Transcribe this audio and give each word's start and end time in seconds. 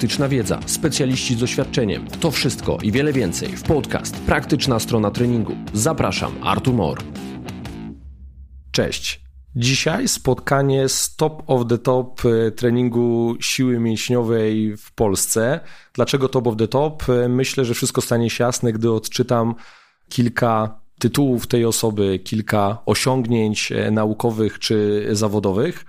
praktyczna 0.00 0.28
wiedza, 0.28 0.60
specjaliści 0.66 1.34
z 1.34 1.38
doświadczeniem. 1.38 2.06
To 2.20 2.30
wszystko 2.30 2.78
i 2.82 2.92
wiele 2.92 3.12
więcej 3.12 3.48
w 3.56 3.62
podcast 3.62 4.16
Praktyczna 4.16 4.78
strona 4.78 5.10
treningu. 5.10 5.56
Zapraszam, 5.72 6.32
Artur 6.42 6.74
Mor. 6.74 6.98
Cześć. 8.70 9.20
Dzisiaj 9.56 10.08
spotkanie 10.08 10.88
z 10.88 11.16
top 11.16 11.42
of 11.46 11.66
the 11.68 11.78
top 11.78 12.22
e, 12.24 12.50
treningu 12.50 13.36
siły 13.40 13.78
mięśniowej 13.78 14.76
w 14.76 14.92
Polsce. 14.92 15.60
Dlaczego 15.94 16.28
top 16.28 16.46
of 16.46 16.56
the 16.56 16.68
top? 16.68 17.08
E, 17.08 17.28
myślę, 17.28 17.64
że 17.64 17.74
wszystko 17.74 18.00
stanie 18.00 18.30
się 18.30 18.44
jasne, 18.44 18.72
gdy 18.72 18.92
odczytam 18.92 19.54
kilka 20.08 20.80
tytułów 20.98 21.46
tej 21.46 21.64
osoby, 21.64 22.18
kilka 22.18 22.78
osiągnięć 22.86 23.72
e, 23.72 23.90
naukowych 23.90 24.58
czy 24.58 25.08
zawodowych. 25.12 25.84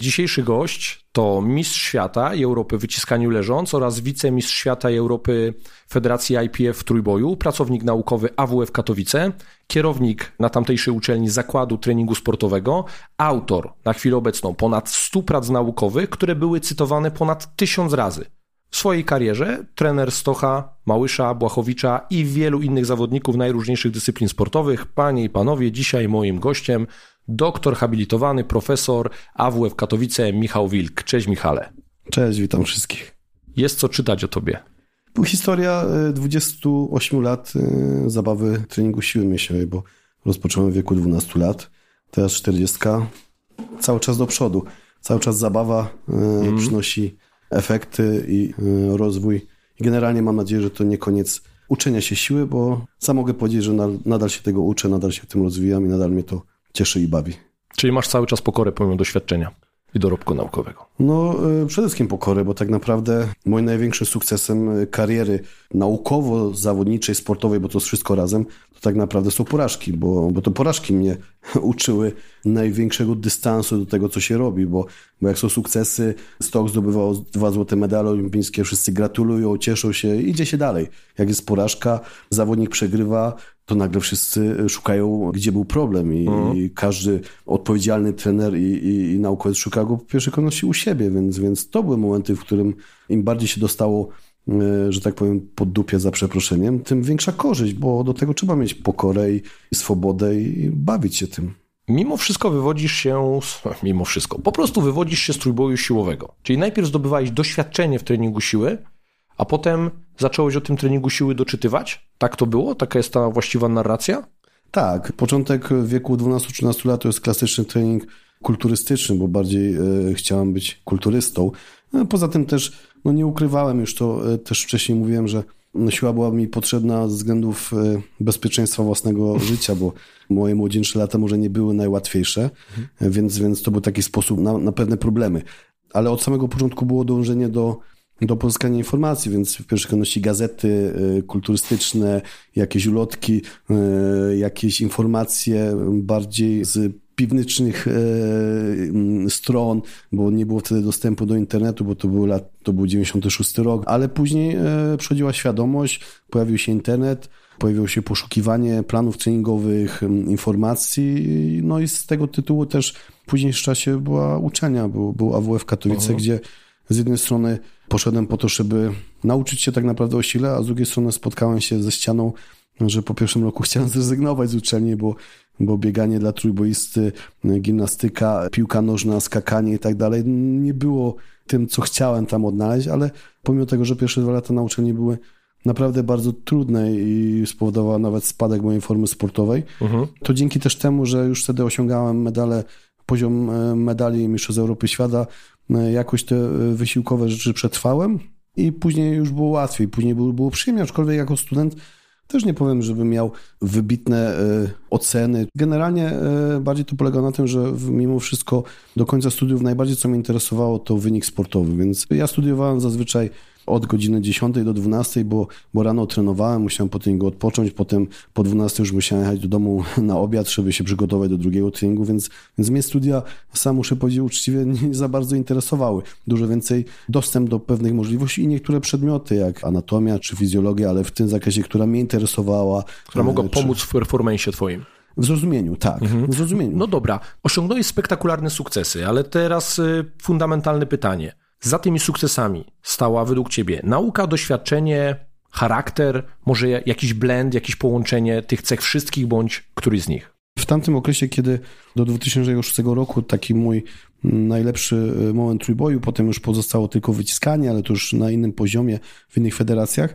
Dzisiejszy 0.00 0.42
gość 0.42 1.06
to 1.12 1.42
mistrz 1.42 1.82
świata 1.82 2.34
i 2.34 2.44
Europy 2.44 2.78
w 2.78 2.80
wyciskaniu 2.80 3.30
leżąc 3.30 3.74
oraz 3.74 4.00
wicemistrz 4.00 4.54
świata 4.54 4.90
i 4.90 4.96
Europy 4.96 5.54
Federacji 5.88 6.36
IPF 6.44 6.78
w 6.78 6.84
trójboju, 6.84 7.36
pracownik 7.36 7.82
naukowy 7.82 8.28
AWF 8.36 8.72
Katowice, 8.72 9.32
kierownik 9.66 10.32
na 10.38 10.48
tamtejszej 10.48 10.94
uczelni 10.94 11.28
Zakładu 11.28 11.78
Treningu 11.78 12.14
Sportowego, 12.14 12.84
autor 13.18 13.72
na 13.84 13.92
chwilę 13.92 14.16
obecną 14.16 14.54
ponad 14.54 14.88
100 14.88 15.22
prac 15.22 15.48
naukowych, 15.48 16.10
które 16.10 16.34
były 16.34 16.60
cytowane 16.60 17.10
ponad 17.10 17.56
tysiąc 17.56 17.92
razy. 17.92 18.24
W 18.70 18.76
swojej 18.76 19.04
karierze 19.04 19.64
trener 19.74 20.12
Stocha, 20.12 20.76
Małysza, 20.86 21.34
Błachowicza 21.34 22.06
i 22.10 22.24
wielu 22.24 22.62
innych 22.62 22.86
zawodników 22.86 23.36
najróżniejszych 23.36 23.92
dyscyplin 23.92 24.28
sportowych. 24.28 24.86
Panie 24.86 25.24
i 25.24 25.30
panowie, 25.30 25.72
dzisiaj 25.72 26.08
moim 26.08 26.40
gościem 26.40 26.86
doktor 27.28 27.74
habilitowany, 27.76 28.44
profesor 28.44 29.10
AWF 29.34 29.74
Katowice 29.74 30.32
Michał 30.32 30.68
Wilk. 30.68 31.04
Cześć 31.04 31.26
Michale. 31.26 31.72
Cześć, 32.10 32.40
witam 32.40 32.64
wszystkich. 32.64 33.16
Jest 33.56 33.78
co 33.78 33.88
czytać 33.88 34.24
o 34.24 34.28
tobie. 34.28 34.58
Historia 35.24 35.84
28 36.12 37.18
e, 37.18 37.22
lat 37.22 37.52
e, 37.56 38.10
zabawy 38.10 38.64
treningu 38.68 39.02
siły 39.02 39.24
mięśniowej, 39.24 39.66
bo 39.66 39.82
rozpocząłem 40.24 40.70
w 40.70 40.74
wieku 40.74 40.94
12 40.94 41.38
lat, 41.38 41.70
teraz 42.10 42.32
40. 42.32 42.78
Cały 43.80 44.00
czas 44.00 44.18
do 44.18 44.26
przodu. 44.26 44.64
Cały 45.00 45.20
czas 45.20 45.38
zabawa 45.38 45.88
mm. 46.08 46.58
przynosi 46.58 47.16
efekty 47.50 48.24
i 48.28 48.54
rozwój. 48.88 49.46
I 49.80 49.84
generalnie 49.84 50.22
mam 50.22 50.36
nadzieję, 50.36 50.62
że 50.62 50.70
to 50.70 50.84
nie 50.84 50.98
koniec 50.98 51.42
uczenia 51.68 52.00
się 52.00 52.16
siły, 52.16 52.46
bo 52.46 52.86
sam 52.98 53.16
mogę 53.16 53.34
powiedzieć, 53.34 53.64
że 53.64 53.72
nadal 54.04 54.28
się 54.28 54.42
tego 54.42 54.62
uczę, 54.62 54.88
nadal 54.88 55.12
się 55.12 55.26
tym 55.26 55.42
rozwijam 55.42 55.86
i 55.86 55.88
nadal 55.88 56.10
mnie 56.10 56.22
to 56.22 56.42
cieszy 56.76 57.00
i 57.00 57.08
bawi. 57.08 57.32
Czyli 57.76 57.92
masz 57.92 58.08
cały 58.08 58.26
czas 58.26 58.42
pokorę 58.42 58.72
pomimo 58.72 58.96
doświadczenia 58.96 59.50
i 59.94 59.98
dorobku 59.98 60.34
naukowego? 60.34 60.86
No, 60.98 61.34
y, 61.62 61.66
przede 61.66 61.88
wszystkim 61.88 62.08
pokorę, 62.08 62.44
bo 62.44 62.54
tak 62.54 62.68
naprawdę 62.68 63.28
moim 63.46 63.64
największym 63.64 64.06
sukcesem 64.06 64.78
y, 64.80 64.86
kariery 64.86 65.40
naukowo-zawodniczej, 65.74 67.14
sportowej, 67.14 67.60
bo 67.60 67.68
to 67.68 67.78
jest 67.78 67.86
wszystko 67.86 68.14
razem, 68.14 68.44
to 68.44 68.80
tak 68.80 68.96
naprawdę 68.96 69.30
są 69.30 69.44
porażki, 69.44 69.92
bo, 69.92 70.30
bo 70.30 70.42
to 70.42 70.50
porażki 70.50 70.92
mnie 70.92 71.16
uczyły 71.60 72.12
największego 72.44 73.14
dystansu 73.14 73.78
do 73.78 73.86
tego, 73.86 74.08
co 74.08 74.20
się 74.20 74.38
robi, 74.38 74.66
bo, 74.66 74.86
bo 75.22 75.28
jak 75.28 75.38
są 75.38 75.48
sukcesy, 75.48 76.14
Stok 76.42 76.68
zdobywał 76.68 77.14
dwa 77.32 77.50
złote 77.50 77.76
medale 77.76 78.10
olimpijskie, 78.10 78.64
wszyscy 78.64 78.92
gratulują, 78.92 79.58
cieszą 79.58 79.92
się, 79.92 80.16
idzie 80.16 80.46
się 80.46 80.56
dalej. 80.56 80.88
Jak 81.18 81.28
jest 81.28 81.46
porażka, 81.46 82.00
zawodnik 82.30 82.70
przegrywa, 82.70 83.34
to 83.66 83.74
nagle 83.74 84.00
wszyscy 84.00 84.68
szukają, 84.68 85.30
gdzie 85.34 85.52
był 85.52 85.64
problem 85.64 86.14
i, 86.14 86.26
mhm. 86.26 86.56
i 86.56 86.70
każdy 86.70 87.20
odpowiedzialny 87.46 88.12
trener 88.12 88.56
i, 88.56 88.62
i, 88.62 89.12
i, 89.12 89.18
naukowiec 89.18 89.58
szuka 89.58 89.84
go 89.84 89.96
w 89.96 90.06
pierwszej 90.06 90.32
kolejności 90.32 90.66
u 90.66 90.72
siebie, 90.72 91.10
więc, 91.10 91.38
więc 91.38 91.70
to 91.70 91.82
były 91.82 91.98
momenty, 91.98 92.36
w 92.36 92.40
którym 92.40 92.74
im 93.08 93.22
bardziej 93.22 93.48
się 93.48 93.60
dostało 93.60 94.08
że 94.88 95.00
tak 95.00 95.14
powiem, 95.14 95.48
pod 95.54 95.72
dupie 95.72 96.00
za 96.00 96.10
przeproszeniem, 96.10 96.80
tym 96.80 97.02
większa 97.02 97.32
korzyść, 97.32 97.74
bo 97.74 98.04
do 98.04 98.14
tego 98.14 98.34
trzeba 98.34 98.56
mieć 98.56 98.74
pokorę 98.74 99.32
i 99.32 99.74
swobodę 99.74 100.40
i 100.40 100.70
bawić 100.70 101.16
się 101.16 101.26
tym. 101.26 101.54
Mimo 101.88 102.16
wszystko 102.16 102.50
wywodzisz 102.50 102.92
się, 102.92 103.40
mimo 103.82 104.04
wszystko, 104.04 104.38
po 104.38 104.52
prostu 104.52 104.82
wywodzisz 104.82 105.20
się 105.20 105.32
z 105.32 105.38
trójboju 105.38 105.76
siłowego. 105.76 106.34
Czyli 106.42 106.58
najpierw 106.58 106.88
zdobywałeś 106.88 107.30
doświadczenie 107.30 107.98
w 107.98 108.04
treningu 108.04 108.40
siły, 108.40 108.78
a 109.38 109.44
potem 109.44 109.90
zacząłeś 110.18 110.56
o 110.56 110.60
tym 110.60 110.76
treningu 110.76 111.10
siły 111.10 111.34
doczytywać? 111.34 112.10
Tak 112.18 112.36
to 112.36 112.46
było? 112.46 112.74
Taka 112.74 112.98
jest 112.98 113.12
ta 113.12 113.30
właściwa 113.30 113.68
narracja? 113.68 114.26
Tak. 114.70 115.12
Początek 115.12 115.68
wieku 115.84 116.16
12-13 116.16 116.86
lat 116.86 117.00
to 117.00 117.08
jest 117.08 117.20
klasyczny 117.20 117.64
trening 117.64 118.06
kulturystyczny, 118.42 119.16
bo 119.16 119.28
bardziej 119.28 119.74
e, 119.74 120.14
chciałem 120.14 120.52
być 120.52 120.80
kulturystą. 120.84 121.50
No, 121.92 122.06
poza 122.06 122.28
tym 122.28 122.46
też 122.46 122.72
no, 123.06 123.12
nie 123.12 123.26
ukrywałem 123.26 123.80
już 123.80 123.94
to, 123.94 124.32
e, 124.32 124.38
też 124.38 124.62
wcześniej 124.62 124.98
mówiłem, 124.98 125.28
że 125.28 125.42
siła 125.88 126.12
była 126.12 126.30
mi 126.30 126.48
potrzebna 126.48 127.08
ze 127.08 127.16
względów 127.16 127.72
e, 127.72 128.00
bezpieczeństwa 128.20 128.82
własnego 128.82 129.38
życia, 129.50 129.74
bo 129.74 129.92
moje 130.30 130.54
młodzieńcze 130.54 130.98
lata 130.98 131.18
może 131.18 131.38
nie 131.38 131.50
były 131.50 131.74
najłatwiejsze, 131.74 132.50
mhm. 132.78 133.12
więc, 133.12 133.38
więc 133.38 133.62
to 133.62 133.70
był 133.70 133.80
taki 133.80 134.02
sposób 134.02 134.40
na, 134.40 134.58
na 134.58 134.72
pewne 134.72 134.96
problemy. 134.96 135.42
Ale 135.92 136.10
od 136.10 136.22
samego 136.22 136.48
początku 136.48 136.86
było 136.86 137.04
dążenie 137.04 137.48
do 137.48 137.78
do 138.20 138.36
pozyskania 138.36 138.78
informacji, 138.78 139.30
więc 139.30 139.56
w 139.56 139.66
pierwszej 139.66 139.90
kolejności 139.90 140.20
gazety 140.20 140.68
y, 141.18 141.22
kulturystyczne, 141.22 142.22
jakieś 142.56 142.86
ulotki, 142.86 143.42
jakieś 144.36 144.80
informacje 144.80 145.76
bardziej 145.92 146.64
z 146.64 146.92
piwniczych 147.16 147.86
y, 147.86 148.92
stron, 149.28 149.82
bo 150.12 150.30
nie 150.30 150.46
było 150.46 150.60
wtedy 150.60 150.82
dostępu 150.82 151.26
do 151.26 151.36
internetu, 151.36 151.84
bo 151.84 151.94
to 151.94 152.08
był, 152.08 152.26
lat, 152.26 152.50
to 152.62 152.72
był 152.72 152.86
96 152.86 153.58
rok, 153.58 153.82
ale 153.86 154.08
później 154.08 154.56
przychodziła 154.98 155.32
świadomość, 155.32 156.00
pojawił 156.30 156.58
się 156.58 156.72
internet, 156.72 157.28
pojawiło 157.58 157.88
się 157.88 158.02
poszukiwanie 158.02 158.82
planów 158.82 159.18
treningowych, 159.18 160.02
informacji, 160.26 161.26
no 161.62 161.80
i 161.80 161.88
z 161.88 162.06
tego 162.06 162.28
tytułu 162.28 162.66
też 162.66 162.94
w 163.22 163.26
późniejszym 163.26 163.64
czasie 163.64 164.00
była 164.00 164.38
uczenia, 164.38 164.88
był, 164.88 165.12
był 165.12 165.36
AWF 165.36 165.64
Katowice, 165.64 166.14
gdzie 166.14 166.40
z 166.88 166.96
jednej 166.96 167.18
strony 167.18 167.58
poszedłem 167.88 168.26
po 168.26 168.36
to, 168.36 168.48
żeby 168.48 168.90
nauczyć 169.24 169.60
się 169.62 169.72
tak 169.72 169.84
naprawdę 169.84 170.16
o 170.16 170.22
sile, 170.22 170.50
a 170.50 170.62
z 170.62 170.66
drugiej 170.66 170.86
strony 170.86 171.12
spotkałem 171.12 171.60
się 171.60 171.82
ze 171.82 171.92
ścianą, 171.92 172.32
że 172.80 173.02
po 173.02 173.14
pierwszym 173.14 173.44
roku 173.44 173.62
chciałem 173.62 173.88
zrezygnować 173.88 174.50
z 174.50 174.54
uczelni, 174.54 174.96
bo, 174.96 175.14
bo 175.60 175.78
bieganie 175.78 176.18
dla 176.18 176.32
trójboisty, 176.32 177.12
gimnastyka, 177.60 178.48
piłka 178.52 178.82
nożna, 178.82 179.20
skakanie 179.20 179.74
i 179.74 179.78
tak 179.78 179.94
dalej 179.94 180.22
nie 180.26 180.74
było 180.74 181.14
tym, 181.46 181.66
co 181.66 181.82
chciałem 181.82 182.26
tam 182.26 182.44
odnaleźć, 182.44 182.88
ale 182.88 183.10
pomimo 183.42 183.66
tego, 183.66 183.84
że 183.84 183.96
pierwsze 183.96 184.20
dwa 184.20 184.32
lata 184.32 184.54
na 184.54 184.62
uczelni 184.62 184.94
były 184.94 185.18
naprawdę 185.64 186.02
bardzo 186.02 186.32
trudne 186.32 186.94
i 186.94 187.42
spowodowało 187.46 187.98
nawet 187.98 188.24
spadek 188.24 188.62
mojej 188.62 188.80
formy 188.80 189.06
sportowej, 189.06 189.64
uh-huh. 189.80 190.06
to 190.22 190.34
dzięki 190.34 190.60
też 190.60 190.76
temu, 190.76 191.06
że 191.06 191.26
już 191.26 191.44
wtedy 191.44 191.64
osiągałem 191.64 192.22
medale, 192.22 192.64
poziom 193.06 193.50
e, 193.50 193.76
medali 193.76 194.28
Mistrzostw 194.28 194.60
Europy 194.60 194.88
Świata, 194.88 195.26
E, 195.74 195.92
jakoś 195.92 196.24
te 196.24 196.36
e, 196.36 196.48
wysiłkowe 196.74 197.28
rzeczy 197.28 197.54
przetrwałem 197.54 198.18
i 198.56 198.72
później 198.72 199.16
już 199.16 199.30
było 199.30 199.48
łatwiej, 199.48 199.88
później 199.88 200.14
było, 200.14 200.32
było 200.32 200.50
przyjemnie, 200.50 200.82
aczkolwiek 200.82 201.16
jako 201.16 201.36
student 201.36 201.76
też 202.26 202.44
nie 202.44 202.54
powiem, 202.54 202.82
żebym 202.82 203.10
miał 203.10 203.30
wybitne 203.62 204.38
e, 204.38 204.70
oceny. 204.90 205.46
Generalnie 205.54 206.12
bardziej 206.60 206.84
to 206.84 206.96
polega 206.96 207.22
na 207.22 207.32
tym, 207.32 207.46
że 207.46 207.72
mimo 207.88 208.20
wszystko 208.20 208.62
do 208.96 209.06
końca 209.06 209.30
studiów 209.30 209.62
najbardziej 209.62 209.96
co 209.96 210.08
mnie 210.08 210.16
interesowało 210.18 210.78
to 210.78 210.96
wynik 210.96 211.26
sportowy, 211.26 211.76
więc 211.76 212.06
ja 212.10 212.26
studiowałem 212.26 212.80
zazwyczaj 212.80 213.30
od 213.66 213.86
godziny 213.86 214.20
10 214.20 214.56
do 214.64 214.72
12, 214.72 215.24
bo, 215.24 215.46
bo 215.74 215.82
rano 215.82 216.06
trenowałem, 216.06 216.62
musiałem 216.62 216.88
po 216.88 216.98
treningu 216.98 217.26
odpocząć, 217.26 217.70
potem 217.70 218.06
po 218.34 218.42
12 218.42 218.82
już 218.82 218.92
musiałem 218.92 219.24
jechać 219.24 219.40
do 219.40 219.48
domu 219.48 219.84
na 219.98 220.18
obiad, 220.18 220.48
żeby 220.48 220.72
się 220.72 220.84
przygotować 220.84 221.30
do 221.30 221.38
drugiego 221.38 221.70
treningu, 221.70 222.04
więc, 222.04 222.30
więc 222.58 222.70
mnie 222.70 222.82
studia, 222.82 223.22
sam 223.52 223.76
muszę 223.76 223.96
powiedzieć 223.96 224.20
uczciwie, 224.20 224.64
nie 224.66 224.94
za 224.94 225.08
bardzo 225.08 225.36
interesowały. 225.36 226.02
Dużo 226.26 226.48
więcej 226.48 226.84
dostęp 227.08 227.50
do 227.50 227.60
pewnych 227.60 227.94
możliwości 227.94 228.42
i 228.42 228.48
niektóre 228.48 228.80
przedmioty, 228.80 229.34
jak 229.34 229.64
anatomia 229.64 230.18
czy 230.18 230.36
fizjologia, 230.36 230.90
ale 230.90 231.04
w 231.04 231.10
tym 231.10 231.28
zakresie, 231.28 231.62
która 231.62 231.86
mnie 231.86 232.00
interesowała. 232.00 232.84
Która 233.06 233.24
mogła 233.24 233.44
czy... 233.44 233.50
pomóc 233.50 233.80
w 233.80 233.92
performance 233.92 234.52
twoim. 234.52 234.84
W 235.16 235.24
zrozumieniu, 235.24 235.76
tak. 235.76 236.02
Mhm. 236.02 236.30
W 236.30 236.34
zrozumieniu. 236.34 236.76
No 236.76 236.86
dobra, 236.86 237.20
osiągnąłeś 237.42 237.86
spektakularne 237.86 238.50
sukcesy, 238.50 239.06
ale 239.06 239.24
teraz 239.24 239.78
y, 239.78 240.04
fundamentalne 240.22 240.86
pytanie. 240.86 241.32
Za 241.60 241.78
tymi 241.78 241.98
sukcesami 241.98 242.64
stała 242.82 243.24
według 243.24 243.50
Ciebie 243.50 243.80
nauka, 243.84 244.26
doświadczenie, 244.26 245.26
charakter, 245.50 246.24
może 246.46 246.68
jakiś 246.68 247.14
blend, 247.14 247.54
jakieś 247.54 247.76
połączenie 247.76 248.42
tych 248.42 248.62
cech 248.62 248.82
wszystkich, 248.82 249.26
bądź 249.26 249.70
któryś 249.74 250.02
z 250.02 250.08
nich? 250.08 250.36
W 250.58 250.66
tamtym 250.66 250.96
okresie, 250.96 251.28
kiedy 251.28 251.60
do 251.96 252.04
2006 252.04 252.78
roku 252.78 253.22
taki 253.22 253.54
mój 253.54 253.84
najlepszy 254.24 255.12
e, 255.30 255.32
moment 255.32 255.62
trójboju, 255.62 256.00
potem 256.00 256.26
już 256.26 256.40
pozostało 256.40 256.88
tylko 256.88 257.12
wyciskanie, 257.12 257.70
ale 257.70 257.82
to 257.82 257.92
już 257.92 258.12
na 258.12 258.30
innym 258.30 258.52
poziomie, 258.52 258.98
w 259.28 259.38
innych 259.38 259.54
federacjach. 259.54 260.14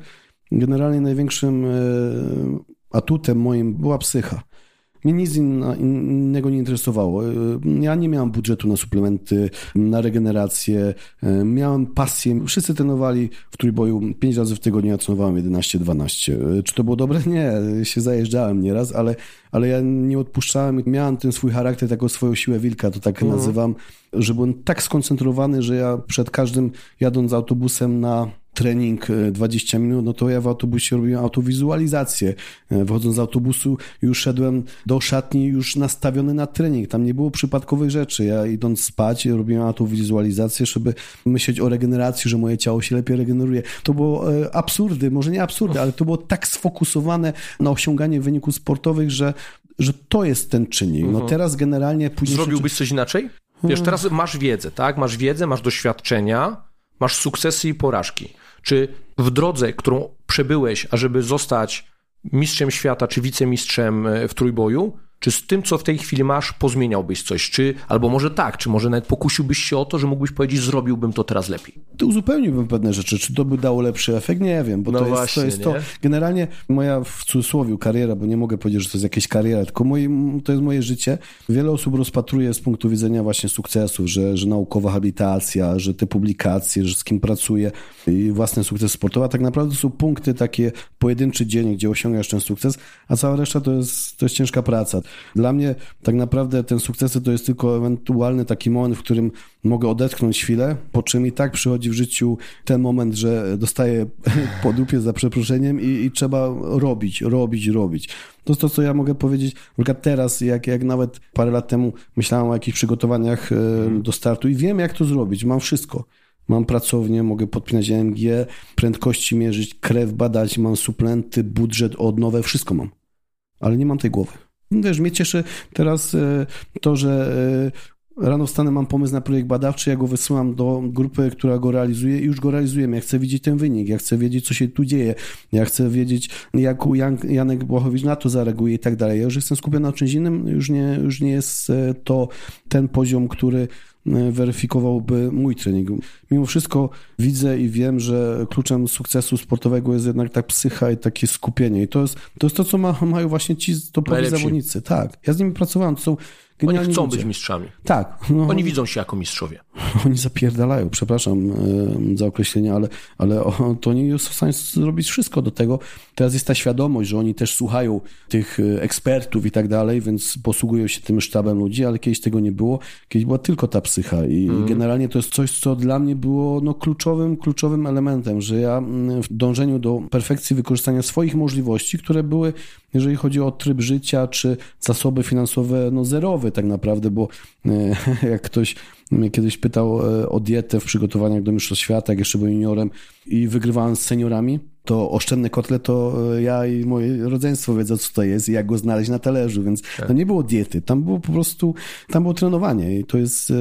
Generalnie 0.52 1.02
największym 1.02 1.66
e, 1.66 1.70
atutem 2.92 3.42
moim 3.42 3.74
była 3.74 3.98
psycha. 3.98 4.44
Mnie 5.04 5.14
nic 5.14 5.36
innego 5.36 6.50
nie 6.50 6.58
interesowało. 6.58 7.22
Ja 7.82 7.96
nie 7.96 8.10
miałem 8.10 8.32
budżetu 8.32 8.68
na 8.68 8.78
suplementy, 8.78 9.50
na 9.76 10.02
regenerację. 10.02 10.94
Miałem 11.46 11.86
pasję. 11.86 12.46
Wszyscy 12.46 12.76
trenowali 12.76 13.30
w 13.52 13.58
trójboju 13.58 14.02
5 14.20 14.36
razy 14.36 14.56
w 14.56 14.60
tygodniu, 14.60 14.92
ja 14.92 14.98
trenowałem 14.98 15.36
11-12. 15.36 16.64
Czy 16.64 16.76
to 16.76 16.84
było 16.84 16.96
dobre? 16.96 17.22
Nie. 17.28 17.52
Się 17.86 18.02
zajeżdżałem 18.02 18.62
nieraz, 18.62 18.96
ale, 18.96 19.16
ale 19.52 19.68
ja 19.68 19.82
nie 19.82 20.20
odpuszczałem. 20.20 20.84
Miałem 20.86 21.18
ten 21.18 21.32
swój 21.32 21.52
charakter, 21.52 21.90
taką 21.90 22.10
swoją 22.10 22.36
siłę 22.36 22.60
wilka, 22.60 22.92
to 22.92 23.00
tak 23.00 23.24
mhm. 23.24 23.40
nazywam, 23.40 23.76
że 24.14 24.34
byłem 24.34 24.54
tak 24.54 24.84
skoncentrowany, 24.84 25.62
że 25.62 25.76
ja 25.76 25.98
przed 26.08 26.30
każdym 26.30 26.72
jadąc 27.00 27.34
autobusem 27.34 28.00
na 28.00 28.41
trening 28.62 29.08
20 29.32 29.78
e, 29.78 29.82
minut, 29.82 30.06
no 30.06 30.14
to 30.14 30.30
ja 30.30 30.42
w 30.42 30.48
autobusie 30.48 30.96
robiłem 30.98 31.24
autowizualizację. 31.24 32.34
E, 32.72 32.86
wychodząc 32.86 33.16
z 33.16 33.20
autobusu 33.20 33.78
już 34.02 34.20
szedłem 34.20 34.64
do 34.86 35.02
szatni 35.02 35.46
już 35.46 35.76
nastawiony 35.76 36.34
na 36.34 36.48
trening. 36.48 36.88
Tam 36.88 37.06
nie 37.06 37.14
było 37.14 37.32
przypadkowych 37.32 37.92
rzeczy. 37.92 38.26
Ja 38.26 38.46
idąc 38.46 38.84
spać 38.84 39.26
robiłem 39.26 39.64
autowizualizację, 39.64 40.66
żeby 40.66 40.94
myśleć 41.26 41.60
o 41.60 41.70
regeneracji, 41.70 42.32
że 42.32 42.38
moje 42.38 42.58
ciało 42.58 42.82
się 42.82 42.96
lepiej 42.96 43.18
regeneruje. 43.18 43.64
To 43.84 43.94
było 43.94 44.34
e, 44.34 44.56
absurdy, 44.56 45.12
może 45.12 45.32
nie 45.32 45.44
absurdy, 45.44 45.82
ale 45.82 45.92
to 45.92 46.06
było 46.06 46.18
tak 46.18 46.48
sfokusowane 46.48 47.34
na 47.60 47.72
osiąganie 47.72 48.22
wyników 48.22 48.56
sportowych, 48.56 49.12
że, 49.12 49.34
że 49.80 49.94
to 49.94 50.24
jest 50.24 50.52
ten 50.52 50.68
czynnik. 50.68 51.04
No 51.04 51.10
mhm. 51.10 51.30
teraz 51.30 51.56
generalnie 51.56 52.10
później... 52.10 52.36
Zrobiłbyś 52.36 52.74
coś 52.74 52.92
inaczej? 52.92 53.30
Wiesz, 53.64 53.82
teraz 53.82 54.12
masz 54.12 54.38
wiedzę, 54.38 54.72
tak? 54.72 54.98
Masz 54.98 55.18
wiedzę, 55.18 55.48
masz 55.48 55.62
doświadczenia, 55.62 56.71
masz 57.02 57.16
sukcesy 57.16 57.70
i 57.70 57.74
porażki. 57.74 58.34
Czy 58.62 58.88
w 59.18 59.32
drodze, 59.32 59.74
którą 59.74 60.10
przebyłeś, 60.28 60.88
ażeby 60.92 61.24
zostać 61.24 61.92
mistrzem 62.24 62.72
świata 62.72 63.08
czy 63.08 63.22
wicemistrzem 63.22 64.08
e, 64.08 64.28
w 64.28 64.34
trójboju, 64.34 64.98
czy 65.22 65.32
z 65.32 65.48
tym, 65.48 65.64
co 65.64 65.78
w 65.78 65.84
tej 65.84 65.98
chwili 65.98 66.24
masz, 66.24 66.54
pozmieniałbyś 66.54 67.24
coś? 67.24 67.50
Czy, 67.50 67.74
albo 67.88 68.10
może 68.10 68.32
tak, 68.32 68.58
czy 68.58 68.70
może 68.70 68.90
nawet 68.90 69.06
pokusiłbyś 69.06 69.58
się 69.58 69.78
o 69.78 69.86
to, 69.86 70.00
że 70.00 70.08
mógłbyś 70.08 70.32
powiedzieć, 70.32 70.62
zrobiłbym 70.62 71.14
to 71.14 71.24
teraz 71.24 71.50
lepiej? 71.50 71.76
To 71.98 72.06
uzupełniłbym 72.06 72.68
pewne 72.68 72.94
rzeczy. 72.94 73.20
Czy 73.20 73.34
to 73.34 73.46
by 73.46 73.58
dało 73.58 73.82
lepszy 73.82 74.18
efekt? 74.18 74.42
Nie 74.42 74.64
wiem, 74.64 74.84
bo 74.84 74.92
no 74.92 75.00
to, 75.00 75.06
właśnie, 75.06 75.44
jest, 75.44 75.64
to 75.64 75.76
jest 75.76 75.88
to. 75.88 75.96
Generalnie 76.02 76.48
moja 76.70 77.04
w 77.04 77.24
cudzysłowie 77.26 77.78
kariera, 77.78 78.16
bo 78.16 78.26
nie 78.26 78.38
mogę 78.38 78.58
powiedzieć, 78.58 78.84
że 78.84 78.90
to 78.90 78.98
jest 78.98 79.04
jakaś 79.04 79.28
kariera, 79.28 79.66
tylko 79.66 79.84
moje, 79.84 80.10
to 80.44 80.52
jest 80.52 80.64
moje 80.64 80.82
życie. 80.82 81.18
Wiele 81.50 81.72
osób 81.72 81.96
rozpatruje 81.96 82.54
z 82.54 82.60
punktu 82.60 82.90
widzenia 82.90 83.24
właśnie 83.24 83.50
sukcesów, 83.50 84.08
że, 84.08 84.38
że 84.38 84.48
naukowa 84.48 84.92
habilitacja, 84.92 85.80
że 85.80 85.94
te 85.94 86.08
publikacje, 86.08 86.86
że 86.86 86.96
z 86.96 87.04
kim 87.04 87.20
pracuję 87.20 87.72
i 88.08 88.32
własny 88.32 88.64
sukces 88.64 88.92
sportowy. 88.92 89.26
A 89.26 89.30
tak 89.30 89.42
naprawdę 89.42 89.76
są 89.76 89.90
punkty 89.90 90.34
takie, 90.34 90.72
pojedynczy 91.00 91.46
dzień, 91.46 91.76
gdzie 91.76 91.90
osiągasz 91.90 92.28
ten 92.28 92.40
sukces, 92.40 92.78
a 93.08 93.16
cała 93.16 93.36
reszta 93.36 93.62
to 93.62 93.72
jest, 93.72 94.18
to 94.18 94.26
jest 94.26 94.36
ciężka 94.36 94.64
praca. 94.64 95.02
Dla 95.36 95.54
mnie 95.54 95.76
tak 96.04 96.16
naprawdę 96.16 96.64
ten 96.64 96.80
sukcesy 96.80 97.22
to 97.22 97.32
jest 97.32 97.46
tylko 97.46 97.78
ewentualny 97.78 98.46
taki 98.46 98.70
moment, 98.70 98.96
w 98.96 99.00
którym 99.00 99.32
mogę 99.64 99.90
odetchnąć 99.90 100.44
chwilę, 100.44 100.76
po 100.92 101.04
czym 101.04 101.28
i 101.28 101.32
tak 101.32 101.52
przychodzi 101.52 101.90
w 101.90 101.94
życiu 101.94 102.38
ten 102.66 102.82
moment, 102.82 103.16
że 103.16 103.58
dostaję 103.58 104.06
po 104.64 104.74
dupie 104.74 105.02
za 105.02 105.14
przeproszeniem 105.14 105.82
i, 105.82 105.86
i 105.86 106.12
trzeba 106.12 106.48
robić, 106.62 107.22
robić, 107.22 107.68
robić. 107.68 108.10
To 108.44 108.54
jest 108.54 108.62
to, 108.62 108.70
co 108.70 108.82
ja 108.82 108.94
mogę 108.94 109.16
powiedzieć. 109.16 109.56
Na 109.78 109.94
teraz, 109.94 110.42
jak, 110.42 110.68
jak 110.68 110.84
nawet 110.84 111.20
parę 111.34 111.52
lat 111.52 111.68
temu 111.68 111.94
myślałem 112.16 112.48
o 112.48 112.54
jakichś 112.54 112.76
przygotowaniach 112.76 113.52
mhm. 113.52 114.02
do 114.02 114.12
startu 114.12 114.48
i 114.50 114.56
wiem, 114.56 114.80
jak 114.80 114.94
to 114.94 115.06
zrobić. 115.06 115.46
Mam 115.46 115.60
wszystko. 115.60 116.06
Mam 116.48 116.66
pracownię, 116.66 117.24
mogę 117.24 117.48
podpinać 117.48 117.92
AMG, 117.92 118.18
prędkości 118.76 119.36
mierzyć, 119.36 119.76
krew 119.76 120.14
badać, 120.14 120.58
mam 120.58 120.76
suplenty, 120.76 121.44
budżet, 121.44 121.96
odnowę, 121.98 122.44
wszystko 122.44 122.74
mam. 122.74 122.90
Ale 123.60 123.78
nie 123.78 123.86
mam 123.86 123.98
tej 123.98 124.12
głowy. 124.12 124.32
Wiesz, 124.72 125.00
mnie 125.00 125.12
cieszy 125.12 125.44
teraz 125.74 126.16
e, 126.16 126.46
to, 126.82 126.96
że 126.96 127.34
e, 128.18 128.28
rano 128.28 128.46
wstanę, 128.46 128.72
mam 128.72 128.86
pomysł 128.88 129.14
na 129.14 129.22
projekt 129.22 129.48
badawczy, 129.48 129.90
ja 129.90 129.96
go 129.96 130.08
wysyłam 130.08 130.56
do 130.56 130.84
grupy, 130.86 131.32
która 131.32 131.58
go 131.58 131.72
realizuje 131.72 132.20
i 132.20 132.24
już 132.24 132.40
go 132.40 132.52
realizujemy. 132.52 132.96
Ja 132.96 133.02
chcę 133.02 133.20
widzieć 133.20 133.44
ten 133.44 133.58
wynik, 133.58 133.90
ja 133.90 133.98
chcę 133.98 134.18
wiedzieć, 134.18 134.48
co 134.48 134.54
się 134.54 134.68
tu 134.68 134.86
dzieje, 134.86 135.16
ja 135.52 135.66
chcę 135.66 135.90
wiedzieć, 135.90 136.30
jak 136.54 136.78
Jan, 136.94 137.18
Janek 137.30 137.64
Błachowicz 137.64 138.04
na 138.04 138.16
to 138.16 138.30
zareaguje 138.30 138.74
i 138.74 138.80
tak 138.80 138.96
dalej. 138.96 139.18
Ja 139.20 139.24
już 139.24 139.36
jestem 139.36 139.58
skupiony 139.58 139.88
na 139.88 139.94
czymś 139.94 140.14
innym, 140.14 140.48
już 140.48 140.70
nie, 140.70 141.00
już 141.04 141.22
nie 141.22 141.32
jest 141.32 141.70
e, 141.70 141.94
to 141.94 142.28
ten 142.70 142.88
poziom, 142.88 143.28
który 143.28 143.68
weryfikowałby 144.06 145.32
mój 145.32 145.56
trening. 145.56 145.90
Mimo 146.32 146.46
wszystko 146.46 146.90
widzę 147.20 147.60
i 147.60 147.70
wiem, 147.70 148.00
że 148.00 148.46
kluczem 148.50 148.88
sukcesu 148.88 149.38
sportowego 149.38 149.94
jest 149.94 150.06
jednak 150.06 150.32
ta 150.32 150.44
psycha 150.44 150.92
i 150.92 150.98
takie 150.98 151.28
skupienie. 151.28 151.84
I 151.84 151.88
to 151.88 152.02
jest 152.02 152.16
to, 152.40 152.48
jest 152.48 152.58
to 152.58 152.64
co 152.64 152.78
ma, 152.78 152.98
mają 153.02 153.28
właśnie 153.28 153.56
ci 153.56 153.76
topowi 153.92 154.30
zawodnicy. 154.30 154.82
Tak. 154.82 155.18
Ja 155.28 155.34
z 155.34 155.40
nimi 155.40 155.52
pracowałem. 155.52 155.96
To 155.96 156.02
są 156.02 156.18
oni 156.68 156.80
chcą 156.80 157.04
ludzie. 157.04 157.18
być 157.18 157.26
mistrzami. 157.26 157.68
Tak. 157.84 158.20
No, 158.30 158.48
Oni 158.48 158.64
widzą 158.64 158.86
się 158.86 159.00
jako 159.00 159.16
mistrzowie. 159.16 159.60
Oni 160.06 160.18
zapierdalają, 160.18 160.90
przepraszam 160.90 161.54
za 162.16 162.26
określenie, 162.26 162.74
ale, 162.74 162.88
ale 163.18 163.44
to 163.82 163.90
oni 163.90 164.12
są 164.12 164.30
w 164.30 164.34
stanie 164.34 164.54
zrobić 164.54 165.10
wszystko 165.10 165.42
do 165.42 165.52
tego. 165.52 165.80
Teraz 166.16 166.34
jest 166.34 166.48
ta 166.48 166.56
świadomość, 166.56 167.10
że 167.10 167.18
oni 167.18 167.36
też 167.36 167.56
słuchają 167.56 168.02
tych 168.30 168.60
e, 168.60 168.82
ekspertów 168.82 169.46
i 169.46 169.52
tak 169.52 169.68
dalej, 169.68 170.02
więc 170.02 170.38
posługują 170.44 170.88
się 170.88 171.02
tym 171.02 171.22
sztabem 171.22 171.60
ludzi, 171.60 171.86
ale 171.86 172.00
kiedyś 172.00 172.22
tego 172.22 172.40
nie 172.40 172.52
było. 172.52 172.80
Kiedyś 173.10 173.26
była 173.26 173.38
tylko 173.38 173.68
ta 173.68 173.82
psycha 173.92 174.26
i 174.26 174.48
mm. 174.50 174.66
generalnie 174.66 175.10
to 175.10 175.20
jest 175.20 175.34
coś, 175.34 175.60
co 175.60 175.76
dla 175.76 176.00
mnie 176.00 176.16
było 176.16 176.62
no, 176.62 176.74
kluczowym, 176.74 177.38
kluczowym 177.38 177.88
elementem, 177.88 178.42
że 178.42 178.60
ja 178.60 178.82
w 179.24 179.34
dążeniu 179.34 179.80
do 179.80 180.02
perfekcji 180.10 180.56
wykorzystania 180.56 181.02
swoich 181.02 181.36
możliwości, 181.36 181.98
które 181.98 182.24
były, 182.24 182.54
jeżeli 182.94 183.16
chodzi 183.16 183.42
o 183.42 183.52
tryb 183.52 183.82
życia 183.82 184.28
czy 184.28 184.58
zasoby 184.80 185.24
finansowe, 185.24 185.90
no 185.92 186.06
zerowe 186.06 186.52
tak 186.52 186.66
naprawdę, 186.66 187.12
bo 187.12 187.28
e, 187.66 187.96
jak 188.32 188.42
ktoś 188.42 188.76
mnie 189.12 189.32
kiedyś 189.32 189.58
pytał 189.58 190.20
e, 190.22 190.30
o 190.30 190.40
dietę 190.40 190.80
w 190.80 190.86
przygotowaniach 190.86 191.44
do 191.44 191.52
Mistrzostw 191.52 191.84
Świata, 191.84 192.12
jak 192.14 192.20
jeszcze 192.20 192.38
byłem 192.38 192.54
juniorem 192.54 192.90
i 193.26 193.48
wygrywałem 193.48 193.96
z 193.96 194.02
seniorami, 194.02 194.60
to 194.84 195.12
oszczędny 195.12 195.50
kotlet 195.50 195.84
to 195.84 196.14
e, 196.36 196.42
ja 196.42 196.66
i 196.66 196.86
moje 196.86 197.30
rodzeństwo 197.30 197.76
wiedzą, 197.76 197.98
co 197.98 198.14
to 198.14 198.24
jest 198.24 198.50
i 198.50 198.52
jak 198.52 198.66
go 198.66 198.78
znaleźć 198.78 199.10
na 199.10 199.20
talerzu, 199.20 199.64
więc 199.64 199.82
tak. 199.98 200.08
to 200.08 200.14
nie 200.14 200.26
było 200.26 200.44
diety, 200.44 200.82
tam 200.82 201.04
było 201.04 201.20
po 201.20 201.32
prostu, 201.32 201.76
tam 202.08 202.24
było 202.24 202.34
trenowanie 202.34 203.00
i 203.00 203.04
to 203.04 203.18
jest 203.18 203.54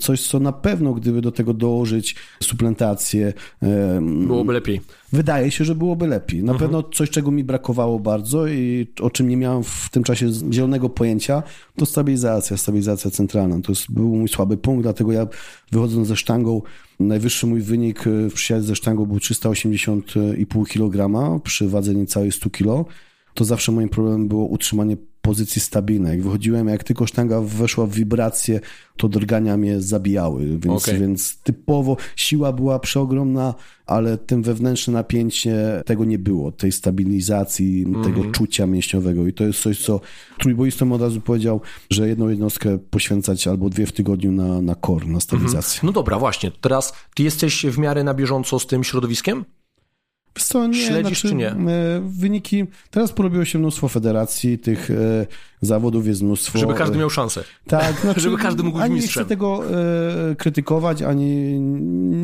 Coś, 0.00 0.28
co 0.28 0.40
na 0.40 0.52
pewno, 0.52 0.94
gdyby 0.94 1.20
do 1.20 1.32
tego 1.32 1.54
dołożyć 1.54 2.16
suplementację. 2.42 3.32
Byłoby 4.26 4.52
lepiej. 4.52 4.80
Wydaje 5.12 5.50
się, 5.50 5.64
że 5.64 5.74
byłoby 5.74 6.06
lepiej. 6.06 6.44
Na 6.44 6.52
mhm. 6.52 6.58
pewno 6.58 6.90
coś, 6.94 7.10
czego 7.10 7.30
mi 7.30 7.44
brakowało 7.44 8.00
bardzo 8.00 8.46
i 8.46 8.86
o 9.00 9.10
czym 9.10 9.28
nie 9.28 9.36
miałem 9.36 9.64
w 9.64 9.88
tym 9.90 10.04
czasie 10.04 10.30
zielonego 10.50 10.88
pojęcia, 10.88 11.42
to 11.76 11.86
stabilizacja, 11.86 12.56
stabilizacja 12.56 13.10
centralna. 13.10 13.60
To 13.60 13.72
jest, 13.72 13.92
był 13.92 14.16
mój 14.16 14.28
słaby 14.28 14.56
punkt, 14.56 14.82
dlatego 14.82 15.12
ja 15.12 15.26
wychodząc 15.72 16.08
ze 16.08 16.16
sztangą, 16.16 16.62
najwyższy 17.00 17.46
mój 17.46 17.60
wynik 17.60 18.04
w 18.30 18.34
przyjaźni 18.34 18.68
ze 18.68 18.76
sztangą 18.76 19.06
był 19.06 19.16
380,5 19.16 20.66
kg 20.66 21.40
przy 21.40 21.68
wadze 21.68 21.94
niecałej 21.94 22.32
100 22.32 22.50
kg. 22.50 22.90
To 23.36 23.44
zawsze 23.44 23.72
moim 23.72 23.88
problemem 23.88 24.28
było 24.28 24.46
utrzymanie 24.46 24.96
pozycji 25.22 25.60
stabilnej. 25.60 26.12
Jak 26.12 26.22
wychodziłem, 26.22 26.68
jak 26.68 26.84
tylko 26.84 27.06
sztanga 27.06 27.40
weszła 27.40 27.86
w 27.86 27.90
wibrację, 27.90 28.60
to 28.96 29.08
drgania 29.08 29.56
mnie 29.56 29.80
zabijały, 29.80 30.58
więc, 30.58 30.82
okay. 30.82 30.98
więc 30.98 31.38
typowo 31.42 31.96
siła 32.16 32.52
była 32.52 32.78
przeogromna, 32.78 33.54
ale 33.86 34.18
tym 34.18 34.42
wewnętrzne 34.42 34.94
napięcie 34.94 35.82
tego 35.86 36.04
nie 36.04 36.18
było, 36.18 36.52
tej 36.52 36.72
stabilizacji, 36.72 37.82
mm 37.82 38.02
-hmm. 38.02 38.04
tego 38.04 38.30
czucia 38.30 38.66
mięśniowego 38.66 39.26
i 39.26 39.32
to 39.32 39.44
jest 39.44 39.60
coś, 39.60 39.84
co 39.84 40.00
trójboistom 40.38 40.92
od 40.92 41.00
razu 41.00 41.20
powiedział, 41.20 41.60
że 41.90 42.08
jedną 42.08 42.28
jednostkę 42.28 42.78
poświęcać 42.78 43.48
albo 43.48 43.70
dwie 43.70 43.86
w 43.86 43.92
tygodniu 43.92 44.32
na, 44.32 44.62
na 44.62 44.74
core, 44.86 45.06
na 45.06 45.20
stabilizację. 45.20 45.80
Mm 45.80 45.82
-hmm. 45.82 45.86
No 45.86 45.92
dobra, 45.92 46.18
właśnie, 46.18 46.50
teraz 46.60 46.92
ty 47.14 47.22
jesteś 47.22 47.66
w 47.66 47.78
miarę 47.78 48.04
na 48.04 48.14
bieżąco 48.14 48.58
z 48.58 48.66
tym 48.66 48.84
środowiskiem? 48.84 49.44
Co, 50.38 50.66
nie, 50.66 50.74
Śledzisz 50.74 51.20
znaczy, 51.20 51.28
czy 51.28 51.34
nie? 51.34 51.50
E, 51.50 51.56
wyniki, 52.06 52.64
teraz 52.90 53.12
porobiło 53.12 53.44
się 53.44 53.58
mnóstwo 53.58 53.88
federacji, 53.88 54.58
tych 54.58 54.90
e, 54.90 55.26
zawodów 55.62 56.06
jest 56.06 56.22
mnóstwo. 56.22 56.58
Żeby 56.58 56.74
każdy 56.74 56.98
miał 56.98 57.10
szansę. 57.10 57.44
Tak. 57.66 58.00
Znaczy, 58.02 58.20
Żeby 58.20 58.36
każdy 58.36 58.62
mógł 58.62 58.78
być 58.78 58.84
ani 58.84 58.94
mistrzem. 58.94 59.20
nie 59.20 59.24
chcę 59.24 59.28
tego 59.28 59.62
e, 60.30 60.34
krytykować, 60.34 61.02
ani 61.02 61.60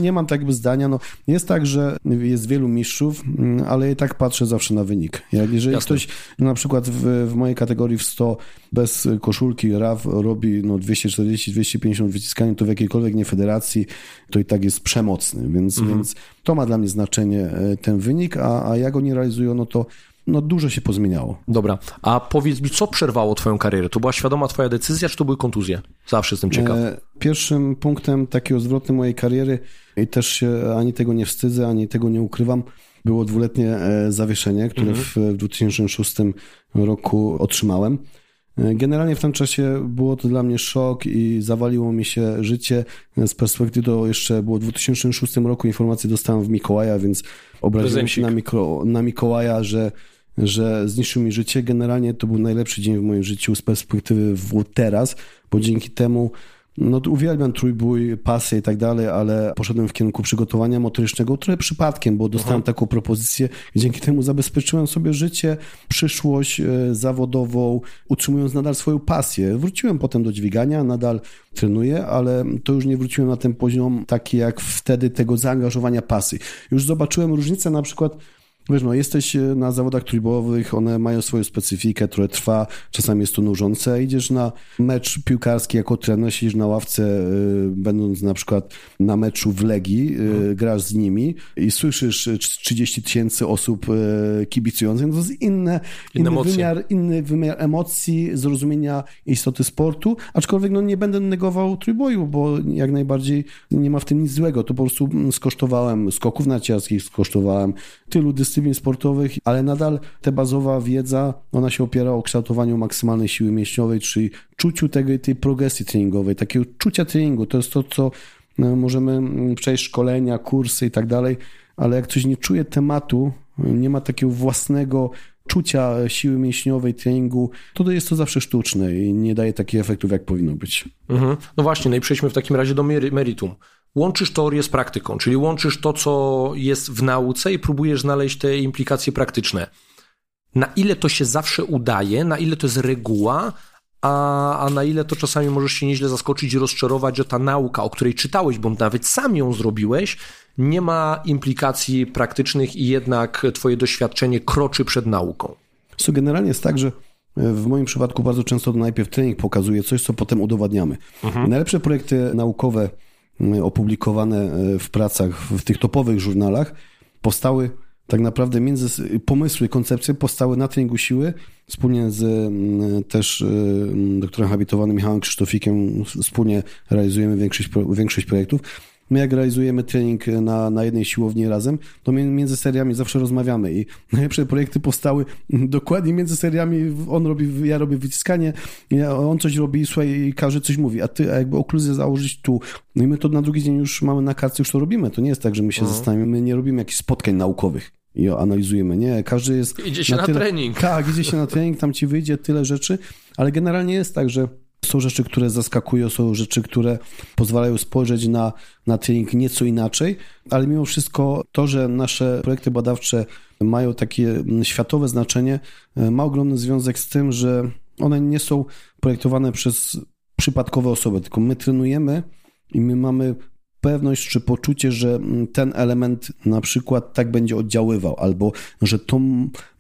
nie 0.02 0.12
mam 0.12 0.26
takiego 0.26 0.52
zdania. 0.52 0.88
No, 0.88 1.00
jest 1.26 1.49
tak, 1.49 1.66
że 1.66 1.97
jest 2.04 2.49
wielu 2.49 2.69
mistrzów, 2.69 3.23
mm, 3.38 3.64
ale 3.69 3.92
i 3.92 3.97
tak 3.97 4.14
patrzę 4.14 4.47
zawsze 4.47 4.75
na 4.75 4.85
wynik. 4.85 5.23
Jak 5.33 5.52
jeżeli 5.52 5.75
Jasne. 5.75 5.85
ktoś 5.85 6.09
na 6.38 6.54
przykład 6.54 6.88
w, 6.88 7.28
w 7.31 7.35
mojej 7.35 7.54
kategorii 7.54 7.99
w 7.99 8.02
100 8.02 8.37
bez 8.73 9.09
koszulki 9.21 9.73
RAW 9.73 10.07
robi 10.07 10.62
no, 10.64 10.78
240-250 10.78 12.09
wyciskania, 12.09 12.54
to 12.54 12.64
w 12.64 12.69
jakiejkolwiek 12.69 13.14
nie 13.14 13.25
federacji 13.25 13.87
to 14.31 14.38
i 14.38 14.45
tak 14.45 14.64
jest 14.64 14.81
przemocny, 14.81 15.49
więc, 15.49 15.78
mhm. 15.78 15.97
więc 15.97 16.14
to 16.42 16.54
ma 16.54 16.66
dla 16.66 16.78
mnie 16.78 16.88
znaczenie 16.88 17.40
e, 17.40 17.76
ten 17.76 17.99
wynik, 17.99 18.37
a, 18.37 18.70
a 18.70 18.76
ja 18.76 18.90
go 18.90 19.00
nie 19.00 19.14
realizuję, 19.14 19.54
no 19.54 19.66
to 19.66 19.87
no 20.26 20.40
dużo 20.40 20.70
się 20.70 20.80
pozmieniało. 20.80 21.38
Dobra, 21.49 21.78
a 22.02 22.20
powiedz 22.20 22.61
mi, 22.61 22.70
co 22.70 22.87
przerwało 22.87 23.34
twoją 23.34 23.58
karierę? 23.58 23.88
To 23.88 24.00
była 24.00 24.12
świadoma 24.12 24.49
twoja 24.49 24.68
decyzja, 24.68 25.08
czy 25.08 25.16
to 25.16 25.25
były 25.25 25.37
kontuzje? 25.37 25.80
Zawsze 26.06 26.34
jestem 26.34 26.50
ciekaw. 26.50 26.78
E, 26.78 27.00
pierwszym 27.18 27.76
punktem 27.76 28.26
takiego 28.26 28.61
zwrotu 28.61 28.94
mojej 28.94 29.14
kariery 29.14 29.58
i 29.96 30.06
też 30.06 30.26
się 30.26 30.75
ani 30.76 30.92
tego 30.92 31.12
nie 31.12 31.26
wstydzę, 31.26 31.68
ani 31.68 31.88
tego 31.88 32.08
nie 32.08 32.22
ukrywam, 32.22 32.62
było 33.04 33.25
dwuletnie 33.25 33.76
e, 33.76 34.12
zawieszenie, 34.12 34.68
które 34.68 34.88
mhm. 34.88 35.34
w 35.34 35.37
2006 35.37 36.16
roku 36.75 37.37
otrzymałem. 37.38 37.99
Generalnie 38.59 39.16
w 39.16 39.21
tym 39.21 39.32
czasie 39.32 39.88
było 39.88 40.16
to 40.16 40.28
dla 40.28 40.42
mnie 40.42 40.59
szok 40.59 41.06
i 41.06 41.42
zawaliło 41.42 41.92
mi 41.92 42.04
się 42.04 42.44
życie. 42.44 42.85
Z 43.26 43.35
perspektywy 43.35 43.87
to 43.87 44.06
jeszcze 44.06 44.42
było 44.42 44.59
w 44.59 44.61
2006 44.61 45.37
roku 45.37 45.66
informację 45.66 46.11
dostałem 46.11 46.42
w 46.42 46.49
Mikołaja, 46.49 46.99
więc 46.99 47.23
obraziłem 47.61 48.09
się 48.09 48.23
na, 48.23 48.30
mikro, 48.30 48.82
na 48.85 49.02
Mikołaja, 49.02 49.62
że, 49.62 49.92
że 50.38 50.88
zniszczył 50.88 51.23
mi 51.23 51.32
życie. 51.32 51.62
Generalnie 51.62 52.14
to 52.14 52.26
był 52.26 52.38
najlepszy 52.38 52.82
dzień 52.82 52.99
w 52.99 53.02
moim 53.02 53.23
życiu 53.23 53.54
z 53.54 53.62
perspektywy 53.62 54.37
w 54.37 54.64
teraz, 54.75 55.16
bo 55.50 55.61
dzięki 55.61 55.90
temu 55.90 56.30
no 56.79 57.00
uwielbiam 57.11 57.52
trójbój, 57.52 58.17
pasy 58.17 58.59
i 58.59 58.62
tak 58.62 58.76
dalej, 58.76 59.09
ale 59.09 59.52
poszedłem 59.57 59.88
w 59.88 59.93
kierunku 59.93 60.23
przygotowania 60.23 60.81
motorycznego 60.81 61.37
trochę 61.37 61.57
przypadkiem, 61.57 62.17
bo 62.17 62.29
dostałem 62.29 62.59
Aha. 62.59 62.67
taką 62.67 62.87
propozycję 62.87 63.49
i 63.75 63.81
dzięki 63.81 64.00
temu 64.00 64.23
zabezpieczyłem 64.23 64.87
sobie 64.87 65.12
życie, 65.12 65.57
przyszłość 65.88 66.61
e, 66.61 66.95
zawodową, 66.95 67.81
utrzymując 68.09 68.55
nadal 68.55 68.75
swoją 68.75 68.99
pasję. 68.99 69.59
Wróciłem 69.59 69.99
potem 69.99 70.23
do 70.23 70.33
dźwigania, 70.33 70.85
nadal 70.85 71.21
trenuję, 71.55 72.07
ale 72.07 72.45
to 72.64 72.73
już 72.73 72.87
nie 72.87 72.97
wróciłem 72.97 73.31
na 73.31 73.37
ten 73.37 73.55
poziom 73.55 74.05
taki 74.07 74.37
jak 74.37 74.61
wtedy 74.61 75.11
tego 75.11 75.37
zaangażowania 75.37 76.02
pasy. 76.02 76.38
Już 76.71 76.85
zobaczyłem 76.85 77.31
różnicę 77.31 77.71
na 77.71 77.83
przykład 77.83 78.17
Wiesz, 78.71 78.83
no, 78.83 78.95
jesteś 78.95 79.37
e, 79.37 79.40
na 79.40 79.73
zawodach 79.73 80.04
trójbołowych, 80.04 80.75
one 80.75 80.99
mają 80.99 81.23
swoją 81.23 81.45
specyfikę, 81.45 82.09
która 82.09 82.28
trwa, 82.28 82.66
czasami 82.90 83.21
jest 83.21 83.35
to 83.35 83.42
nużące. 83.42 84.02
Idziesz 84.02 84.31
na 84.31 84.52
mecz 84.78 85.25
piłkarski 85.25 85.76
jako 85.76 85.97
trener, 85.97 86.35
siedzisz 86.35 86.54
na 86.54 86.66
ławce, 86.66 87.02
y, 87.02 87.69
będąc 87.76 88.23
na 88.23 88.35
przykład 88.35 88.75
na 89.00 89.16
meczu 89.16 89.52
w 89.52 89.62
Legii, 89.62 90.16
y, 90.50 90.54
grasz 90.54 90.83
z 90.83 90.95
nimi 90.95 91.35
i 91.57 91.71
słyszysz 91.71 92.28
30 92.38 93.02
tysięcy 93.02 93.47
osób 93.47 93.87
kibicujących, 94.49 95.07
no 95.07 95.12
to 95.12 95.19
jest 95.19 95.42
inne, 95.42 95.81
inny, 96.14 96.31
wymiar, 96.42 96.85
inny 96.90 97.23
wymiar 97.23 97.57
emocji, 97.59 98.31
zrozumienia 98.35 99.04
istoty 99.26 99.64
sportu, 99.64 100.16
aczkolwiek 100.35 100.73
no, 100.73 100.81
nie 100.81 100.97
będę 100.97 101.21
negował 101.21 101.76
trójboju, 101.76 102.26
bo 102.26 102.59
jak 102.59 102.92
najbardziej 102.92 103.45
nie 103.71 103.90
ma 103.90 103.99
w 103.99 104.04
tym 104.04 104.23
nic 104.23 104.33
złego. 104.33 104.62
To 104.62 104.75
po 104.75 104.83
prostu 104.83 105.04
mm, 105.04 105.33
skosztowałem 105.33 106.12
skoków 106.12 106.47
narciarskich, 106.47 107.02
skosztowałem 107.02 107.75
tylu 108.09 108.33
dyscyplin, 108.33 108.51
dyscyplin 108.52 108.75
sportowych, 108.75 109.32
ale 109.44 109.62
nadal 109.62 110.00
ta 110.21 110.32
bazowa 110.32 110.80
wiedza, 110.80 111.35
ona 111.52 111.71
się 111.71 111.85
opiera 111.85 112.11
o 112.11 112.23
kształtowaniu 112.23 112.78
maksymalnej 112.78 113.28
siły 113.28 113.52
mięśniowej, 113.52 114.00
czyli 114.00 114.30
czuciu 114.56 114.88
tego, 114.88 115.18
tej 115.18 115.37
progresji 115.37 115.87
treningowej, 115.87 116.37
takiego 116.37 116.64
czucia 116.78 117.04
treningu. 117.04 117.47
To 117.47 117.56
jest 117.56 117.73
to, 117.73 117.82
co 117.82 118.11
no, 118.59 118.76
możemy 118.76 119.12
mm, 119.12 119.54
przejść 119.54 119.85
szkolenia, 119.85 120.38
kursy 120.38 120.87
i 120.87 120.90
tak 120.90 121.06
dalej, 121.06 121.37
ale 121.76 121.97
jak 121.97 122.04
ktoś 122.04 122.25
nie 122.25 122.37
czuje 122.37 122.64
tematu, 122.64 123.32
nie 123.59 123.90
ma 123.90 124.00
takiego 124.00 124.32
własnego 124.32 125.11
czucia 125.49 126.09
siły 126.09 126.38
mięśniowej, 126.38 126.94
treningu, 126.94 127.50
to 127.75 127.90
jest 127.90 128.09
to 128.09 128.16
zawsze 128.16 128.40
sztuczne 128.40 128.97
i 128.97 129.12
nie 129.12 129.35
daje 129.35 129.52
takich 129.52 129.80
efektów, 129.80 130.11
jak 130.11 130.25
powinno 130.25 130.52
być. 130.52 130.88
Mhm. 131.09 131.37
No 131.56 131.62
właśnie, 131.62 131.90
no 131.90 131.97
i 131.97 132.00
przejdźmy 132.00 132.30
w 132.30 132.32
takim 132.32 132.56
razie 132.56 132.75
do 132.75 132.82
meritum 133.12 133.54
łączysz 133.94 134.32
teorię 134.32 134.62
z 134.62 134.68
praktyką, 134.68 135.18
czyli 135.18 135.37
łączysz 135.37 135.80
to, 135.80 135.92
co 135.92 136.52
jest 136.54 136.90
w 136.90 137.02
nauce 137.02 137.52
i 137.52 137.58
próbujesz 137.58 138.00
znaleźć 138.00 138.38
te 138.38 138.58
implikacje 138.58 139.12
praktyczne. 139.12 139.66
Na 140.54 140.66
ile 140.76 140.96
to 140.96 141.08
się 141.08 141.25
zawsze 141.25 141.64
udaje, 141.64 142.25
na 142.25 142.38
ile 142.38 142.56
to 142.56 142.66
jest 142.66 142.76
reguła, 142.76 143.52
a, 144.02 144.58
a 144.58 144.70
na 144.70 144.84
ile 144.84 145.04
to 145.04 145.16
czasami 145.16 145.49
możesz 145.49 145.72
się 145.72 145.87
nieźle 145.87 146.08
zaskoczyć 146.08 146.54
i 146.54 146.58
rozczarować, 146.58 147.16
że 147.16 147.25
ta 147.25 147.38
nauka, 147.38 147.82
o 147.82 147.90
której 147.90 148.14
czytałeś, 148.14 148.58
bo 148.58 148.70
nawet 148.70 149.06
sam 149.06 149.37
ją 149.37 149.52
zrobiłeś, 149.52 150.18
nie 150.58 150.80
ma 150.80 151.22
implikacji 151.25 152.06
praktycznych 152.06 152.76
i 152.76 152.87
jednak 152.87 153.46
twoje 153.54 153.76
doświadczenie 153.76 154.40
kroczy 154.40 154.84
przed 154.84 155.06
nauką. 155.06 155.54
So, 155.96 156.12
generalnie 156.12 156.49
jest 156.49 156.62
tak, 156.62 156.78
że 156.78 156.92
w 157.37 157.66
moim 157.66 157.84
przypadku 157.84 158.22
bardzo 158.22 158.44
często 158.44 158.72
to 158.72 158.78
najpierw 158.78 159.08
trening 159.08 159.38
pokazuje 159.38 159.82
coś, 159.82 160.02
co 160.02 160.12
potem 160.12 160.40
udowadniamy. 160.40 160.96
Mhm. 161.25 161.50
Najlepsze 161.50 161.80
projekty 161.80 162.30
naukowe 162.34 162.90
opublikowane 163.62 164.53
e, 164.53 164.79
w 164.79 164.91
pracach 164.91 165.43
w 165.43 165.65
tych 165.65 165.79
topowych 165.79 166.21
żurnalach, 166.21 166.75
powstały 167.21 167.71
tak 168.07 168.21
naprawdę 168.21 168.61
między 168.61 169.19
pomysły, 169.19 169.69
koncepcje 169.69 170.15
powstały 170.15 170.57
na 170.57 170.69
treningu 170.69 170.97
siły. 170.97 171.35
Wspólnie 171.67 172.11
z 172.11 172.23
też 173.09 173.43
e, 173.43 174.21
doktorem 174.21 174.51
habilitowanym 174.51 174.97
Michałem 174.97 175.21
Krzysztofikiem 175.21 176.05
wspólnie 176.05 176.62
realizujemy 176.91 177.37
większość, 177.37 177.69
większość 177.93 178.27
projektów. 178.27 178.61
My 179.12 179.19
jak 179.19 179.33
realizujemy 179.33 179.83
trening 179.83 180.26
na, 180.26 180.71
na 180.71 180.85
jednej 180.85 181.04
siłowni 181.04 181.49
razem, 181.49 181.78
to 182.02 182.12
między 182.12 182.57
seriami 182.57 182.95
zawsze 182.95 183.19
rozmawiamy 183.19 183.73
i 183.73 183.87
najlepsze 184.12 184.47
projekty 184.47 184.81
powstały 184.81 185.25
dokładnie 185.50 186.12
między 186.12 186.37
seriami. 186.37 186.97
On 187.09 187.26
robi, 187.26 187.69
ja 187.69 187.78
robię 187.78 187.97
wyciskanie, 187.97 188.52
on 189.19 189.38
coś 189.38 189.57
robi, 189.57 189.87
słuchaj, 189.87 190.09
i 190.09 190.35
każdy 190.35 190.61
coś 190.61 190.76
mówi, 190.76 191.02
a 191.02 191.09
ty 191.09 191.33
a 191.33 191.38
jakby 191.38 191.57
okluzję 191.57 191.95
założyć 191.95 192.40
tu. 192.40 192.61
No 192.97 193.04
i 193.04 193.07
my 193.07 193.19
to 193.19 193.28
na 193.28 193.42
drugi 193.42 193.62
dzień 193.62 193.76
już 193.76 194.02
mamy 194.02 194.23
na 194.23 194.35
kartce, 194.35 194.61
już 194.61 194.71
to 194.71 194.78
robimy. 194.78 195.11
To 195.11 195.21
nie 195.21 195.28
jest 195.28 195.42
tak, 195.42 195.54
że 195.54 195.62
my 195.62 195.73
się 195.73 195.81
mhm. 195.81 195.97
zastanawiamy, 195.97 196.31
my 196.31 196.42
nie 196.42 196.57
robimy 196.57 196.78
jakichś 196.78 196.99
spotkań 196.99 197.35
naukowych 197.35 197.92
i 198.14 198.28
analizujemy. 198.28 198.97
Nie, 198.97 199.23
każdy 199.23 199.57
jest. 199.57 199.87
Idzie 199.87 200.04
się 200.04 200.14
na, 200.14 200.21
na 200.21 200.26
tyle... 200.26 200.40
trening. 200.40 200.81
Tak, 200.81 201.09
idzie 201.09 201.25
się 201.25 201.37
na 201.37 201.47
trening, 201.47 201.78
tam 201.78 201.92
ci 201.92 202.07
wyjdzie 202.07 202.38
tyle 202.38 202.64
rzeczy, 202.64 202.99
ale 203.37 203.52
generalnie 203.52 203.95
jest 203.95 204.14
tak, 204.14 204.31
że 204.31 204.49
są 204.92 205.00
rzeczy, 205.00 205.25
które 205.25 205.50
zaskakują, 205.50 206.11
są 206.11 206.34
rzeczy, 206.34 206.62
które 206.62 206.99
pozwalają 207.37 207.78
spojrzeć 207.78 208.28
na, 208.28 208.52
na 208.87 208.99
trening 208.99 209.34
nieco 209.34 209.64
inaczej, 209.64 210.16
ale 210.50 210.66
mimo 210.66 210.84
wszystko 210.84 211.44
to, 211.52 211.66
że 211.66 211.88
nasze 211.88 212.40
projekty 212.42 212.70
badawcze 212.70 213.26
mają 213.61 213.94
takie 213.94 214.44
światowe 214.62 215.08
znaczenie, 215.08 215.61
e, 215.96 216.11
ma 216.11 216.25
ogromny 216.25 216.58
związek 216.58 216.99
z 216.99 217.08
tym, 217.08 217.32
że 217.32 217.70
one 218.00 218.20
nie 218.20 218.38
są 218.38 218.64
projektowane 219.00 219.52
przez 219.52 220.00
przypadkowe 220.37 220.90
osoby, 220.90 221.20
tylko 221.20 221.40
my 221.40 221.56
trenujemy 221.56 222.22
i 222.75 222.80
my 222.80 222.96
mamy 222.96 223.34
pewność 223.83 224.29
czy 224.29 224.41
poczucie, 224.41 224.93
że 224.93 225.15
mm, 225.15 225.47
ten 225.47 225.73
element 225.77 226.33
na 226.47 226.61
przykład 226.61 227.15
tak 227.15 227.31
będzie 227.31 227.57
oddziaływał, 227.57 228.17
albo 228.19 228.53
że 228.83 228.99
to 228.99 229.21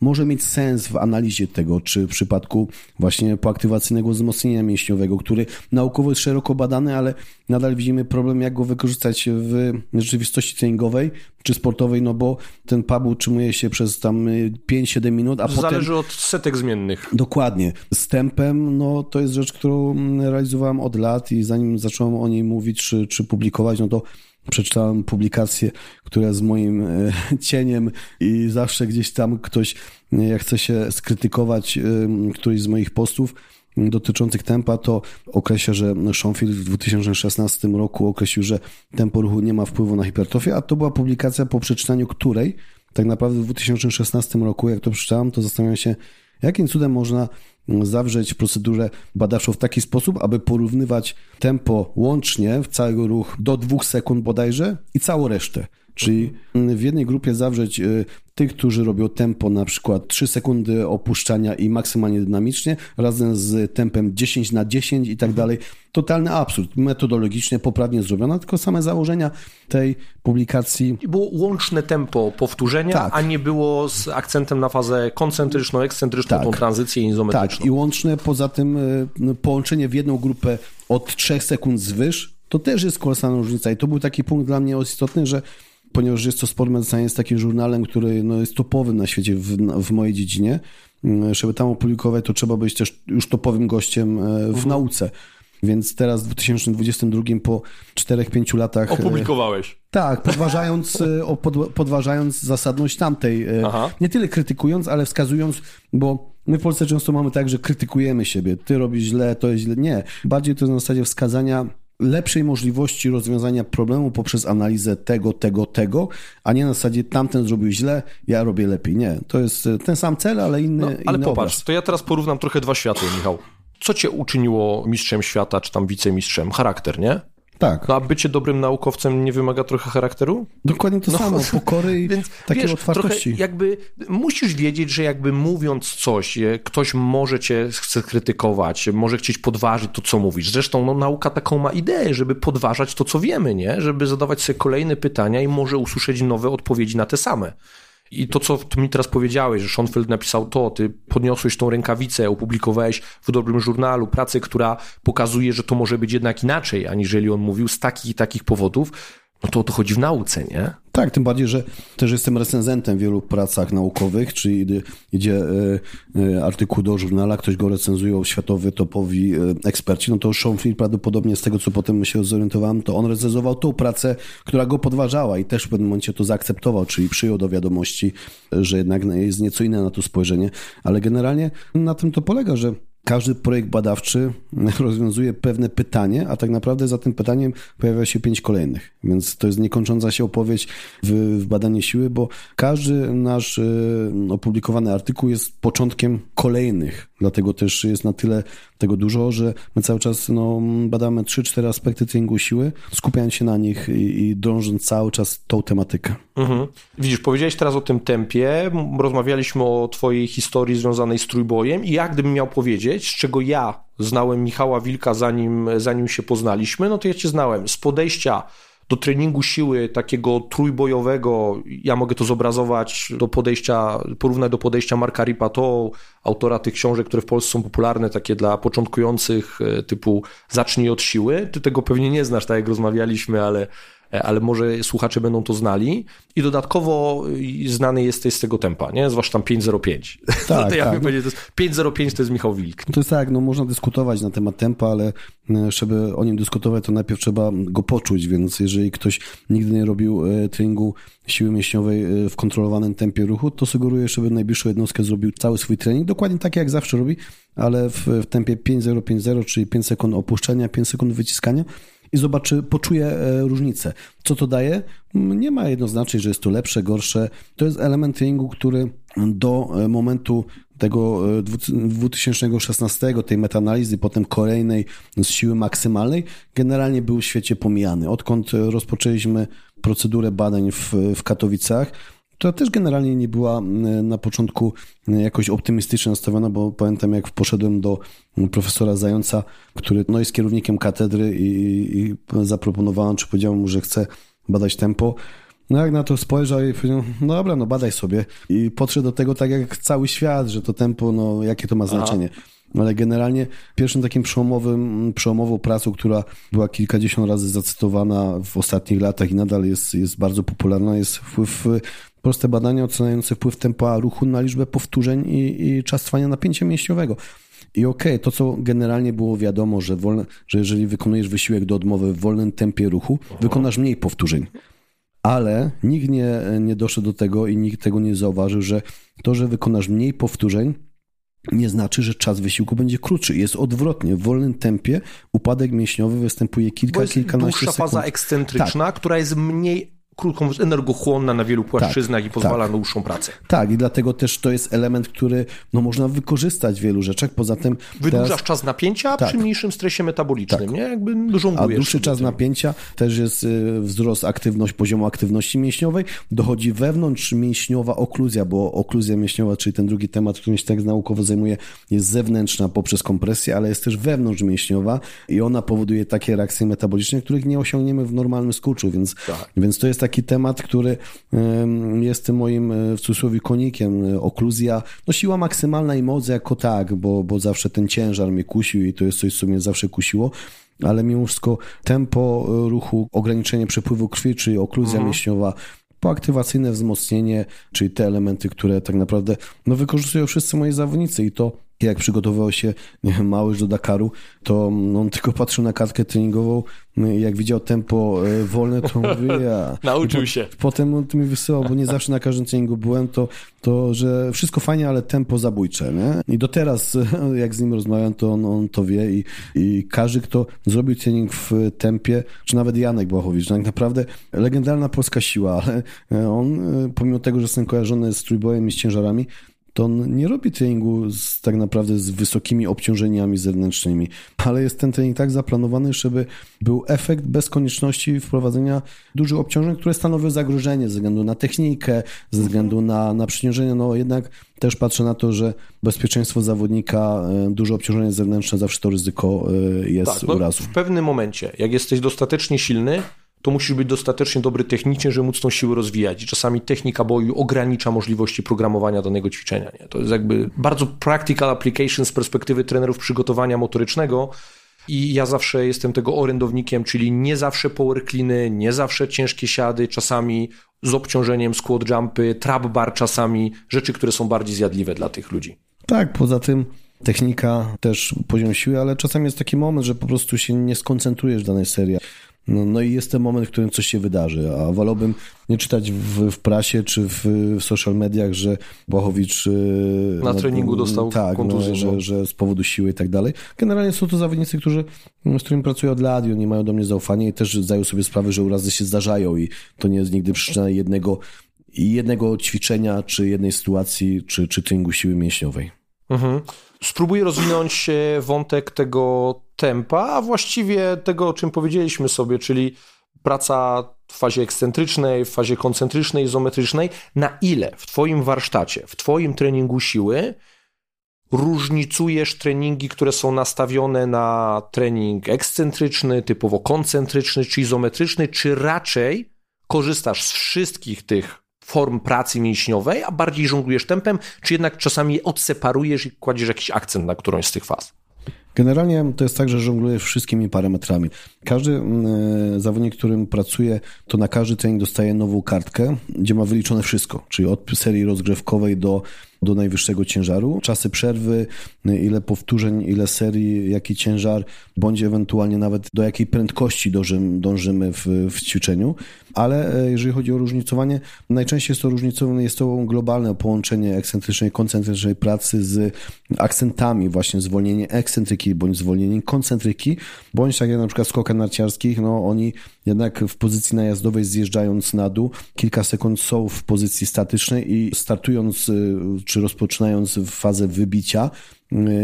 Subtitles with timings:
[0.00, 2.68] może mieć sens w analizie tego, czy w przypadku
[2.98, 7.14] właśnie poaktywacyjnego wzmocnienia mięśniowego, który naukowo jest szeroko badany, ale
[7.52, 11.10] nadal widzimy problem, jak go wykorzystać w rzeczywistości treningowej
[11.42, 14.26] czy sportowej, no bo ten pub utrzymuje się przez tam
[14.70, 15.70] 5-7 minut, a Zależy potem...
[15.70, 17.08] Zależy od setek zmiennych.
[17.12, 17.72] Dokładnie.
[17.94, 22.44] Z tempem, no to jest rzecz, którą realizowałem od lat i zanim zacząłem o niej
[22.44, 24.02] mówić czy, czy publikować, no to
[24.50, 25.70] przeczytałem publikację,
[26.04, 27.12] która z moim e,
[27.48, 27.90] cieniem
[28.20, 29.74] i zawsze gdzieś tam ktoś,
[30.12, 31.82] e, jak chce się skrytykować e,
[32.34, 33.34] któryś z moich postów,
[33.76, 38.58] dotyczących tempa, to określa, że Schoenfield w 2016 roku określił, że
[38.96, 42.56] tempo ruchu nie ma wpływu na hipertrofię, a to była publikacja po przeczytaniu której
[42.92, 45.96] tak naprawdę w 2016 roku, jak to przeczytałem, to zastanawiam się,
[46.42, 47.28] jakim cudem można
[47.82, 53.84] zawrzeć procedurę badawczą w taki sposób, aby porównywać tempo łącznie w całego ruch do dwóch
[53.84, 55.66] sekund bodajże i całą resztę.
[55.94, 61.54] Czyli w jednej grupie zawrzeć y, tych, którzy robią tempo na przykład 3 sekundy opuszczania
[61.54, 65.58] i maksymalnie dynamicznie, razem z tempem 10 na 10 i tak dalej.
[65.92, 66.76] Totalny absurd.
[66.76, 69.30] Metodologicznie poprawnie zrobione, tylko same założenia
[69.68, 70.98] tej publikacji.
[71.00, 73.12] I było łączne tempo powtórzenia, tak.
[73.14, 76.44] a nie było z akcentem na fazę koncentryczną, ekscentryczną, tak.
[76.44, 77.58] tą tranzycję izometryczną.
[77.58, 80.58] Tak, i łączne poza tym y, no, połączenie w jedną grupę
[80.88, 83.70] od 3 sekund zwyż, to też jest kolosalna różnica.
[83.70, 85.42] I to był taki punkt dla mnie istotny, że
[85.92, 89.56] ponieważ jest to Sport Medicine, jest takim żurnalem, który no, jest topowym na świecie w,
[89.82, 90.60] w mojej dziedzinie.
[91.04, 94.68] Mm, żeby tam opublikować, to trzeba być też już topowym gościem e, w mhm.
[94.68, 95.10] nauce.
[95.62, 97.62] Więc teraz w 2022 po
[97.94, 98.90] 4-5 latach.
[98.90, 99.78] E, Opublikowałeś.
[99.90, 101.36] Tak, podważając, e,
[101.74, 103.46] podważając zasadność tamtej.
[103.66, 103.90] Aha.
[104.00, 108.56] Nie tyle krytykując, ale wskazując, bo My w Polsce często mamy tak, że krytykujemy siebie.
[108.56, 109.76] Ty robisz źle, to jest źle.
[109.76, 110.02] Nie.
[110.24, 111.66] Bardziej to jest na zasadzie wskazania
[112.02, 116.08] lepszej możliwości rozwiązania problemu poprzez analizę tego, tego, tego,
[116.44, 118.96] a nie na zasadzie tamten zrobił źle, ja robię lepiej.
[118.96, 121.64] Nie, to jest e, ten sam cel, ale inny, no, ale inny popatrz, obraz.
[121.64, 123.38] to ja teraz porównam trochę dwa światy, Michał.
[123.80, 126.50] Co cię uczyniło mistrzem świata, czy tam wicemistrzem?
[126.50, 127.20] Charakter, nie?
[127.62, 127.88] Tak.
[127.88, 130.46] No a bycie dobrym naukowcem nie wymaga trochę charakteru?
[130.64, 133.30] Dokładnie to No, samo, pokory i Więc takiej wiesz, otwartości.
[133.30, 133.76] Trochę jakby
[134.08, 140.02] musisz wiedzieć, że jakby mówiąc coś, ktoś może cię chce krytykować, może chcieć podważyć to,
[140.02, 140.50] co mówisz.
[140.50, 143.80] Zresztą no, nauka taką ma ideę, żeby podważać to, co wiemy, nie?
[143.80, 147.52] Żeby zadawać sobie kolejne pytania i może usłyszeć nowe odpowiedzi na te same.
[148.12, 152.30] I to, co ty mi teraz powiedziałeś, że Schoenfeld napisał to, ty podniosłeś tą rękawicę,
[152.30, 157.40] opublikowałeś w dobrym żurnalu pracę, która pokazuje, że to może być jednak inaczej, aniżeli on
[157.40, 158.92] mówił z takich i takich powodów,
[159.42, 160.82] no to o to chodzi w nauce, nie?
[160.92, 161.62] Tak, tym bardziej, że
[161.96, 164.66] też jestem recenzentem w wielu pracach naukowych, czyli
[165.12, 170.32] idzie, e, e, artykuł do żurnala, ktoś go recenzuje, światowy, topowi e, eksperci, no to
[170.32, 174.78] Schoenfeld prawdopodobnie z tego, co potem się zorientowałem, to on recenzował tą pracę, która go
[174.78, 178.12] podważała i też w pewnym momencie to zaakceptował, czyli przyjął do wiadomości,
[178.52, 180.50] że jednak jest nieco inne na to spojrzenie,
[180.84, 184.32] ale generalnie na tym to polega, że każdy projekt badawczy
[184.78, 188.90] rozwiązuje pewne pytanie, a tak naprawdę za tym pytaniem pojawia się pięć kolejnych.
[189.04, 190.68] Więc to jest niekończąca się opowieść
[191.02, 197.08] w, w badanie siły, bo każdy nasz y, opublikowany artykuł jest początkiem kolejnych.
[197.20, 198.42] Dlatego też jest na tyle
[198.78, 203.44] tego dużo, że my cały czas no, badamy trzy, cztery aspekty treningu siły, skupiając się
[203.44, 206.14] na nich i, i drążąc cały czas tą tematykę.
[206.36, 206.66] Mhm.
[206.98, 212.12] Widzisz, powiedziałeś teraz o tym tempie, rozmawialiśmy o twojej historii związanej z trójbojem i jak
[212.12, 217.08] gdybym miał powiedzieć, z czego ja znałem Michała Wilka zanim, zanim się poznaliśmy, no to
[217.08, 218.42] ja cię znałem z podejścia
[218.88, 225.24] do treningu siły takiego trójbojowego, ja mogę to zobrazować do podejścia, porównać do podejścia Marka
[225.24, 225.90] Ripato,
[226.24, 231.48] autora tych książek, które w Polsce są popularne, takie dla początkujących, typu zacznij od siły.
[231.52, 233.66] Ty tego pewnie nie znasz, tak jak rozmawialiśmy, ale
[234.12, 236.04] ale może słuchacze będą to znali.
[236.36, 237.24] I dodatkowo
[237.66, 239.10] znany jesteś z tego tempa, nie?
[239.10, 240.18] Zwłaszcza tam 5.05.
[240.48, 241.00] Tak, no to ja tak.
[241.00, 242.84] powiedział, to jest 5.05 to jest Michał Wilk.
[242.84, 245.12] To jest tak, no można dyskutować na temat tempa, ale
[245.68, 249.20] żeby o nim dyskutować, to najpierw trzeba go poczuć, więc jeżeli ktoś
[249.50, 250.94] nigdy nie robił treningu
[251.26, 256.06] siły mięśniowej w kontrolowanym tempie ruchu, to sugeruję, żeby najbliższą jednostkę zrobił cały swój trening,
[256.06, 257.16] dokładnie tak jak zawsze robi,
[257.56, 261.64] ale w, w tempie 5.050, czyli 5 sekund opuszczenia, 5 sekund wyciskania
[262.12, 263.92] i zobaczy, poczuje różnicę.
[264.24, 264.82] Co to daje?
[265.14, 267.28] Nie ma jednoznacznie, że jest to lepsze, gorsze.
[267.56, 270.44] To jest element treningu, który do momentu
[270.78, 274.84] tego 2016, tej metaanalizy, potem kolejnej
[275.16, 278.10] z siły maksymalnej, generalnie był w świecie pomijany.
[278.10, 279.46] Odkąd rozpoczęliśmy
[279.82, 281.92] procedurę badań w, w Katowicach,
[282.42, 283.60] która też generalnie nie była
[284.02, 284.74] na początku
[285.08, 287.98] jakoś optymistycznie nastawiona, bo pamiętam jak poszedłem do
[288.50, 294.06] profesora Zająca, który no, jest kierownikiem katedry i, i zaproponowałem, czy powiedziałem mu, że chcę
[294.48, 295.14] badać tempo.
[295.70, 298.24] No jak na to spojrzał i powiedział, no dobra, no badaj sobie.
[298.48, 301.86] I podszedł do tego tak jak cały świat, że to tempo, no jakie to ma
[301.86, 302.28] znaczenie.
[302.32, 302.42] Aha
[302.80, 309.30] ale generalnie pierwszym takim przełomowym, przełomową pracą, która była kilkadziesiąt razy zacytowana w ostatnich latach
[309.30, 311.66] i nadal jest, jest bardzo popularna, jest wpływ,
[312.22, 317.16] proste badania oceniające wpływ tempa ruchu na liczbę powtórzeń i, i czas trwania napięcia mięśniowego.
[317.74, 321.74] I okej, okay, to co generalnie było wiadomo, że, wolne, że jeżeli wykonujesz wysiłek do
[321.74, 324.46] odmowy w wolnym tempie ruchu, wykonasz mniej powtórzeń.
[325.22, 328.82] Ale nikt nie, nie doszedł do tego i nikt tego nie zauważył, że
[329.22, 330.74] to, że wykonasz mniej powtórzeń,
[331.52, 333.36] nie znaczy, że czas wysiłku będzie krótszy.
[333.36, 334.16] Jest odwrotnie.
[334.16, 335.00] W wolnym tempie
[335.32, 337.90] upadek mięśniowy występuje kilka, Bo jest kilkanaście dłuższa sekund.
[337.90, 338.94] faza ekscentryczna, tak.
[338.94, 342.72] która jest mniej krótką, energochłonna na wielu płaszczyznach tak, i pozwala tak.
[342.72, 343.32] na dłuższą pracę.
[343.48, 347.30] Tak, i dlatego też to jest element, który no, można wykorzystać w wielu rzeczach.
[347.30, 347.76] Poza tym.
[348.00, 348.42] Wydłużasz teraz...
[348.42, 349.28] czas napięcia tak.
[349.28, 350.70] przy mniejszym stresie metabolicznym, tak.
[350.70, 350.80] nie?
[350.80, 351.72] Jakby żonglujesz.
[351.72, 352.26] A dłuższy czas tym.
[352.26, 356.04] napięcia też jest y, wzrost aktywność, poziomu aktywności mięśniowej.
[356.30, 361.22] Dochodzi wewnątrz mięśniowa okluzja, bo okluzja mięśniowa, czyli ten drugi temat, którym się tak naukowo
[361.22, 361.56] zajmuje,
[361.90, 367.22] jest zewnętrzna poprzez kompresję, ale jest też wewnątrz mięśniowa i ona powoduje takie reakcje metaboliczne,
[367.22, 369.50] których nie osiągniemy w normalnym skurczu, więc, tak.
[369.56, 370.96] więc to jest taki temat, który
[372.00, 374.82] jest tym moim e, w cudzysłowie konikiem, okluzja.
[375.06, 378.92] No siła maksymalna i moc jako tak, bo, bo zawsze ten ciężar mnie kusił i
[378.92, 380.30] to jest coś, co mnie zawsze kusiło
[380.82, 385.04] ale mimo wszystko tempo e, ruchu, ograniczenie przepływu krwi, czyli okluzja mhm.
[385.04, 385.54] mięśniowa,
[386.00, 389.36] poaktywacyjne wzmocnienie, czyli te elementy, które tak naprawdę
[389.66, 391.52] no, wykorzystują wszyscy moi zawodnicy i to
[391.86, 392.74] jak przygotowywał się
[393.22, 394.66] Małysz do Dakaru, to
[394.96, 396.62] on tylko patrzył na kartkę treningową,
[397.18, 399.78] jak widział tempo e, wolne, to mówi, ja.
[399.82, 400.46] Nauczył się.
[400.58, 403.28] Potem on mi wysyłał, bo nie zawsze na każdym treningu byłem, to,
[403.60, 406.34] to że wszystko fajnie, ale tempo zabójcze, nie?
[406.34, 406.98] I do teraz,
[407.34, 411.32] jak z nim rozmawiam, to on, on to wie i, i każdy, kto zrobił trening
[411.32, 415.62] w tempie, czy nawet Janek Błachowicz, tak naprawdę legendarna polska siła,
[416.10, 419.26] ale on, e, pomimo tego, że jestem kojarzony z trójbojem i z ciężarami,
[419.72, 424.92] to on nie robi treningu z, tak naprawdę z wysokimi obciążeniami zewnętrznymi, ale jest ten
[424.92, 426.26] trening tak zaplanowany, żeby
[426.60, 428.82] był efekt bez konieczności wprowadzenia
[429.14, 433.74] dużych obciążeń, które stanowią zagrożenie ze względu na technikę, ze względu na, na przyciążenie.
[433.74, 438.90] No jednak też patrzę na to, że bezpieczeństwo zawodnika, e, duże obciążenie zewnętrzne, zawsze to
[438.90, 439.48] ryzyko
[439.84, 440.62] e, jest tak, no, urazu.
[440.62, 443.02] W pewnym momencie, jak jesteś dostatecznie silny,
[443.42, 446.22] to musisz być dostatecznie dobry technicznie, żeby móc tą siłę rozwijać.
[446.22, 449.70] I czasami technika boju ogranicza możliwości programowania danego ćwiczenia.
[449.80, 449.88] Nie?
[449.88, 454.30] To jest jakby bardzo practical application z perspektywy trenerów przygotowania motorycznego.
[454.88, 459.88] I ja zawsze jestem tego orędownikiem, czyli nie zawsze power cleany, nie zawsze ciężkie siady,
[459.88, 460.50] czasami
[460.82, 465.56] z obciążeniem squat jumpy, trap bar czasami, rzeczy, które są bardziej zjadliwe dla tych ludzi.
[465.86, 466.64] Tak, poza tym
[467.04, 471.42] technika też poziom siły, ale czasami jest taki moment, że po prostu się nie skoncentrujesz
[471.42, 471.98] w danej serii.
[472.48, 475.14] No, no i jest ten moment, w którym coś się wydarzy, a wolałbym
[475.48, 477.24] nie czytać w, w prasie czy w,
[477.58, 478.56] w, social mediach, że
[478.88, 479.46] Błachowicz...
[479.46, 481.70] Y, Na no, treningu dostał tak, kontuzję.
[481.70, 483.32] No, że, że z powodu siły i tak dalej.
[483.58, 484.84] Generalnie są to zawodnicy, którzy,
[485.24, 488.04] z którymi pracuję od lat i oni mają do mnie zaufanie i też zdają sobie
[488.04, 491.18] sprawę, że urazy się zdarzają i to nie jest nigdy przyczyna jednego,
[491.74, 495.70] jednego ćwiczenia, czy jednej sytuacji, czy, czy treningu siły mięśniowej.
[496.10, 496.40] Mhm.
[496.82, 502.76] Spróbuję rozwinąć wątek tego tempa, a właściwie tego, o czym powiedzieliśmy sobie, czyli
[503.22, 506.90] praca w fazie ekscentrycznej, w fazie koncentrycznej, izometrycznej.
[507.16, 510.34] Na ile w Twoim warsztacie, w Twoim treningu siły
[511.32, 519.32] różnicujesz treningi, które są nastawione na trening ekscentryczny, typowo koncentryczny czy izometryczny, czy raczej
[519.66, 525.22] korzystasz z wszystkich tych form pracy mięśniowej, a bardziej żonglujesz tempem, czy jednak czasami je
[525.22, 528.01] odseparujesz i kładziesz jakiś akcent na którąś z tych faz?
[528.54, 531.10] Generalnie to jest tak, że żongluję wszystkimi parametrami.
[531.44, 532.06] Każdy mm,
[532.56, 537.24] e, zawodnik, którym pracuję, to na każdy trening dostaje nową kartkę, gdzie ma wyliczone wszystko,
[537.28, 539.02] czyli od serii rozgrzewkowej do
[539.42, 540.58] do najwyższego ciężaru.
[540.62, 541.46] Czasy przerwy,
[541.84, 544.44] ile powtórzeń, ile serii, jaki ciężar,
[544.76, 548.94] bądź ewentualnie nawet do jakiej prędkości dążymy, dążymy w, w ćwiczeniu.
[549.34, 551.00] Ale e, jeżeli chodzi o różnicowanie,
[551.30, 555.94] najczęściej jest to różnicowane, jest to globalne połączenie ekscentrycznej, koncentrycznej pracy z
[556.38, 559.96] akcentami, właśnie zwolnienie ekscentryki bądź zwolnienie koncentryki,
[560.34, 562.52] bądź tak jak na przykład skokach narciarskich, no oni
[562.86, 568.68] jednak w pozycji najazdowej zjeżdżając na dół, kilka sekund są w pozycji statycznej i startując
[568.68, 571.30] y, czy rozpoczynając fazę wybicia,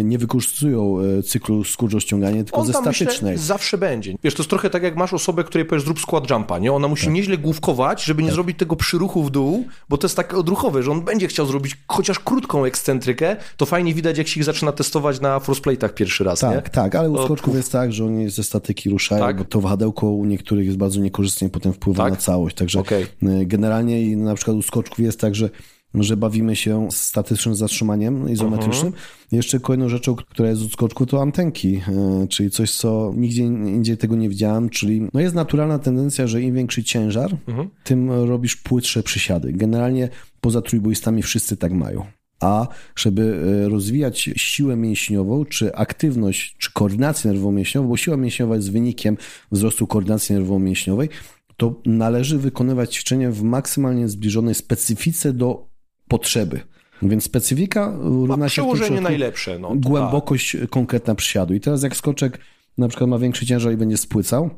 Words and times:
nie 0.05 0.19
wykorzystują 0.19 1.01
y, 1.19 1.23
cyklu 1.23 1.65
skurczo-ściągania, 1.65 2.45
tylko 2.45 2.61
On 2.61 2.67
ze 2.67 2.73
statycznej. 2.73 3.33
Myślę, 3.33 3.47
zawsze 3.47 3.79
będzie. 3.79 4.15
Wiesz, 4.25 4.35
to 4.35 4.43
jest 4.43 4.51
trochę 4.51 4.71
tak 4.71 4.83
jak 4.83 4.97
masz 4.97 5.13
osobę, 5.13 5.45
której 5.45 5.65
powiesz 5.65 5.85
zrób 5.85 6.01
skład 6.01 6.31
jumpa, 6.31 6.59
nie? 6.59 6.73
Ona 6.73 6.89
musi 6.89 7.05
tak. 7.05 7.15
nieźle 7.15 7.39
główkować, 7.39 8.05
żeby 8.05 8.23
nie 8.23 8.29
tak. 8.29 8.35
zrobić 8.35 8.59
tego 8.59 8.77
przyruchu 8.77 9.25
w 9.25 9.31
dół, 9.31 9.67
bo 9.89 9.99
to 9.99 10.07
jest 10.07 10.17
tak 10.17 10.35
odruchowe, 10.35 10.83
że 10.83 10.91
on 10.93 11.01
będzie 11.01 11.29
chciał 11.29 11.47
zrobić 11.47 11.77
chociaż 11.89 12.19
krótką 12.19 12.65
ekscentrykę, 12.65 13.37
to 13.57 13.67
fajnie 13.67 13.95
widać, 13.95 14.19
jak 14.19 14.29
się 14.29 14.41
ich 14.41 14.45
zaczyna 14.45 14.73
testować 14.73 15.21
na 15.21 15.39
frostplate'ach 15.39 15.95
pierwszy 15.95 16.25
raz, 16.25 16.41
Tak, 16.41 16.65
nie? 16.65 16.71
tak, 16.71 16.95
ale 16.95 17.11
u 17.11 17.25
skoczków 17.25 17.55
jest 17.55 17.73
tak, 17.73 17.93
że 17.93 18.05
oni 18.05 18.31
ze 18.31 18.43
statyki 18.43 18.91
ruszają, 18.91 19.25
tak? 19.25 19.37
bo 19.39 19.45
to 19.45 19.61
wahadełko 19.61 20.11
u 20.11 20.25
niektórych 20.25 20.67
jest 20.67 20.79
bardzo 20.79 21.01
niekorzystnie 21.01 21.49
potem 21.49 21.73
wpływa 21.73 22.05
tak? 22.05 22.13
na 22.13 22.17
całość, 22.17 22.57
także 22.57 22.81
okay. 22.81 23.07
generalnie 23.47 24.03
i 24.03 24.17
na 24.17 24.35
przykład 24.35 24.57
u 24.57 24.63
skoczków 24.63 24.99
jest 24.99 25.21
tak, 25.21 25.35
że 25.35 25.51
że 25.95 26.17
bawimy 26.17 26.57
się 26.57 26.89
z 26.91 26.97
statycznym 26.97 27.55
zatrzymaniem 27.55 28.31
izometrycznym. 28.31 28.93
Uh-huh. 28.93 29.33
Jeszcze 29.33 29.61
kolejną 29.61 29.89
rzeczą, 29.89 30.15
która 30.15 30.49
jest 30.49 30.63
w 30.63 30.73
skoczku, 30.73 31.07
to 31.07 31.23
antenki, 31.23 31.81
e, 31.89 32.27
czyli 32.29 32.51
coś, 32.51 32.75
co 32.75 33.13
nigdzie 33.17 33.43
indziej 33.45 33.97
tego 33.97 34.17
nie 34.17 34.29
widziałem, 34.29 34.69
czyli 34.69 35.03
no 35.15 35.21
jest 35.21 35.35
naturalna 35.35 35.79
tendencja, 35.79 36.27
że 36.27 36.43
im 36.43 36.55
większy 36.55 36.85
ciężar, 36.85 37.37
uh-huh. 37.47 37.69
tym 37.85 38.11
robisz 38.11 38.57
płytsze 38.57 39.03
przysiady. 39.03 39.53
Generalnie 39.53 40.09
poza 40.41 40.63
trójbójstami 40.63 41.23
wszyscy 41.23 41.57
tak 41.57 41.73
mają. 41.73 42.05
A 42.41 42.69
żeby 42.97 43.41
e, 43.65 43.69
rozwijać 43.69 44.31
siłę 44.37 44.77
mięśniową, 44.77 45.45
czy 45.45 45.75
aktywność, 45.75 46.57
czy 46.59 46.73
koordynację 46.73 47.31
nerwowo-mięśniową, 47.31 47.89
bo 47.89 47.97
siła 47.97 48.17
mięśniowa 48.17 48.57
jest 48.57 48.73
wynikiem 48.73 49.17
wzrostu 49.53 49.87
koordynacji 49.87 50.35
nerwowo-mięśniowej, 50.35 51.09
to 51.57 51.75
należy 51.87 52.39
wykonywać 52.39 52.95
ćwiczenia 52.95 53.31
w 53.31 53.43
maksymalnie 53.43 54.09
zbliżonej 54.09 54.55
specyfice 54.55 55.33
do 55.33 55.68
potrzeby. 56.09 56.61
Więc 57.03 57.25
specyfika 57.25 57.93
równa 58.01 58.49
się 58.49 58.53
przełożenie 58.53 59.01
najlepsze. 59.01 59.59
No, 59.59 59.73
głębokość 59.77 60.57
tak. 60.61 60.71
konkretna 60.71 61.15
przysiadu. 61.15 61.55
I 61.55 61.61
teraz 61.61 61.83
jak 61.83 61.97
skoczek 61.97 62.39
na 62.79 62.89
przykład 62.89 63.11
ma 63.11 63.19
większy 63.19 63.47
ciężar 63.47 63.73
i 63.73 63.77
będzie 63.77 63.97
spłycał, 63.97 64.51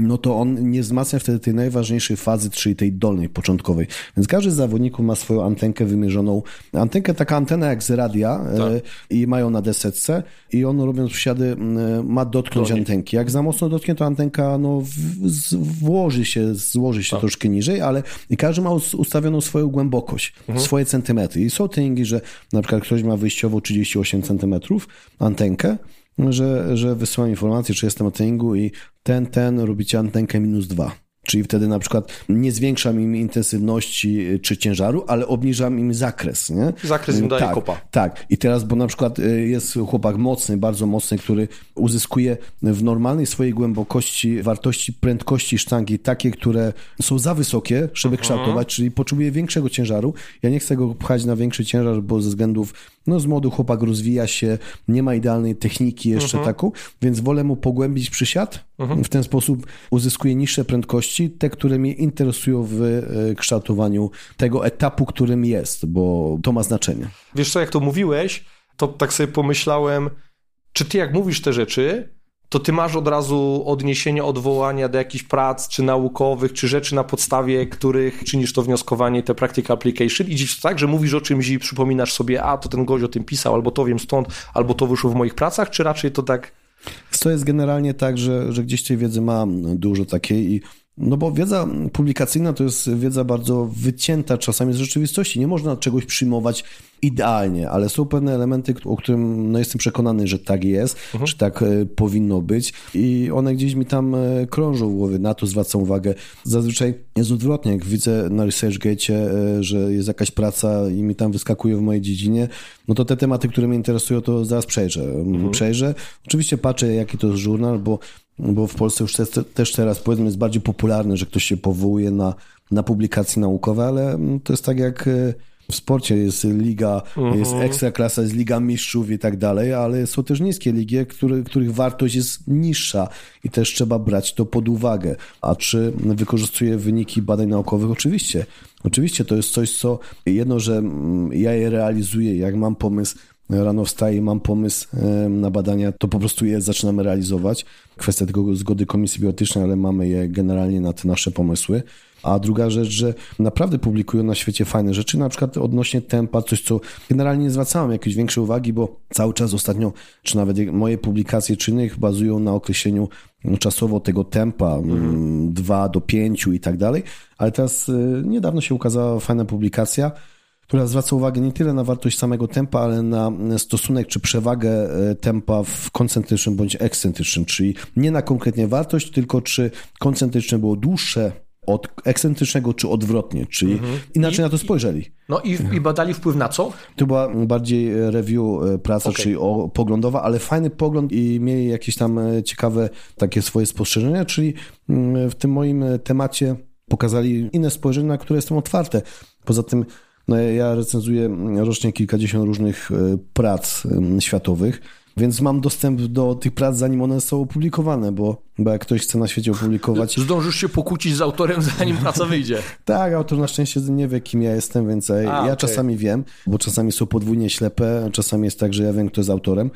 no 0.00 0.18
to 0.18 0.36
on 0.36 0.70
nie 0.70 0.82
wzmacnia 0.82 1.18
wtedy 1.18 1.38
tej 1.38 1.54
najważniejszej 1.54 2.16
fazy, 2.16 2.50
czyli 2.50 2.76
tej 2.76 2.92
dolnej, 2.92 3.28
początkowej. 3.28 3.86
Więc 4.16 4.28
każdy 4.28 4.50
z 4.50 4.54
zawodników 4.54 5.06
ma 5.06 5.14
swoją 5.14 5.44
antenkę 5.44 5.84
wymierzoną. 5.84 6.42
Antenkę, 6.72 7.14
taka 7.14 7.36
antena 7.36 7.66
jak 7.66 7.82
z 7.82 7.90
radia 7.90 8.44
e, 8.52 8.58
tak. 8.58 8.90
i 9.10 9.26
mają 9.26 9.50
na 9.50 9.62
desetce 9.62 10.22
i 10.52 10.64
on 10.64 10.80
robiąc 10.80 11.10
przysiady 11.10 11.56
ma 12.04 12.24
dotknąć 12.24 12.70
antenki. 12.70 13.16
Jak 13.16 13.30
za 13.30 13.42
mocno 13.42 13.68
dotknie, 13.68 13.94
to 13.94 14.04
antenka 14.04 14.58
no, 14.58 14.82
włoży 15.52 16.24
się, 16.24 16.54
złoży 16.54 17.04
się 17.04 17.10
tak. 17.10 17.20
troszkę 17.20 17.48
niżej, 17.48 17.80
ale 17.80 18.02
każdy 18.38 18.62
ma 18.62 18.70
ustawioną 18.72 19.40
swoją 19.40 19.68
głębokość, 19.68 20.34
mhm. 20.40 20.60
swoje 20.60 20.84
centymetry. 20.84 21.42
I 21.42 21.50
są 21.50 21.68
treningi, 21.68 22.04
że 22.04 22.20
na 22.52 22.62
przykład 22.62 22.82
ktoś 22.82 23.02
ma 23.02 23.16
wyjściowo 23.16 23.60
38 23.60 24.22
centymetrów 24.22 24.88
antenkę, 25.18 25.76
że, 26.28 26.76
że 26.76 26.94
wysyłam 26.94 27.30
informację, 27.30 27.74
czy 27.74 27.86
jestem 27.86 28.06
na 28.06 28.10
treningu 28.10 28.54
i 28.54 28.72
ten, 29.02 29.26
ten 29.26 29.60
robicie 29.60 29.98
antenkę 29.98 30.40
minus 30.40 30.66
dwa. 30.66 30.99
Czyli 31.22 31.44
wtedy 31.44 31.68
na 31.68 31.78
przykład 31.78 32.24
nie 32.28 32.52
zwiększam 32.52 33.00
im 33.00 33.16
intensywności 33.16 34.20
y, 34.20 34.38
czy 34.38 34.56
ciężaru, 34.56 35.04
ale 35.06 35.26
obniżam 35.26 35.78
im 35.78 35.94
zakres. 35.94 36.50
Nie? 36.50 36.72
Zakres 36.84 37.18
im 37.18 37.28
daje 37.28 37.42
tak, 37.42 37.54
kopa. 37.54 37.80
Tak. 37.90 38.26
I 38.30 38.38
teraz, 38.38 38.64
bo 38.64 38.76
na 38.76 38.86
przykład 38.86 39.18
y, 39.18 39.48
jest 39.48 39.78
chłopak 39.86 40.16
mocny, 40.16 40.56
bardzo 40.56 40.86
mocny, 40.86 41.18
który 41.18 41.48
uzyskuje 41.74 42.36
w 42.62 42.82
normalnej 42.82 43.26
swojej 43.26 43.54
głębokości 43.54 44.42
wartości 44.42 44.92
prędkości 44.92 45.58
sztangi 45.58 45.98
takie, 45.98 46.30
które 46.30 46.72
są 47.02 47.18
za 47.18 47.34
wysokie, 47.34 47.88
żeby 47.94 48.16
mhm. 48.16 48.22
kształtować, 48.22 48.74
czyli 48.74 48.90
potrzebuje 48.90 49.30
większego 49.30 49.70
ciężaru. 49.70 50.14
Ja 50.42 50.50
nie 50.50 50.58
chcę 50.58 50.76
go 50.76 50.94
pchać 50.94 51.24
na 51.24 51.36
większy 51.36 51.64
ciężar, 51.64 52.02
bo 52.02 52.22
ze 52.22 52.28
względów 52.28 52.74
no 53.06 53.20
z 53.20 53.26
młodu 53.26 53.50
chłopak 53.50 53.82
rozwija 53.82 54.26
się, 54.26 54.58
nie 54.88 55.02
ma 55.02 55.14
idealnej 55.14 55.56
techniki 55.56 56.08
jeszcze 56.08 56.38
mhm. 56.38 56.54
taką, 56.54 56.72
więc 57.02 57.20
wolę 57.20 57.44
mu 57.44 57.56
pogłębić 57.56 58.10
przysiad. 58.10 58.64
Mhm. 58.78 59.04
W 59.04 59.08
ten 59.08 59.24
sposób 59.24 59.66
uzyskuję 59.90 60.34
niższe 60.34 60.64
prędkości, 60.64 61.09
te, 61.38 61.50
które 61.50 61.78
mnie 61.78 61.92
interesują 61.92 62.62
w 62.62 62.82
e, 62.82 63.34
kształtowaniu 63.34 64.10
tego 64.36 64.66
etapu, 64.66 65.06
którym 65.06 65.44
jest, 65.44 65.86
bo 65.86 66.38
to 66.42 66.52
ma 66.52 66.62
znaczenie. 66.62 67.08
Wiesz 67.34 67.52
co, 67.52 67.60
jak 67.60 67.70
to 67.70 67.80
mówiłeś, 67.80 68.44
to 68.76 68.88
tak 68.88 69.12
sobie 69.12 69.32
pomyślałem, 69.32 70.10
czy 70.72 70.84
ty 70.84 70.98
jak 70.98 71.14
mówisz 71.14 71.42
te 71.42 71.52
rzeczy, 71.52 72.14
to 72.50 72.58
ty 72.58 72.72
masz 72.72 72.96
od 72.96 73.08
razu 73.08 73.62
odniesienie, 73.66 74.24
odwołania 74.24 74.88
do 74.88 74.98
jakichś 74.98 75.24
prac, 75.24 75.68
czy 75.68 75.82
naukowych, 75.82 76.52
czy 76.52 76.68
rzeczy 76.68 76.94
na 76.94 77.04
podstawie 77.04 77.66
których 77.66 78.24
czynisz 78.24 78.52
to 78.52 78.62
wnioskowanie, 78.62 79.22
te 79.22 79.34
practical 79.34 79.74
application 79.74 80.26
i 80.26 80.34
dziś 80.34 80.60
tak, 80.60 80.78
że 80.78 80.86
mówisz 80.86 81.14
o 81.14 81.20
czymś 81.20 81.48
i 81.48 81.58
przypominasz 81.58 82.12
sobie, 82.12 82.42
a 82.42 82.58
to 82.58 82.68
ten 82.68 82.84
gość 82.84 83.04
o 83.04 83.08
tym 83.08 83.24
pisał, 83.24 83.54
albo 83.54 83.70
to 83.70 83.84
wiem 83.84 83.98
stąd, 83.98 84.28
albo 84.54 84.74
to 84.74 84.86
wyszło 84.86 85.10
w 85.10 85.14
moich 85.14 85.34
pracach, 85.34 85.70
czy 85.70 85.82
raczej 85.82 86.12
to 86.12 86.22
tak... 86.22 86.52
To 87.20 87.30
jest 87.30 87.44
generalnie 87.44 87.94
tak, 87.94 88.18
że, 88.18 88.52
że 88.52 88.62
gdzieś 88.62 88.84
tej 88.84 88.96
wiedzy 88.96 89.20
mam 89.20 89.78
dużo 89.78 90.04
takiej 90.04 90.52
i 90.52 90.60
no 91.00 91.16
bo 91.16 91.32
wiedza 91.32 91.68
publikacyjna 91.92 92.52
to 92.52 92.64
jest 92.64 92.94
wiedza 92.94 93.24
bardzo 93.24 93.68
wycięta 93.72 94.38
czasami 94.38 94.72
z 94.72 94.76
rzeczywistości. 94.76 95.40
Nie 95.40 95.46
można 95.46 95.76
czegoś 95.76 96.06
przyjmować 96.06 96.64
idealnie, 97.02 97.70
ale 97.70 97.88
są 97.88 98.06
pewne 98.06 98.34
elementy, 98.34 98.74
o 98.84 98.96
którym 98.96 99.52
no, 99.52 99.58
jestem 99.58 99.78
przekonany, 99.78 100.26
że 100.26 100.38
tak 100.38 100.64
jest, 100.64 100.96
mhm. 101.12 101.26
że 101.26 101.36
tak 101.36 101.62
e, 101.62 101.86
powinno 101.86 102.42
być 102.42 102.72
i 102.94 103.30
one 103.34 103.54
gdzieś 103.54 103.74
mi 103.74 103.86
tam 103.86 104.14
e, 104.14 104.46
krążą 104.50 104.90
w 104.90 104.94
głowie, 104.94 105.18
na 105.18 105.34
to 105.34 105.46
zwracam 105.46 105.82
uwagę. 105.82 106.14
Zazwyczaj 106.44 106.94
jest 107.16 107.32
odwrotnie, 107.32 107.72
jak 107.72 107.84
widzę 107.84 108.28
na 108.30 108.44
ResearchGate, 108.44 109.14
e, 109.14 109.62
że 109.62 109.78
jest 109.78 110.08
jakaś 110.08 110.30
praca 110.30 110.90
i 110.90 111.02
mi 111.02 111.14
tam 111.14 111.32
wyskakuje 111.32 111.76
w 111.76 111.80
mojej 111.80 112.02
dziedzinie, 112.02 112.48
no 112.88 112.94
to 112.94 113.04
te 113.04 113.16
tematy, 113.16 113.48
które 113.48 113.68
mnie 113.68 113.76
interesują, 113.76 114.20
to 114.20 114.44
zaraz 114.44 114.66
przejrzę. 114.66 115.02
Mhm. 115.02 115.50
Przejrzę. 115.50 115.94
Oczywiście 116.26 116.58
patrzę, 116.58 116.94
jaki 116.94 117.18
to 117.18 117.26
jest 117.26 117.38
żurnal, 117.38 117.78
bo 117.78 117.98
bo 118.38 118.66
w 118.66 118.74
Polsce 118.74 119.04
już 119.04 119.16
też 119.54 119.72
teraz 119.72 119.98
powiedzmy 119.98 120.24
jest 120.24 120.38
bardziej 120.38 120.62
popularne, 120.62 121.16
że 121.16 121.26
ktoś 121.26 121.44
się 121.44 121.56
powołuje 121.56 122.10
na, 122.10 122.34
na 122.70 122.82
publikacje 122.82 123.42
naukowe, 123.42 123.84
ale 123.84 124.18
to 124.44 124.52
jest 124.52 124.64
tak 124.64 124.78
jak 124.78 125.08
e, 125.08 125.34
w 125.70 125.74
sporcie 125.74 126.16
jest 126.16 126.44
liga, 126.44 127.02
mhm. 127.16 127.38
jest 127.38 127.54
ekstraklasa, 127.54 128.22
jest 128.22 128.34
liga 128.34 128.60
mistrzów 128.60 129.10
i 129.10 129.18
tak 129.18 129.36
dalej, 129.36 129.74
ale 129.74 130.06
są 130.06 130.24
też 130.24 130.40
niskie 130.40 130.72
ligi, 130.72 131.06
które, 131.06 131.42
których 131.42 131.74
wartość 131.74 132.14
jest 132.14 132.48
niższa 132.48 133.08
i 133.44 133.50
też 133.50 133.74
trzeba 133.74 133.98
brać 133.98 134.34
to 134.34 134.46
pod 134.46 134.68
uwagę. 134.68 135.16
A 135.40 135.56
czy 135.56 135.92
wykorzystuje 135.96 136.76
wyniki 136.76 137.22
badań 137.22 137.48
naukowych? 137.48 137.90
Oczywiście. 137.90 138.46
Oczywiście 138.84 139.24
to 139.24 139.36
jest 139.36 139.50
coś, 139.50 139.78
co 139.78 139.98
jedno, 140.26 140.60
że 140.60 140.82
ja 141.32 141.52
je 141.52 141.70
realizuję, 141.70 142.36
jak 142.36 142.54
mam 142.54 142.76
pomysł, 142.76 143.16
rano 143.50 143.84
wstaję 143.84 144.16
i 144.16 144.20
mam 144.20 144.40
pomysł 144.40 144.88
na 145.30 145.50
badania, 145.50 145.92
to 145.92 146.08
po 146.08 146.18
prostu 146.18 146.46
je 146.46 146.60
zaczynamy 146.60 147.02
realizować. 147.02 147.64
Kwestia 147.96 148.26
tylko 148.26 148.54
zgody 148.54 148.86
komisji 148.86 149.22
biotycznej, 149.22 149.64
ale 149.64 149.76
mamy 149.76 150.08
je 150.08 150.28
generalnie 150.28 150.80
na 150.80 150.92
te 150.92 151.08
nasze 151.08 151.30
pomysły. 151.30 151.82
A 152.22 152.38
druga 152.38 152.70
rzecz, 152.70 152.88
że 152.88 153.14
naprawdę 153.38 153.78
publikują 153.78 154.22
na 154.22 154.34
świecie 154.34 154.64
fajne 154.64 154.94
rzeczy, 154.94 155.18
na 155.18 155.28
przykład 155.28 155.56
odnośnie 155.56 156.00
tempa, 156.00 156.42
coś 156.42 156.62
co 156.62 156.80
generalnie 157.08 157.44
nie 157.44 157.50
zwracałem 157.50 157.92
jakiejś 157.92 158.16
większej 158.16 158.44
uwagi, 158.44 158.72
bo 158.72 158.96
cały 159.12 159.34
czas 159.34 159.54
ostatnio, 159.54 159.92
czy 160.22 160.36
nawet 160.36 160.72
moje 160.72 160.98
publikacje 160.98 161.56
czy 161.56 161.70
innych 161.70 161.98
bazują 161.98 162.38
na 162.38 162.54
określeniu 162.54 163.08
czasowo 163.58 164.00
tego 164.00 164.24
tempa, 164.24 164.74
mhm. 164.74 165.52
2 165.52 165.88
do 165.88 166.00
5 166.00 166.46
i 166.52 166.60
tak 166.60 166.76
dalej, 166.76 167.02
ale 167.38 167.52
teraz 167.52 167.88
y, 167.88 168.22
niedawno 168.24 168.60
się 168.60 168.74
ukazała 168.74 169.20
fajna 169.20 169.44
publikacja, 169.44 170.12
która 170.70 170.86
zwraca 170.86 171.16
uwagę 171.16 171.40
nie 171.40 171.52
tyle 171.52 171.72
na 171.72 171.84
wartość 171.84 172.18
samego 172.18 172.48
tempa, 172.48 172.80
ale 172.80 173.02
na 173.02 173.32
stosunek 173.58 174.06
czy 174.06 174.20
przewagę 174.20 174.70
e, 175.10 175.14
tempa 175.14 175.62
w 175.62 175.90
koncentrycznym 175.90 176.56
bądź 176.56 176.76
ekscentrycznym, 176.80 177.44
czyli 177.44 177.74
nie 177.96 178.10
na 178.10 178.22
konkretnie 178.22 178.68
wartość, 178.68 179.10
tylko 179.10 179.40
czy 179.40 179.70
koncentryczne 179.98 180.58
było 180.58 180.76
dłuższe 180.76 181.32
od 181.66 181.88
ekscentrycznego, 182.04 182.74
czy 182.74 182.88
odwrotnie, 182.88 183.46
czyli 183.46 183.72
mhm. 183.72 183.98
inaczej 184.14 184.38
I, 184.38 184.42
na 184.42 184.48
to 184.48 184.58
spojrzeli. 184.58 185.10
No 185.28 185.40
i, 185.40 185.58
i 185.72 185.80
badali 185.80 186.14
wpływ 186.14 186.36
na 186.36 186.48
co? 186.48 186.72
To 186.96 187.06
była 187.06 187.28
bardziej 187.34 188.10
review 188.10 188.42
e, 188.74 188.78
praca, 188.78 189.10
okay. 189.10 189.22
czyli 189.22 189.36
o, 189.36 189.70
poglądowa, 189.74 190.22
ale 190.22 190.38
fajny 190.38 190.70
pogląd 190.70 191.12
i 191.12 191.40
mieli 191.40 191.68
jakieś 191.68 191.94
tam 191.96 192.18
e, 192.18 192.42
ciekawe 192.42 192.88
takie 193.16 193.42
swoje 193.42 193.66
spostrzeżenia, 193.66 194.24
czyli 194.24 194.54
mm, 194.88 195.30
w 195.30 195.34
tym 195.34 195.52
moim 195.52 195.84
temacie 196.04 196.56
pokazali 196.88 197.50
inne 197.52 197.70
spojrzenie, 197.70 198.08
na 198.08 198.18
które 198.18 198.38
jestem 198.38 198.56
otwarte. 198.56 199.02
Poza 199.44 199.62
tym 199.62 199.84
ja 200.36 200.74
recenzuję 200.74 201.36
rocznie 201.56 201.92
kilkadziesiąt 201.92 202.46
różnych 202.46 202.90
e, 202.90 203.18
prac 203.32 203.82
światowych, 204.20 204.80
więc 205.16 205.40
mam 205.40 205.60
dostęp 205.60 206.00
do 206.00 206.34
tych 206.34 206.52
prac, 206.52 206.76
zanim 206.76 207.02
one 207.02 207.20
są 207.20 207.40
opublikowane, 207.42 208.12
bo, 208.12 208.42
bo 208.58 208.70
jak 208.70 208.80
ktoś 208.80 209.02
chce 209.02 209.18
na 209.18 209.28
świecie 209.28 209.52
opublikować... 209.52 210.16
Zdążysz 210.20 210.56
się 210.56 210.68
pokłócić 210.68 211.16
z 211.16 211.20
autorem, 211.20 211.62
zanim 211.62 211.96
praca 211.96 212.24
wyjdzie. 212.24 212.58
tak, 212.84 213.12
autor 213.12 213.38
na 213.38 213.48
szczęście 213.48 213.80
nie 213.80 214.08
wie, 214.08 214.20
kim 214.20 214.42
ja 214.42 214.54
jestem, 214.54 214.88
więc 214.88 215.10
A, 215.10 215.22
ja 215.22 215.42
okay. 215.42 215.56
czasami 215.56 215.96
wiem, 215.96 216.24
bo 216.46 216.58
czasami 216.58 216.92
są 216.92 217.06
podwójnie 217.06 217.50
ślepe, 217.50 218.08
czasami 218.12 218.44
jest 218.44 218.60
tak, 218.60 218.74
że 218.74 218.82
ja 218.82 218.92
wiem, 218.92 219.08
kto 219.08 219.20
jest 219.20 219.30
autorem, 219.30 219.70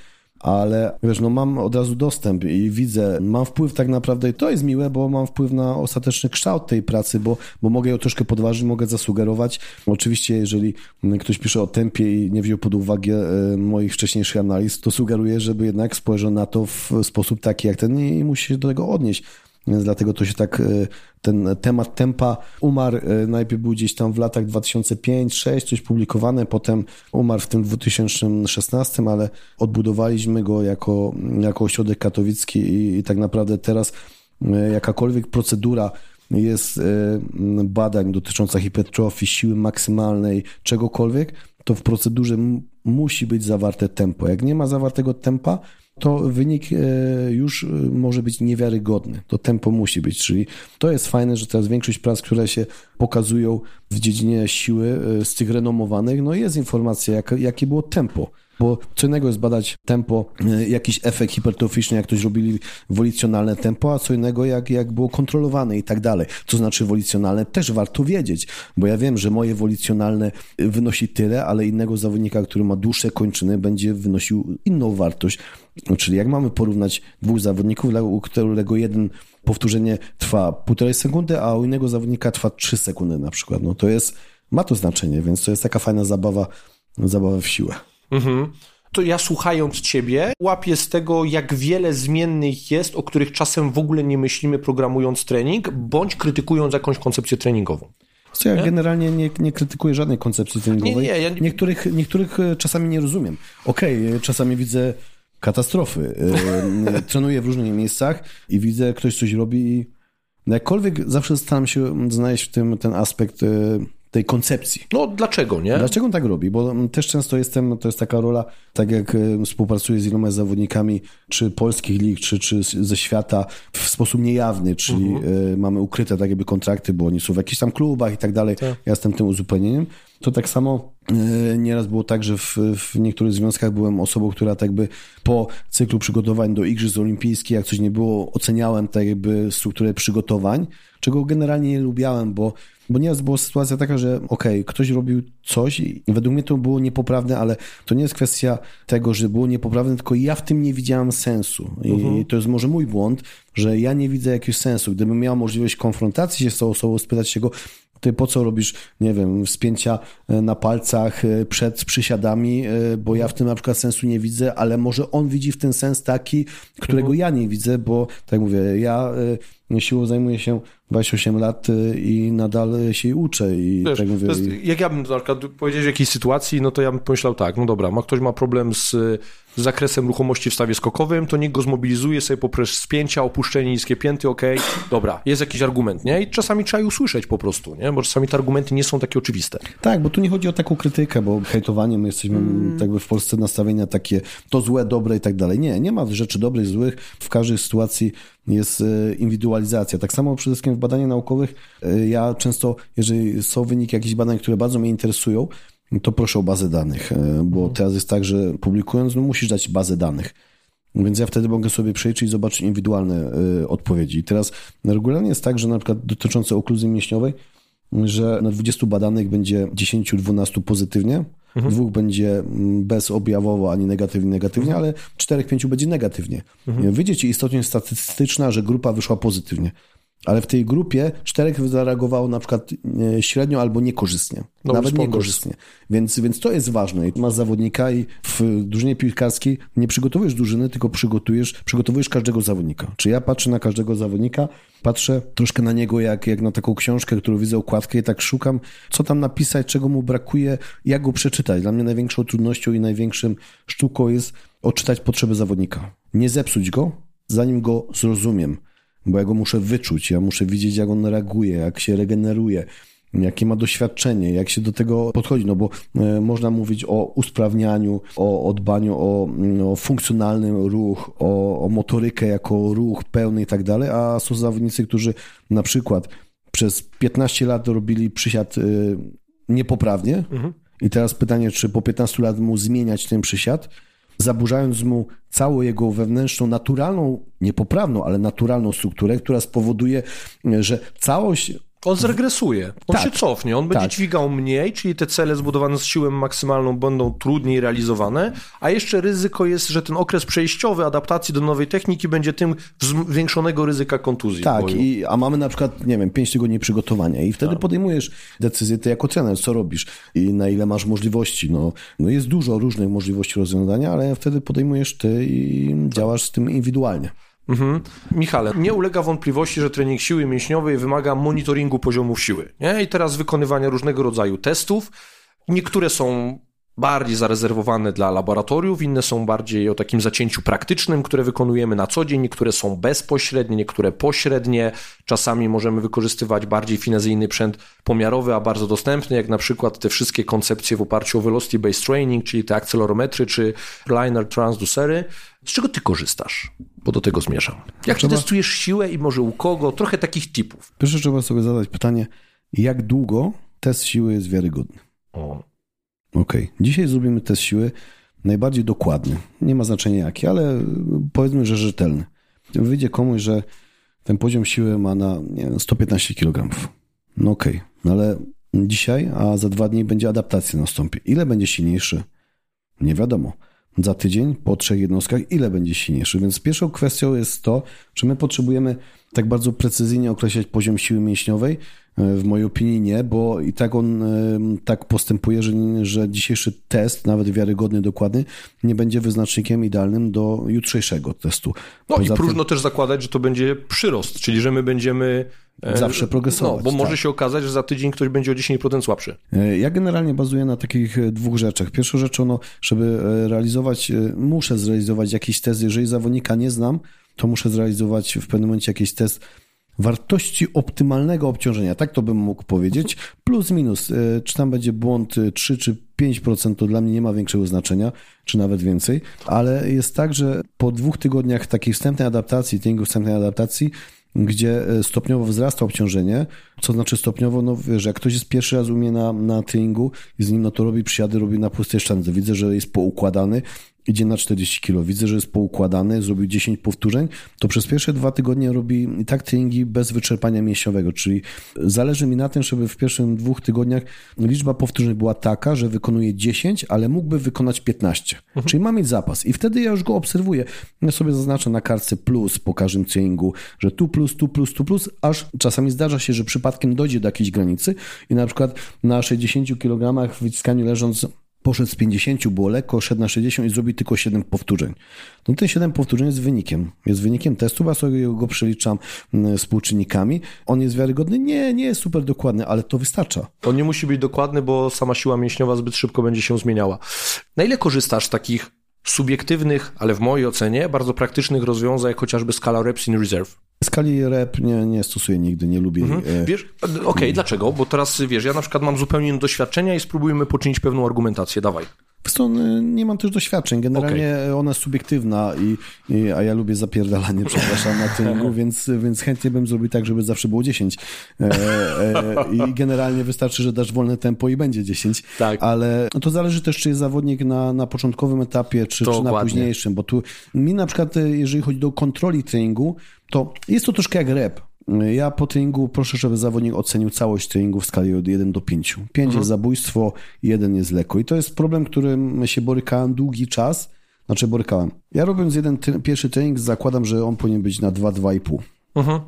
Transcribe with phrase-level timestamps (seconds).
[0.44, 4.50] ale wiesz, no mam od razu dostęp i widzę, mam wpływ tak naprawdę i to
[4.50, 8.24] jest miłe, bo mam wpływ na ostateczny kształt tej pracy, bo, bo mogę ją troszkę
[8.24, 9.60] podważyć, mogę zasugerować.
[9.86, 10.74] Oczywiście, jeżeli
[11.20, 13.14] ktoś pisze o tempie i nie wziął pod uwagę
[13.52, 17.76] e, moich wcześniejszych analiz, to sugeruję, żeby jednak spojrzał na to w sposób taki jak
[17.76, 19.24] ten i musi się do tego odnieść.
[19.66, 20.64] Więc dlatego to się tak, e,
[21.22, 26.84] ten temat tempa umarł, e, najpierw był gdzieś tam w latach 2005-2006, coś publikowane, potem
[27.12, 33.58] umarł w tym 2016, ale odbudowaliśmy go jako, jako ośrodek katowicki i, i tak naprawdę
[33.58, 33.92] teraz
[34.42, 35.90] e, jakakolwiek procedura
[36.30, 36.80] jest
[37.64, 42.36] badań dotycząca hipertrofii, siły maksymalnej, czegokolwiek, to w procedurze
[42.84, 44.28] musi być zawarte tempo.
[44.28, 45.58] Jak nie ma zawartego tempa,
[46.00, 46.76] to wynik e,
[47.32, 49.22] już e, może być niewiarygodny.
[49.26, 50.46] To tempo musi być, czyli
[50.78, 52.66] to jest fajne, że teraz większość prac, które się
[52.98, 58.30] pokazują w dziedzinie siły e, z tych renomowanych, no jest informacja, jak, jakie było tempo.
[58.60, 60.26] Bo co innego jest badać tempo,
[60.68, 62.58] jakiś efekt hipertroficzny, jak ktoś robili
[62.90, 66.26] wolicjonalne tempo, a co innego jak, jak było kontrolowane i tak dalej.
[66.46, 71.66] Co znaczy wolicjonalne też warto wiedzieć, bo ja wiem, że moje wolicjonalne wynosi tyle, ale
[71.66, 75.38] innego zawodnika, który ma dłuższe kończyny, będzie wynosił inną wartość.
[75.98, 79.10] Czyli jak mamy porównać dwóch zawodników, u którego jeden
[79.44, 83.88] powtórzenie trwa półtorej sekundy, a u innego zawodnika trwa trzy sekundy na przykład, no to
[83.88, 84.14] jest,
[84.50, 86.46] ma to znaczenie, więc to jest taka fajna zabawa,
[86.98, 87.74] zabawa w siłę.
[88.14, 88.52] Mhm.
[88.92, 93.78] To ja słuchając ciebie, łapię z tego, jak wiele zmiennych jest, o których czasem w
[93.78, 97.92] ogóle nie myślimy programując trening, bądź krytykując jakąś koncepcję treningową.
[98.32, 98.62] Co ja nie?
[98.62, 101.06] generalnie nie, nie krytykuję żadnej koncepcji treningowej.
[101.06, 101.28] Nie, nie, ja...
[101.28, 103.36] niektórych, niektórych e, czasami nie rozumiem.
[103.64, 104.94] Okej, okay, czasami widzę
[105.40, 106.14] katastrofy.
[106.94, 109.94] E, trenuję w różnych miejscach i widzę, ktoś coś robi i
[110.46, 113.46] Jakkolwiek zawsze staram się znaleźć w tym ten aspekt e,
[114.14, 114.82] tej koncepcji.
[114.92, 115.78] No dlaczego, nie?
[115.78, 116.50] Dlaczego on tak robi?
[116.50, 121.02] Bo też często jestem, to jest taka rola, tak jak e, współpracuję z iloma zawodnikami,
[121.28, 125.60] czy polskich lig, czy, czy ze świata w sposób niejawny, czyli mhm.
[125.60, 128.56] mamy ukryte tak jakby kontrakty, bo oni są w jakichś tam klubach i tak dalej.
[128.56, 128.68] Tak.
[128.68, 129.86] Ja jestem tym uzupełnieniem.
[130.20, 130.94] To tak samo
[131.58, 134.88] nieraz było tak, że w, w niektórych związkach byłem osobą, która tak jakby
[135.22, 140.66] po cyklu przygotowań do Igrzysk Olimpijskich, jak coś nie było, oceniałem tak jakby strukturę przygotowań,
[141.00, 142.52] czego generalnie nie lubiałem, bo
[142.90, 146.56] bo nieraz była sytuacja taka, że okej, okay, ktoś robił coś i według mnie to
[146.56, 150.62] było niepoprawne, ale to nie jest kwestia tego, że było niepoprawne, tylko ja w tym
[150.62, 151.70] nie widziałem sensu.
[151.82, 152.14] I uh mhm.
[152.14, 152.26] -huh.
[152.26, 153.22] to jest może mój błąd,
[153.54, 154.92] że ja nie widzę jakiegoś sensu.
[154.92, 157.50] Gdybym miał możliwość konfrontacji się z tą osobą, spytać się go,
[158.04, 163.14] ty po co robisz, nie wiem, wspięcia e, na palcach e, przed przysiadami, e, bo
[163.14, 166.02] ja w tym na przykład sensu nie widzę, ale może on widzi w ten sens
[166.02, 166.46] taki,
[166.80, 167.18] którego mhm.
[167.18, 169.12] ja nie widzę, bo tak mówię, ja
[169.78, 171.66] siłą zajmuję się 28 lat
[171.96, 173.56] i nadal się uczę.
[173.56, 176.70] I Wiesz, tak mówię, jest, jak ja bym na przykład powiedział w jakiejś sytuacji, no
[176.70, 178.96] to ja bym pomyślał tak, no dobra, ma ktoś ma problem z
[179.56, 183.96] z zakresem ruchomości w stawie skokowym, to niech go zmobilizuje sobie poprzez spięcia, opuszczenie niskie
[183.96, 184.42] pięty, ok,
[184.90, 186.22] dobra, jest jakiś argument, nie?
[186.22, 187.92] I czasami trzeba je usłyszeć po prostu, nie?
[187.92, 189.58] Bo czasami te argumenty nie są takie oczywiste.
[189.80, 192.78] Tak, bo tu nie chodzi o taką krytykę, bo hejtowanie, my jesteśmy hmm.
[192.78, 194.20] tak w Polsce nastawieni na takie
[194.50, 195.58] to złe, dobre i tak dalej.
[195.58, 196.96] Nie, nie ma rzeczy dobrych, złych.
[197.20, 198.12] W każdej sytuacji
[198.48, 199.98] jest e, indywidualizacja.
[199.98, 204.38] Tak samo przede wszystkim w badaniach naukowych e, ja często, jeżeli są wyniki jakichś badań,
[204.38, 205.48] które bardzo mnie interesują,
[206.02, 207.74] to proszę o bazę danych, e, bo mhm.
[207.74, 210.34] teraz jest tak, że publikując, no musisz dać bazę danych.
[210.94, 213.32] Więc ja wtedy mogę sobie przejrzeć i zobaczyć indywidualne
[213.62, 214.18] y, odpowiedzi.
[214.18, 214.52] I teraz
[214.84, 217.32] regularnie jest tak, że na przykład dotyczące okluzji mięśniowej,
[217.92, 221.24] że na 20 badanych będzie 10-12 pozytywnie,
[221.56, 221.74] mhm.
[221.74, 224.94] dwóch będzie mm, bezobjawowo ani negatywnie, negatywnie, mhm.
[225.28, 226.42] ale 4-5 będzie negatywnie.
[226.68, 226.92] Mhm.
[226.92, 229.72] Wyjdzie ci istotnie statystyczna, że grupa wyszła pozytywnie
[230.24, 232.70] ale w tej grupie czterech zareagowało na przykład
[233.16, 234.44] e, średnio albo niekorzystnie.
[234.64, 235.54] No, nawet niekorzystnie.
[235.90, 237.04] Więc, więc to jest ważne.
[237.16, 242.92] Masz zawodnika i w drużynie piłkarskiej nie przygotowujesz drużyny, tylko przygotujesz, przygotowujesz każdego zawodnika.
[242.96, 244.48] Czy ja patrzę na każdego zawodnika,
[244.82, 248.60] patrzę troszkę na niego jak, jak na taką książkę, którą widzę okładkę i tak szukam,
[248.90, 251.62] co tam napisać, czego mu brakuje, jak go przeczytać.
[251.62, 254.32] Dla mnie największą trudnością i największym sztuką jest
[254.62, 255.94] odczytać potrzeby zawodnika.
[256.14, 256.92] Nie zepsuć go,
[257.28, 258.56] zanim go zrozumiem
[259.06, 262.64] bo ja go muszę wyczuć, ja muszę widzieć, jak on reaguje, jak się regeneruje,
[263.14, 268.00] jakie ma doświadczenie, jak się do tego podchodzi, no bo e, można mówić o usprawnianiu,
[268.16, 273.46] o, o dbaniu o, mm, o funkcjonalny ruch, o, o motorykę jako ruch pełny i
[273.46, 275.14] tak dalej, a są zawodnicy, którzy
[275.50, 276.08] na przykład
[276.50, 278.96] przez 15 lat robili przysiad y,
[279.48, 280.52] niepoprawnie mhm.
[280.80, 283.68] i teraz pytanie, czy po 15 lat mu zmieniać ten przysiad,
[284.18, 290.02] zaburzając mu całą jego wewnętrzną, naturalną, niepoprawną, ale naturalną strukturę, która spowoduje,
[290.60, 291.52] że całość
[291.84, 293.90] on zregresuje, on tak, się cofnie, on będzie tak.
[293.90, 299.46] dźwigał mniej, czyli te cele zbudowane z siłą maksymalną będą trudniej realizowane, a jeszcze ryzyko
[299.46, 302.54] jest, że ten okres przejściowy adaptacji do nowej techniki będzie tym
[303.08, 304.44] zwiększonego ryzyka kontuzji.
[304.44, 307.60] Tak, i, a mamy na przykład, nie wiem, pięć tygodni przygotowania i wtedy tak.
[307.60, 311.50] podejmujesz decyzję, ty jako trener, co robisz i na ile masz możliwości.
[311.50, 316.50] No, no jest dużo różnych możliwości rozwiązania, ale wtedy podejmujesz ty i działasz z tym
[316.50, 317.10] indywidualnie.
[317.48, 317.80] Mhm.
[318.10, 322.54] Michale, nie ulega wątpliwości, że trening siły mięśniowej wymaga monitoringu poziomów siły.
[322.60, 322.82] Nie?
[322.82, 324.90] I teraz wykonywania różnego rodzaju testów.
[325.48, 326.38] Niektóre są
[326.76, 332.04] bardziej zarezerwowane dla laboratoriów, inne są bardziej o takim zacięciu praktycznym, które wykonujemy na co
[332.04, 334.72] dzień, niektóre są bezpośrednie, niektóre pośrednie.
[335.04, 340.24] Czasami możemy wykorzystywać bardziej finezyjny sprzęt pomiarowy, a bardzo dostępny, jak na przykład te wszystkie
[340.24, 343.54] koncepcje w oparciu o Velocity Based Training, czyli te akcelerometry czy
[343.88, 345.04] liner transducery.
[345.44, 346.52] Z czego ty korzystasz?
[346.76, 347.54] Bo do tego zmierzam.
[347.86, 348.16] Jak trzeba...
[348.16, 349.72] testujesz siłę i może u kogo?
[349.72, 350.72] Trochę takich tipów.
[350.78, 352.06] Pierwsze trzeba sobie zadać pytanie,
[352.52, 354.78] jak długo test siły jest wiarygodny?
[355.12, 355.53] O.
[356.14, 356.44] Okej.
[356.44, 356.56] Okay.
[356.60, 357.70] Dzisiaj zrobimy test siły
[358.24, 359.16] najbardziej dokładny.
[359.40, 360.64] Nie ma znaczenia jaki, ale
[361.12, 362.04] powiedzmy, że rzetelny.
[362.54, 363.42] Wyjdzie komuś, że
[364.04, 366.48] ten poziom siły ma na wiem, 115 kg.
[367.16, 367.68] No okej, okay.
[367.84, 368.16] no ale
[368.54, 371.00] dzisiaj, a za dwa dni będzie adaptacja nastąpi.
[371.04, 372.02] Ile będzie silniejszy?
[372.80, 373.32] Nie wiadomo.
[373.78, 376.18] Za tydzień po trzech jednostkach, ile będzie silniejszy?
[376.18, 377.62] Więc pierwszą kwestią jest to,
[377.94, 378.76] czy my potrzebujemy
[379.12, 381.58] tak bardzo precyzyjnie określać poziom siły mięśniowej,
[381.98, 384.04] w mojej opinii nie, bo i tak on
[384.64, 385.52] tak postępuje, że,
[385.82, 388.24] że dzisiejszy test, nawet wiarygodny, dokładny,
[388.62, 391.54] nie będzie wyznacznikiem idealnym do jutrzejszego testu.
[391.88, 392.48] No Poza i próżno tym...
[392.48, 395.24] też zakładać, że to będzie przyrost, czyli że my będziemy
[395.62, 396.64] e, Zawsze progresować.
[396.64, 397.00] No, bo może tak.
[397.00, 399.16] się okazać, że za tydzień ktoś będzie o 10% słabszy.
[399.32, 401.70] E, ja generalnie bazuję na takich e, dwóch rzeczach.
[401.70, 405.62] Pierwszą rzeczą, no, żeby realizować, muszę zrealizować jakiś test.
[405.62, 406.80] Jeżeli zawodnika nie znam,
[407.16, 409.20] to muszę zrealizować w pewnym momencie jakiś test
[409.78, 415.14] wartości optymalnego obciążenia, tak to bym mógł powiedzieć, plus minus, e, czy tam będzie błąd
[415.34, 417.92] 3 czy 5%, to dla mnie nie ma większego znaczenia,
[418.24, 423.14] czy nawet więcej, ale jest tak, że po dwóch tygodniach takiej wstępnej adaptacji, treningu wstępnej
[423.14, 423.70] adaptacji,
[424.16, 426.26] gdzie e, stopniowo wzrasta obciążenie,
[426.60, 429.90] co znaczy stopniowo, no wiesz, jak ktoś jest pierwszy raz u mnie na, na treningu
[430.18, 433.42] i z nim, no to robi przysiady, robi na pustej sztandze, widzę, że jest poukładany,
[433.86, 437.08] idzie na 40 kg, widzę, że jest poukładany, zrobił 10 powtórzeń,
[437.40, 441.22] to przez pierwsze dwa tygodnie robi i tak treningi bez wyczerpania mięśniowego, czyli
[441.56, 443.82] zależy mi na tym, żeby w pierwszych dwóch tygodniach
[444.18, 448.16] liczba powtórzeń była taka, że wykonuje 10, ale mógłby wykonać 15.
[448.16, 448.46] Mhm.
[448.46, 450.44] Czyli ma mieć zapas i wtedy ja już go obserwuję.
[450.82, 454.64] Ja sobie zaznaczę na kartce plus po każdym treningu, że tu plus, tu plus, tu
[454.64, 457.74] plus, aż czasami zdarza się, że przypadkiem dojdzie do jakiejś granicy
[458.10, 461.06] i na przykład na 60 kg w wyciskaniu leżąc
[461.44, 464.74] poszedł z 50, było lekko, szedł na 60 i zrobił tylko 7 powtórzeń.
[465.28, 466.70] No ten 7 powtórzeń jest wynikiem.
[466.86, 468.78] Jest wynikiem testu, ja sobie go przeliczam
[469.38, 470.20] współczynnikami.
[470.46, 471.18] On jest wiarygodny?
[471.18, 473.26] Nie, nie jest super dokładny, ale to wystarcza.
[473.46, 476.78] On nie musi być dokładny, bo sama siła mięśniowa zbyt szybko będzie się zmieniała.
[477.36, 478.50] Na ile korzystasz z takich
[478.84, 483.36] subiektywnych, ale w mojej ocenie bardzo praktycznych rozwiązań, chociażby skala reps in reserve?
[483.64, 485.82] Skali rep nie, nie stosuję nigdy, nie lubię.
[485.82, 486.02] Mhm.
[486.06, 487.52] E, wiesz, okej, okay, dlaczego?
[487.52, 491.42] Bo teraz, wiesz, ja na przykład mam zupełnie inne doświadczenia i spróbujmy poczynić pewną argumentację.
[491.42, 491.64] Dawaj.
[492.10, 492.28] Co,
[492.62, 493.60] nie mam też doświadczeń.
[493.60, 494.36] Generalnie okay.
[494.36, 495.56] ona jest subiektywna, i,
[495.94, 500.02] i, a ja lubię zapierdalanie, przepraszam, na treningu, więc, więc chętnie bym zrobił tak, żeby
[500.02, 500.76] zawsze było 10.
[501.20, 501.24] E,
[501.80, 505.02] e, I generalnie wystarczy, że dasz wolne tempo i będzie 10.
[505.18, 505.42] Tak.
[505.42, 509.74] Ale to zależy też, czy jest zawodnik na, na początkowym etapie, czy, czy na późniejszym,
[509.74, 510.02] bo tu
[510.34, 512.76] mi na przykład, jeżeli chodzi o kontroli treningu,
[513.10, 514.40] to jest to troszkę jak rep.
[514.92, 518.74] Ja po treningu proszę, żeby zawodnik ocenił całość treningu w skali od 1 do 5.
[518.74, 519.18] 5 mhm.
[519.18, 519.92] jest zabójstwo,
[520.22, 520.98] 1 jest lekko.
[520.98, 523.70] I to jest problem, którym się borykałem długi czas.
[524.06, 524.70] Znaczy borykałem.
[524.92, 528.38] Ja robiąc jeden pierwszy trening zakładam, że on powinien być na 2-2,5.
[528.74, 529.00] Mhm.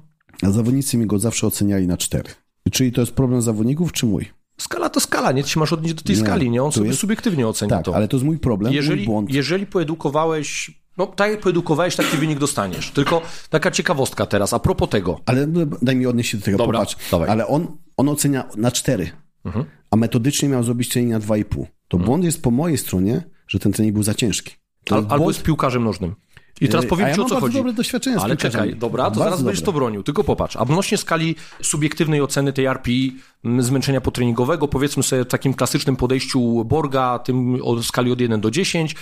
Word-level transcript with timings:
A 0.43 0.51
zawodnicy 0.51 0.99
mi 0.99 1.07
go 1.07 1.19
zawsze 1.19 1.47
oceniali 1.47 1.87
na 1.87 1.97
4. 1.97 2.25
Czyli 2.73 2.93
to 2.93 3.01
jest 3.01 3.13
problem 3.13 3.43
zawodników, 3.43 3.93
czy 3.93 4.07
mój? 4.07 4.27
Skala 4.59 4.89
to 4.89 5.01
skala, 5.01 5.33
nie? 5.33 5.43
Ty 5.43 5.49
się 5.49 5.61
masz 5.61 5.73
odnieść 5.73 5.95
do 5.95 6.03
tej 6.03 6.17
nie, 6.17 6.23
skali, 6.23 6.51
nie? 6.51 6.63
On 6.63 6.73
sobie 6.73 6.87
jest... 6.87 6.99
subiektywnie 6.99 7.49
ocenia 7.49 7.77
tak, 7.77 7.85
to. 7.85 7.97
ale 7.97 8.09
to 8.09 8.17
jest 8.17 8.25
mój 8.25 8.39
problem, 8.39 8.73
jeżeli, 8.73 8.97
mój 8.97 9.07
błąd. 9.07 9.33
Jeżeli 9.33 9.67
poedukowałeś 9.67 10.71
no, 10.97 11.07
tak 11.07 11.31
jak 11.31 11.41
poedukowałeś, 11.41 11.97
taki 11.97 12.17
wynik 12.17 12.39
dostaniesz. 12.39 12.91
Tylko 12.91 13.23
taka 13.51 13.71
ciekawostka 13.71 14.27
teraz, 14.27 14.53
a 14.53 14.59
propos 14.59 14.89
tego. 14.89 15.21
Ale 15.27 15.47
no, 15.47 15.61
daj 15.83 15.97
mi 15.97 16.07
odnieść 16.07 16.31
się 16.31 16.39
do 16.39 16.45
tego, 16.45 16.59
Dobra, 16.59 16.79
popatrz. 16.79 16.97
Dawaj. 17.11 17.29
Ale 17.29 17.47
on, 17.47 17.67
on 17.97 18.09
ocenia 18.09 18.45
na 18.57 18.71
4, 18.71 19.11
mhm. 19.45 19.65
a 19.91 19.97
metodycznie 19.97 20.49
miał 20.49 20.63
zrobić 20.63 20.89
trening 20.89 21.13
na 21.13 21.21
2,5. 21.21 21.45
To 21.89 21.97
mhm. 21.97 22.05
błąd 22.05 22.25
jest 22.25 22.43
po 22.43 22.51
mojej 22.51 22.79
stronie, 22.79 23.23
że 23.49 23.59
ten 23.59 23.73
trening 23.73 23.95
był 23.95 24.03
za 24.03 24.15
ciężki. 24.15 24.55
Al, 24.91 24.97
albo 24.99 25.17
błąd... 25.17 25.37
jest 25.37 25.47
piłkarzem 25.47 25.85
nożnym. 25.85 26.15
I 26.61 26.69
teraz 26.69 26.87
powiem 26.87 27.09
ja 27.09 27.15
ci, 27.15 27.21
o 27.21 27.25
co 27.25 27.41
chodzi. 27.41 27.57
dobre 27.57 27.73
doświadczenie 27.73 28.17
Ale 28.21 28.37
czekaj, 28.37 28.77
dobra, 28.77 29.11
to 29.11 29.19
zaraz 29.19 29.43
będziesz 29.43 29.65
to 29.65 29.73
bronił. 29.73 30.03
Tylko 30.03 30.25
popatrz, 30.25 30.57
a 30.57 30.61
odnośnie 30.61 30.99
skali 30.99 31.37
subiektywnej 31.63 32.21
oceny 32.21 32.53
tej 32.53 32.65
RPI, 32.65 33.17
zmęczenia 33.59 34.01
potreningowego, 34.01 34.69
powiedzmy 34.69 35.03
sobie 35.03 35.25
w 35.25 35.29
takim 35.29 35.55
klasycznym 35.55 35.97
podejściu 35.97 36.65
Borga, 36.65 37.19
tym 37.19 37.59
o 37.63 37.83
skali 37.83 38.13
od 38.13 38.21
1 38.21 38.41
do 38.41 38.51
10, 38.51 38.95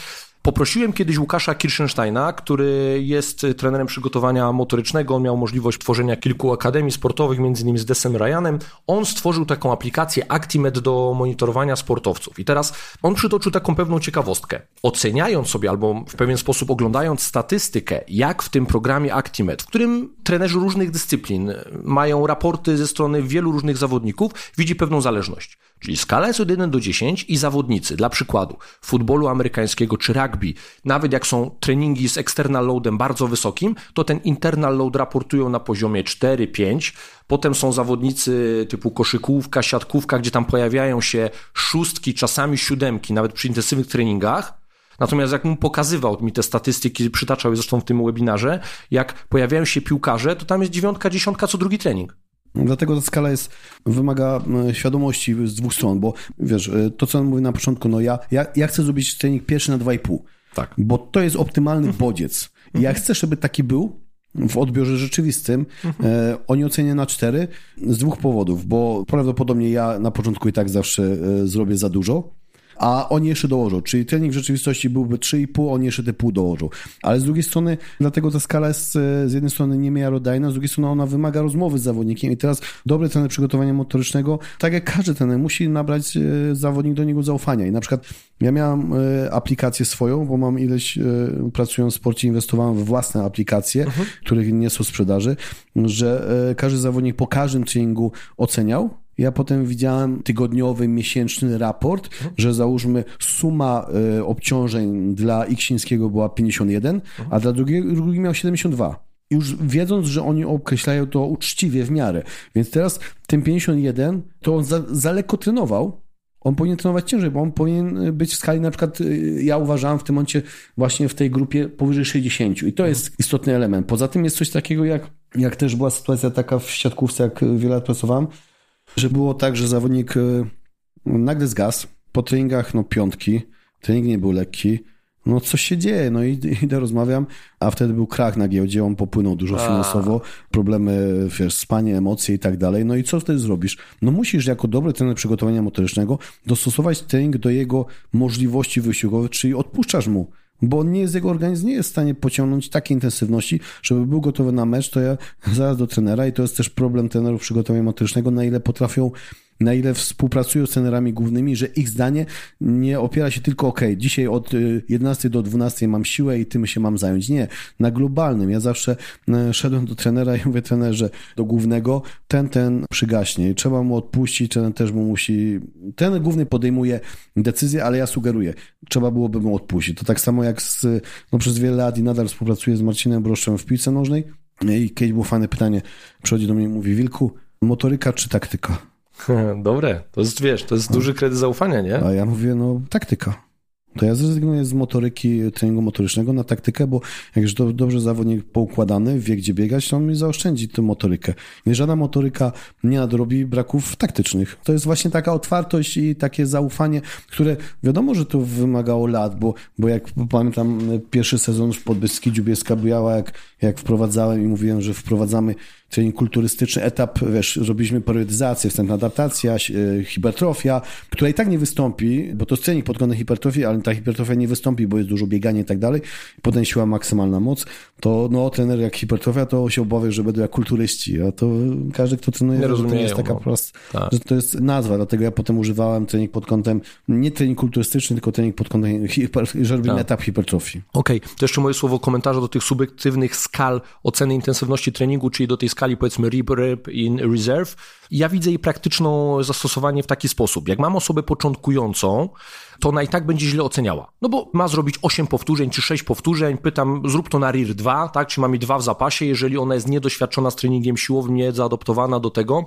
Poprosiłem 0.45 0.93
kiedyś 0.93 1.19
Łukasza 1.19 1.55
Kirchensteina, 1.55 2.33
który 2.33 2.99
jest 3.03 3.47
trenerem 3.57 3.87
przygotowania 3.87 4.53
motorycznego. 4.53 5.15
On 5.15 5.23
miał 5.23 5.37
możliwość 5.37 5.79
tworzenia 5.79 6.17
kilku 6.17 6.53
akademii 6.53 6.93
sportowych, 6.93 7.39
innymi 7.39 7.79
z 7.79 7.85
Desem 7.85 8.17
Ryanem. 8.17 8.59
On 8.87 9.07
stworzył 9.07 9.47
taką 9.47 9.73
aplikację 9.73 10.33
Actimed 10.33 10.79
do 10.79 11.15
monitorowania 11.17 11.77
sportowców. 11.77 12.39
I 12.39 12.45
teraz 12.45 12.75
on 13.03 13.15
przytoczył 13.15 13.53
taką 13.53 13.75
pewną 13.75 14.01
ciekawostkę. 14.01 14.61
Oceniając 14.83 15.49
sobie 15.49 15.71
albo 15.71 16.05
w 16.09 16.17
pewien 16.17 16.39
sposób 16.39 16.71
oglądając 16.71 17.23
statystykę, 17.23 18.01
jak 18.09 18.43
w 18.43 18.49
tym 18.49 18.67
programie 18.67 19.15
Actimed, 19.15 19.63
w 19.63 19.67
którym 19.67 20.15
trenerzy 20.25 20.59
różnych 20.59 20.91
dyscyplin 20.91 21.53
mają 21.85 22.27
raporty 22.27 22.77
ze 22.77 22.87
strony 22.87 23.23
wielu 23.23 23.53
różnych 23.53 23.77
zawodników, 23.77 24.33
widzi 24.59 24.77
pewną 24.77 25.01
zależność. 25.01 25.59
Czyli 25.79 25.97
skala 25.97 26.27
jest 26.27 26.41
od 26.41 26.51
1 26.51 26.71
do 26.71 26.81
10 26.81 27.25
i 27.29 27.37
zawodnicy, 27.37 27.97
dla 27.97 28.09
przykładu, 28.09 28.57
futbolu 28.81 29.29
amerykańskiego 29.29 29.97
czy 29.97 30.13
rugby, 30.13 30.55
nawet 30.85 31.13
jak 31.13 31.27
są 31.27 31.57
treningi 31.61 32.09
z 32.09 32.19
external 32.19 32.67
loadem 32.67 32.99
bardzo 32.99 33.29
wysokim, 33.29 33.75
to 33.95 34.05
ten 34.05 34.19
internal 34.19 34.77
load 34.77 34.97
raportują 34.97 35.49
na 35.49 35.61
poziomie 35.61 36.05
4-5. 36.05 36.93
Potem 37.27 37.55
są 37.55 37.73
zawodnicy 37.73 38.67
typu 38.69 38.91
koszykówka, 38.91 39.63
siatkówka, 39.63 40.19
gdzie 40.19 40.31
tam 40.31 40.45
pojawiają 40.45 41.01
się 41.01 41.31
szóstki, 41.55 42.15
czasami 42.15 42.59
siódemki, 42.59 43.13
nawet 43.13 43.33
przy 43.33 43.49
intensywnych 43.49 43.87
treningach. 43.87 44.65
Natomiast 45.01 45.33
jak 45.33 45.45
mu 45.45 45.57
pokazywał 45.57 46.19
mi 46.23 46.33
te 46.33 46.43
statystyki, 46.43 47.11
przytaczał 47.11 47.53
je 47.53 47.57
zresztą 47.57 47.81
w 47.81 47.85
tym 47.85 48.05
webinarze, 48.05 48.61
jak 48.91 49.29
pojawiają 49.29 49.65
się 49.65 49.81
piłkarze, 49.81 50.37
to 50.37 50.45
tam 50.45 50.61
jest 50.61 50.73
dziewiątka, 50.73 51.11
dziesiątka 51.11 51.47
co 51.47 51.59
drugi 51.59 51.79
trening. 51.79 52.24
Dlatego 52.55 52.97
ta 52.97 53.01
skala 53.01 53.31
jest, 53.31 53.51
wymaga 53.87 54.43
świadomości 54.73 55.35
z 55.45 55.55
dwóch 55.55 55.75
stron, 55.75 56.01
bo 56.01 56.15
wiesz, 56.39 56.69
e, 56.69 56.91
to 56.91 57.07
co 57.07 57.25
mówię 57.25 57.43
na 57.43 57.53
początku, 57.53 57.89
no 57.89 58.01
ja, 58.01 58.19
ja, 58.31 58.47
ja 58.57 58.67
chcę 58.67 58.83
zrobić 58.83 59.19
trening 59.19 59.47
pierwszy 59.47 59.71
na 59.71 59.79
2,5, 59.79 60.19
tak. 60.55 60.75
bo 60.79 60.99
to 60.99 61.21
jest 61.21 61.37
optymalny 61.37 61.87
mhm. 61.87 61.99
bodziec. 61.99 62.51
Ja 62.75 62.93
chcę, 62.93 63.15
żeby 63.15 63.37
taki 63.37 63.65
był 63.65 64.01
w 64.35 64.59
odbiorze 64.59 64.97
rzeczywistym. 64.97 65.67
Mhm. 65.85 66.11
E, 66.15 66.37
oni 66.47 66.65
ocenię 66.65 66.95
na 66.95 67.07
4 67.07 67.49
z 67.87 67.99
dwóch 67.99 68.17
powodów, 68.17 68.67
bo 68.67 69.05
prawdopodobnie 69.07 69.71
ja 69.71 69.99
na 69.99 70.11
początku 70.11 70.49
i 70.49 70.53
tak 70.53 70.69
zawsze 70.69 71.03
e, 71.03 71.47
zrobię 71.47 71.77
za 71.77 71.89
dużo, 71.89 72.31
a 72.77 73.09
oni 73.09 73.29
jeszcze 73.29 73.49
dołożą. 73.49 73.83
Czyli 73.83 74.05
trening 74.05 74.33
w 74.33 74.35
rzeczywistości 74.35 74.91
byłby 74.91 75.17
3,5, 75.17 75.73
oni 75.73 75.87
jeszcze 75.87 76.03
te 76.03 76.13
pół 76.13 76.33
dołożą. 76.33 76.69
Ale 77.03 77.21
z 77.21 77.25
drugiej 77.25 77.43
strony, 77.43 77.79
dlatego 78.01 78.31
ta 78.31 78.41
skala 78.41 78.69
jest 78.69 78.97
e, 78.97 79.29
z 79.29 79.33
jednej 79.33 79.51
strony 79.51 79.79
niemiarodajna, 79.79 80.51
z 80.51 80.53
drugiej 80.53 80.69
strony 80.69 80.89
ona 80.89 81.07
wymaga 81.07 81.43
rozmowy 81.43 81.79
z 81.79 81.83
zawodnikiem 81.83 82.33
i 82.33 82.37
teraz 82.37 82.61
dobry 82.87 83.09
trener 83.09 83.31
przygotowania 83.31 83.75
motorycznego, 83.75 84.39
tak 84.59 84.73
jak 84.73 84.85
każdy 84.85 85.15
trener, 85.15 85.39
musi 85.39 85.69
nabrać 85.69 86.17
e, 86.17 86.21
zawodnik 86.53 86.95
do 86.95 87.05
niego 87.05 87.23
zaufania. 87.23 87.67
I 87.67 87.71
na 87.71 87.81
przykład 87.81 88.07
ja 88.41 88.53
miałem 88.53 88.93
e, 88.93 89.33
aplikację 89.33 89.87
swoją, 89.87 90.27
bo 90.27 90.37
mam 90.37 90.59
ileś, 90.59 90.99
pracując 91.53 91.95
w 91.95 91.97
sporcie, 91.97 92.29
inwestowałem 92.29 92.75
w 92.75 92.85
własne 92.85 93.23
aplikacje, 93.23 93.85
mhm. 93.85 94.07
których 94.25 94.53
nie 94.53 94.71
są 94.71 94.85
sprzedaży, 94.85 95.37
że 95.77 96.29
każdy 96.57 96.79
zawodnik 96.79 97.17
po 97.17 97.27
każdym 97.27 97.65
treningu 97.65 98.13
oceniał, 98.37 98.91
ja 99.19 99.33
potem 99.33 99.67
widziałem 99.67 100.23
tygodniowy, 100.23 100.89
miesięczny 100.89 101.59
raport, 101.59 102.07
mhm. 102.07 102.35
że 102.39 102.55
załóżmy 102.55 103.05
suma 103.21 103.87
y, 104.19 104.25
obciążeń 104.25 105.15
dla 105.15 105.45
Iksińskiego 105.45 106.11
była 106.11 106.29
51, 106.29 106.95
mhm. 106.95 107.29
a 107.31 107.41
dla 107.41 107.53
drugiego, 107.53 107.95
drugi 107.95 108.21
miał 108.21 108.35
72. 108.35 109.05
Już 109.31 109.57
wiedząc, 109.57 110.07
że 110.07 110.23
oni 110.23 110.45
określają 110.45 111.07
to 111.07 111.27
uczciwie 111.27 111.85
w 111.85 111.91
miarę. 111.91 112.23
Więc 112.55 112.71
teraz 112.71 113.01
ten 113.27 113.43
51 113.43 114.23
to 114.41 114.57
on 114.57 114.65
za, 114.65 114.83
za 114.91 115.13
lekko 115.13 115.37
trenował, 115.37 116.01
on 116.41 116.55
powinien 116.55 116.77
trenować 116.77 117.11
ciężej, 117.11 117.31
bo 117.31 117.41
on 117.41 117.53
powinien 117.53 118.13
być 118.13 118.33
w 118.33 118.37
skali 118.37 118.61
na 118.61 118.71
przykład, 118.71 119.01
y, 119.01 119.41
ja 119.43 119.59
uważałem 119.59 119.99
w 119.99 120.05
tym 120.05 120.15
momencie 120.15 120.43
właśnie 120.77 121.09
w 121.09 121.15
tej 121.15 121.31
grupie 121.31 121.69
powyżej 121.69 122.05
60 122.05 122.63
i 122.63 122.73
to 122.73 122.87
jest 122.87 123.21
istotny 123.21 123.55
element. 123.55 123.87
Poza 123.87 124.09
tym 124.09 124.25
jest 124.25 124.37
coś 124.37 124.51
takiego 124.51 124.85
jak, 124.85 125.11
jak 125.37 125.57
też 125.57 125.77
była 125.77 125.91
sytuacja 125.91 126.31
taka 126.31 126.59
w 126.59 126.71
siatkówce, 126.71 127.23
jak 127.23 127.41
wiele 127.57 127.75
lat 127.75 127.85
pracowałem, 127.85 128.27
że 128.97 129.11
było 129.11 129.35
tak, 129.35 129.57
że 129.57 129.69
zawodnik 129.69 130.17
e, 130.17 130.21
nagle 131.07 131.47
zgasł, 131.47 131.87
po 132.13 132.23
treningach 132.23 132.75
no 132.75 132.85
piątki, 132.85 133.41
trening 133.81 134.07
nie 134.07 134.19
był 134.19 134.33
lekki, 134.33 134.79
no 135.27 135.41
coś 135.41 135.61
się 135.61 135.79
dzieje, 135.79 136.11
no 136.11 136.25
i 136.25 136.41
idę, 136.63 136.81
rozmawiam, 136.81 137.27
a 137.61 137.71
wtedy 137.71 137.95
był 137.95 138.07
krach 138.07 138.37
na 138.37 138.49
giełdzie, 138.49 138.85
on 138.85 138.97
popłynął 138.97 139.37
dużo 139.37 139.59
finansowo, 139.59 140.21
problemy, 140.51 141.27
wiesz, 141.39 141.55
spanie, 141.55 141.97
emocje 141.97 142.35
i 142.35 142.39
tak 142.39 142.57
dalej, 142.57 142.85
no 142.85 142.97
i 142.97 143.03
co 143.03 143.21
wtedy 143.21 143.39
zrobisz? 143.39 143.79
No 144.03 144.11
musisz 144.11 144.47
jako 144.47 144.69
dobry 144.69 144.93
trener 144.93 145.17
przygotowania 145.17 145.63
motorycznego 145.63 146.19
dostosować 146.47 147.03
trening 147.03 147.37
do 147.37 147.51
jego 147.51 147.87
możliwości 148.13 148.81
wysiłkowych, 148.81 149.31
czyli 149.31 149.55
odpuszczasz 149.55 150.09
mu 150.09 150.31
bo 150.63 150.85
nie 150.85 151.01
jest, 151.01 151.15
jego 151.15 151.31
organizm 151.31 151.67
nie 151.67 151.73
jest 151.73 151.89
w 151.89 151.93
stanie 151.93 152.15
pociągnąć 152.15 152.69
takiej 152.69 152.97
intensywności, 152.97 153.61
żeby 153.83 154.07
był 154.07 154.21
gotowy 154.21 154.53
na 154.53 154.67
mecz, 154.67 154.91
to 154.91 155.01
ja 155.01 155.17
zaraz 155.53 155.77
do 155.77 155.87
trenera 155.87 156.27
i 156.27 156.33
to 156.33 156.43
jest 156.43 156.57
też 156.57 156.71
problem 156.71 157.09
trenerów 157.09 157.41
przygotowania 157.41 157.83
motorycznego, 157.83 158.31
na 158.31 158.45
ile 158.45 158.61
potrafią 158.61 159.11
na 159.61 159.75
ile 159.75 159.95
współpracują 159.95 160.67
z 160.67 160.71
trenerami 160.71 161.13
głównymi, 161.13 161.57
że 161.57 161.67
ich 161.67 161.89
zdanie 161.89 162.27
nie 162.61 163.01
opiera 163.01 163.31
się 163.31 163.41
tylko, 163.41 163.67
ok, 163.67 163.81
dzisiaj 163.97 164.27
od 164.27 164.51
11 164.89 165.29
y, 165.29 165.31
do 165.31 165.43
12 165.43 165.89
mam 165.89 166.05
siłę 166.05 166.39
i 166.39 166.47
tym 166.47 166.67
się 166.67 166.81
mam 166.81 166.99
zająć. 166.99 167.29
Nie, 167.29 167.49
na 167.81 167.91
globalnym. 167.91 168.51
Ja 168.51 168.61
zawsze 168.61 168.97
y, 169.51 169.55
szedłem 169.55 169.87
do 169.87 169.95
trenera 169.95 170.37
i 170.37 170.41
mówię 170.45 170.63
trenerze, 170.63 171.11
do 171.37 171.45
głównego, 171.45 172.03
ten, 172.29 172.49
ten 172.49 172.85
przygaśnie 172.91 173.51
i 173.51 173.55
trzeba 173.55 173.83
mu 173.83 173.97
odpuścić, 173.97 174.53
ten 174.53 174.73
też 174.73 174.93
mu 174.93 175.05
musi, 175.05 175.61
ten 175.97 176.23
główny 176.23 176.47
podejmuje 176.47 177.01
decyzję, 177.37 177.85
ale 177.85 177.99
ja 177.99 178.07
sugeruję, 178.07 178.55
trzeba 178.89 179.11
byłoby 179.11 179.41
mu 179.41 179.57
odpuścić. 179.57 179.99
To 179.99 180.05
tak 180.05 180.21
samo 180.21 180.45
jak 180.45 180.63
z, 180.63 180.87
no 181.33 181.39
przez 181.39 181.59
wiele 181.59 181.77
lat 181.77 181.99
i 181.99 182.03
nadal 182.03 182.29
współpracuję 182.29 182.77
z 182.77 182.83
Marcinem 182.83 183.23
Broszczem 183.23 183.59
w 183.59 183.65
piłce 183.65 183.91
nożnej 183.91 184.25
i 184.63 184.91
kiedyś 184.91 185.13
było 185.13 185.25
fajne 185.25 185.49
pytanie, 185.49 185.83
przychodzi 186.23 186.47
do 186.47 186.55
mnie 186.55 186.65
i 186.65 186.69
mówi, 186.69 186.95
Wilku, 186.95 187.35
motoryka 187.63 188.13
czy 188.13 188.29
taktyka? 188.29 188.94
Dobre, 189.63 190.01
to 190.13 190.21
jest, 190.21 190.43
wiesz, 190.43 190.65
to 190.65 190.75
jest 190.75 190.93
duży 190.93 191.15
kredyt 191.15 191.39
zaufania, 191.39 191.81
nie? 191.81 192.05
A 192.05 192.13
ja 192.13 192.27
mówię, 192.27 192.55
no 192.55 192.81
taktyka. 192.91 193.45
To 193.99 194.07
ja 194.07 194.15
zrezygnuję 194.15 194.65
z 194.65 194.73
motoryki, 194.73 195.53
treningu 195.53 195.83
motorycznego 195.83 196.33
na 196.33 196.45
taktykę, 196.45 196.87
bo 196.87 197.01
jak 197.37 197.43
już 197.43 197.55
do, 197.55 197.73
dobrze 197.73 198.01
zawodnik 198.01 198.45
poukładany, 198.45 199.19
wie 199.21 199.37
gdzie 199.37 199.55
biegać, 199.55 199.89
to 199.89 199.97
on 199.97 200.07
mi 200.07 200.15
zaoszczędzi 200.15 200.69
tę 200.69 200.83
motorykę. 200.83 201.35
Nie 201.67 201.75
żadna 201.75 201.97
motoryka 201.97 202.53
nie 202.85 202.99
nadrobi 202.99 203.47
braków 203.47 203.97
taktycznych. 203.97 204.57
To 204.65 204.73
jest 204.73 204.85
właśnie 204.85 205.11
taka 205.11 205.33
otwartość 205.33 205.97
i 205.97 206.17
takie 206.17 206.47
zaufanie, 206.47 207.01
które 207.31 207.57
wiadomo, 207.83 208.15
że 208.15 208.27
to 208.27 208.41
wymagało 208.41 209.07
lat, 209.07 209.39
bo, 209.39 209.55
bo 209.79 209.89
jak 209.89 210.05
pamiętam 210.31 210.81
pierwszy 211.11 211.39
sezon 211.39 211.73
w 211.73 211.85
Podbeskidziu 211.85 212.45
Bielska 212.45 212.77
Biała, 212.77 213.17
jak, 213.17 213.33
jak 213.63 213.79
wprowadzałem 213.79 214.43
i 214.43 214.47
mówiłem, 214.47 214.83
że 214.83 214.95
wprowadzamy 214.95 215.55
trening 215.95 216.15
kulturystyczny, 216.15 216.83
etap, 216.83 217.19
wiesz, 217.33 217.57
robiliśmy 217.57 218.01
periodyzację, 218.01 218.71
wstępna 218.71 218.95
adaptacja, 218.95 219.55
e, 219.55 220.05
hipertrofia, 220.05 220.81
która 221.11 221.29
i 221.29 221.35
tak 221.35 221.49
nie 221.49 221.59
wystąpi, 221.59 222.31
bo 222.35 222.47
to 222.47 222.55
jest 222.55 222.65
trening 222.65 222.85
pod 222.85 222.99
kątem 222.99 223.19
hipertrofii, 223.19 223.65
ale 223.65 223.83
ta 223.83 223.95
hipertrofia 223.95 224.35
nie 224.35 224.49
wystąpi, 224.49 224.87
bo 224.87 224.97
jest 224.97 225.09
dużo 225.09 225.27
biegania 225.27 225.61
i 225.61 225.65
tak 225.65 225.79
dalej, 225.79 226.03
potem 226.43 226.65
siła 226.65 226.87
maksymalna 226.87 227.41
moc, 227.41 227.67
to 228.01 228.29
no, 228.31 228.51
trener 228.51 228.79
jak 228.79 228.97
hipertrofia, 228.97 229.47
to 229.47 229.71
się 229.71 229.83
obawia, 229.83 230.11
że 230.11 230.25
będą 230.25 230.41
jak 230.41 230.51
kulturyści, 230.51 231.23
a 231.23 231.33
to 231.33 231.51
każdy, 231.93 232.17
kto 232.17 232.33
trenuje, 232.33 232.59
nie 232.59 232.67
rozumie, 232.67 232.91
to 232.91 232.97
jest 232.97 233.15
taka 233.15 233.35
no. 233.35 233.41
prosta, 233.41 233.79
tak. 233.93 234.13
że 234.13 234.21
to 234.21 234.35
jest 234.35 234.61
nazwa, 234.61 234.97
dlatego 234.97 235.25
ja 235.25 235.31
potem 235.31 235.59
używałem 235.59 236.07
trening 236.07 236.31
pod 236.31 236.47
kątem, 236.47 236.81
nie 237.09 237.31
trening 237.31 237.59
kulturystyczny, 237.59 238.17
tylko 238.17 238.33
trening 238.33 238.57
pod 238.57 238.69
kątem, 238.69 239.09
hiper, 239.09 239.47
że 239.63 239.77
robimy 239.77 239.95
tak. 239.95 240.05
etap 240.05 240.23
hipertrofii. 240.23 240.83
Okej, 240.93 241.17
okay. 241.17 241.29
to 241.39 241.45
jeszcze 241.45 241.61
moje 241.61 241.75
słowo 241.75 241.99
komentarza 241.99 242.41
do 242.41 242.49
tych 242.49 242.65
subiektywnych 242.65 243.37
skal 243.37 243.81
oceny 244.03 244.35
intensywności 244.35 244.93
treningu, 244.93 245.31
czyli 245.31 245.47
do 245.47 245.57
tej 245.57 245.69
skali 245.69 245.84
powiedzmy 245.97 246.29
RIP 246.29 246.51
in 246.89 247.33
reserve. 247.33 247.77
Ja 248.11 248.29
widzę 248.29 248.51
jej 248.51 248.59
praktyczną 248.59 249.43
zastosowanie 249.43 250.03
w 250.03 250.07
taki 250.07 250.29
sposób. 250.29 250.69
Jak 250.69 250.79
mam 250.79 250.97
osobę 250.97 251.23
początkującą, 251.23 252.29
to 252.81 252.89
ona 252.89 253.03
i 253.03 253.09
tak 253.09 253.27
będzie 253.27 253.47
źle 253.47 253.63
oceniała. 253.63 254.13
No 254.23 254.29
bo 254.29 254.51
ma 254.53 254.69
zrobić 254.69 254.95
8 255.03 255.27
powtórzeń 255.27 255.71
czy 255.71 255.83
6 255.83 256.03
powtórzeń, 256.03 256.59
pytam, 256.59 257.03
zrób 257.05 257.29
to 257.29 257.39
na 257.39 257.53
RIR 257.53 257.75
2, 257.75 258.09
tak? 258.09 258.29
Czy 258.29 258.41
mamy 258.41 258.59
dwa 258.59 258.79
w 258.79 258.83
zapasie, 258.83 259.25
jeżeli 259.25 259.59
ona 259.59 259.75
jest 259.75 259.89
niedoświadczona 259.89 260.51
z 260.51 260.57
treningiem 260.57 260.97
siłowym, 260.97 261.35
nie 261.35 261.53
zaadoptowana 261.53 262.21
do 262.21 262.31
tego, 262.31 262.65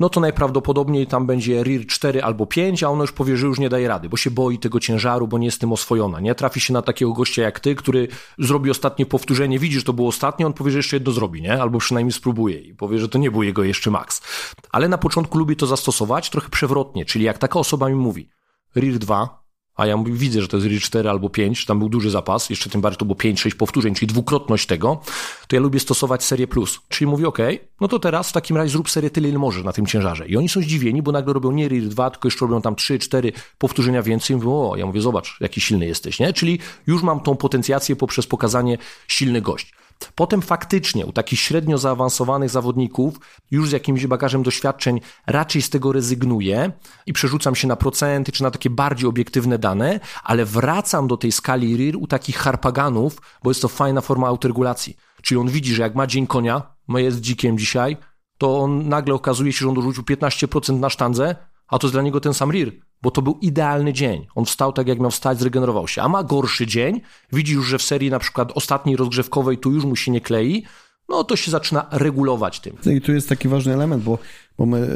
no 0.00 0.08
to 0.08 0.20
najprawdopodobniej 0.20 1.06
tam 1.06 1.26
będzie 1.26 1.62
RIR 1.62 1.86
4 1.86 2.22
albo 2.22 2.46
5, 2.46 2.82
a 2.82 2.88
ono 2.88 3.04
już 3.04 3.12
powie, 3.12 3.36
że 3.36 3.46
już 3.46 3.58
nie 3.58 3.68
daje 3.68 3.88
rady, 3.88 4.08
bo 4.08 4.16
się 4.16 4.30
boi 4.30 4.58
tego 4.58 4.80
ciężaru, 4.80 5.28
bo 5.28 5.38
nie 5.38 5.46
jest 5.46 5.60
tym 5.60 5.72
oswojona, 5.72 6.20
nie? 6.20 6.34
Trafi 6.34 6.60
się 6.60 6.72
na 6.72 6.82
takiego 6.82 7.12
gościa 7.12 7.42
jak 7.42 7.60
ty, 7.60 7.74
który 7.74 8.08
zrobi 8.38 8.70
ostatnie 8.70 9.06
powtórzenie, 9.06 9.58
widzi, 9.58 9.78
że 9.78 9.84
to 9.84 9.92
było 9.92 10.08
ostatnie, 10.08 10.46
on 10.46 10.52
powie, 10.52 10.70
że 10.70 10.78
jeszcze 10.78 10.96
jedno 10.96 11.12
zrobi, 11.12 11.42
nie? 11.42 11.62
Albo 11.62 11.78
przynajmniej 11.78 12.12
spróbuje 12.12 12.60
i 12.60 12.74
powie, 12.74 12.98
że 12.98 13.08
to 13.08 13.18
nie 13.18 13.30
był 13.30 13.42
jego 13.42 13.64
jeszcze 13.64 13.90
maks. 13.90 14.22
Ale 14.70 14.88
na 14.88 14.98
początku 14.98 15.38
lubi 15.38 15.56
to 15.56 15.66
zastosować 15.66 16.30
trochę 16.30 16.48
przewrotnie, 16.48 17.04
czyli 17.04 17.24
jak 17.24 17.38
taka 17.38 17.58
osoba 17.58 17.88
mi 17.88 17.94
mówi, 17.94 18.30
RIR 18.76 18.98
2, 18.98 19.43
a 19.76 19.86
ja 19.86 19.96
mówię, 19.96 20.12
widzę, 20.12 20.42
że 20.42 20.48
to 20.48 20.56
jest 20.56 20.68
RIR 20.68 20.80
4 20.80 21.10
albo 21.10 21.30
5, 21.30 21.64
tam 21.64 21.78
był 21.78 21.88
duży 21.88 22.10
zapas, 22.10 22.50
jeszcze 22.50 22.70
tym 22.70 22.80
bardziej 22.80 22.98
to 22.98 23.04
było 23.04 23.16
5-6 23.16 23.54
powtórzeń, 23.54 23.94
czyli 23.94 24.06
dwukrotność 24.06 24.66
tego, 24.66 25.00
to 25.48 25.56
ja 25.56 25.62
lubię 25.62 25.80
stosować 25.80 26.24
serię 26.24 26.46
plus. 26.46 26.80
Czyli 26.88 27.10
mówię, 27.10 27.28
ok, 27.28 27.38
no 27.80 27.88
to 27.88 27.98
teraz 27.98 28.30
w 28.30 28.32
takim 28.32 28.56
razie 28.56 28.72
zrób 28.72 28.90
serię 28.90 29.10
tyle, 29.10 29.28
ile 29.28 29.38
możesz 29.38 29.64
na 29.64 29.72
tym 29.72 29.86
ciężarze. 29.86 30.28
I 30.28 30.36
oni 30.36 30.48
są 30.48 30.60
zdziwieni, 30.60 31.02
bo 31.02 31.12
nagle 31.12 31.32
robią 31.32 31.52
nie 31.52 31.68
RIR 31.68 31.88
2, 31.88 32.10
tylko 32.10 32.28
jeszcze 32.28 32.46
robią 32.46 32.62
tam 32.62 32.74
3-4 32.74 33.32
powtórzenia 33.58 34.02
więcej. 34.02 34.34
I 34.34 34.36
mówią, 34.36 34.70
o, 34.70 34.76
ja 34.76 34.86
mówię, 34.86 35.00
zobacz, 35.00 35.36
jaki 35.40 35.60
silny 35.60 35.86
jesteś, 35.86 36.20
nie? 36.20 36.32
Czyli 36.32 36.58
już 36.86 37.02
mam 37.02 37.20
tą 37.20 37.36
potencjację 37.36 37.96
poprzez 37.96 38.26
pokazanie 38.26 38.78
silny 39.08 39.40
gość. 39.40 39.74
Potem 40.14 40.42
faktycznie 40.42 41.06
u 41.06 41.12
takich 41.12 41.40
średnio 41.40 41.78
zaawansowanych 41.78 42.50
zawodników, 42.50 43.14
już 43.50 43.68
z 43.68 43.72
jakimś 43.72 44.06
bagażem 44.06 44.42
doświadczeń, 44.42 45.00
raczej 45.26 45.62
z 45.62 45.70
tego 45.70 45.92
rezygnuję 45.92 46.72
i 47.06 47.12
przerzucam 47.12 47.54
się 47.54 47.68
na 47.68 47.76
procenty 47.76 48.32
czy 48.32 48.42
na 48.42 48.50
takie 48.50 48.70
bardziej 48.70 49.08
obiektywne 49.08 49.58
dane, 49.58 50.00
ale 50.24 50.44
wracam 50.44 51.08
do 51.08 51.16
tej 51.16 51.32
skali 51.32 51.76
RIR 51.76 51.96
u 51.96 52.06
takich 52.06 52.36
harpaganów, 52.36 53.18
bo 53.42 53.50
jest 53.50 53.62
to 53.62 53.68
fajna 53.68 54.00
forma 54.00 54.26
autoregulacji. 54.26 54.96
Czyli 55.22 55.40
on 55.40 55.48
widzi, 55.48 55.74
że 55.74 55.82
jak 55.82 55.94
ma 55.94 56.06
dzień 56.06 56.26
konia, 56.26 56.62
jest 56.88 57.20
dzikiem 57.20 57.58
dzisiaj, 57.58 57.96
to 58.38 58.58
on 58.58 58.88
nagle 58.88 59.14
okazuje 59.14 59.52
się, 59.52 59.58
że 59.58 59.68
on 59.68 59.74
dorzucił 59.74 60.02
15% 60.02 60.80
na 60.80 60.90
sztandze, 60.90 61.36
a 61.68 61.78
to 61.78 61.86
jest 61.86 61.94
dla 61.94 62.02
niego 62.02 62.20
ten 62.20 62.34
sam 62.34 62.50
RIR, 62.52 62.72
bo 63.04 63.10
to 63.10 63.22
był 63.22 63.38
idealny 63.40 63.92
dzień. 63.92 64.26
On 64.34 64.44
wstał 64.44 64.72
tak, 64.72 64.88
jak 64.88 65.00
miał 65.00 65.10
wstać, 65.10 65.38
zregenerował 65.38 65.88
się. 65.88 66.02
A 66.02 66.08
ma 66.08 66.22
gorszy 66.22 66.66
dzień, 66.66 67.00
widzi 67.32 67.54
już, 67.54 67.66
że 67.66 67.78
w 67.78 67.82
serii 67.82 68.10
na 68.10 68.18
przykład 68.18 68.52
ostatniej 68.54 68.96
rozgrzewkowej 68.96 69.58
tu 69.58 69.72
już 69.72 69.84
mu 69.84 69.96
się 69.96 70.10
nie 70.10 70.20
klei, 70.20 70.64
no 71.08 71.24
to 71.24 71.36
się 71.36 71.50
zaczyna 71.50 71.86
regulować 71.90 72.60
tym. 72.60 72.76
I 72.96 73.00
tu 73.00 73.12
jest 73.12 73.28
taki 73.28 73.48
ważny 73.48 73.74
element, 73.74 74.02
bo, 74.02 74.18
bo 74.58 74.66
my, 74.66 74.88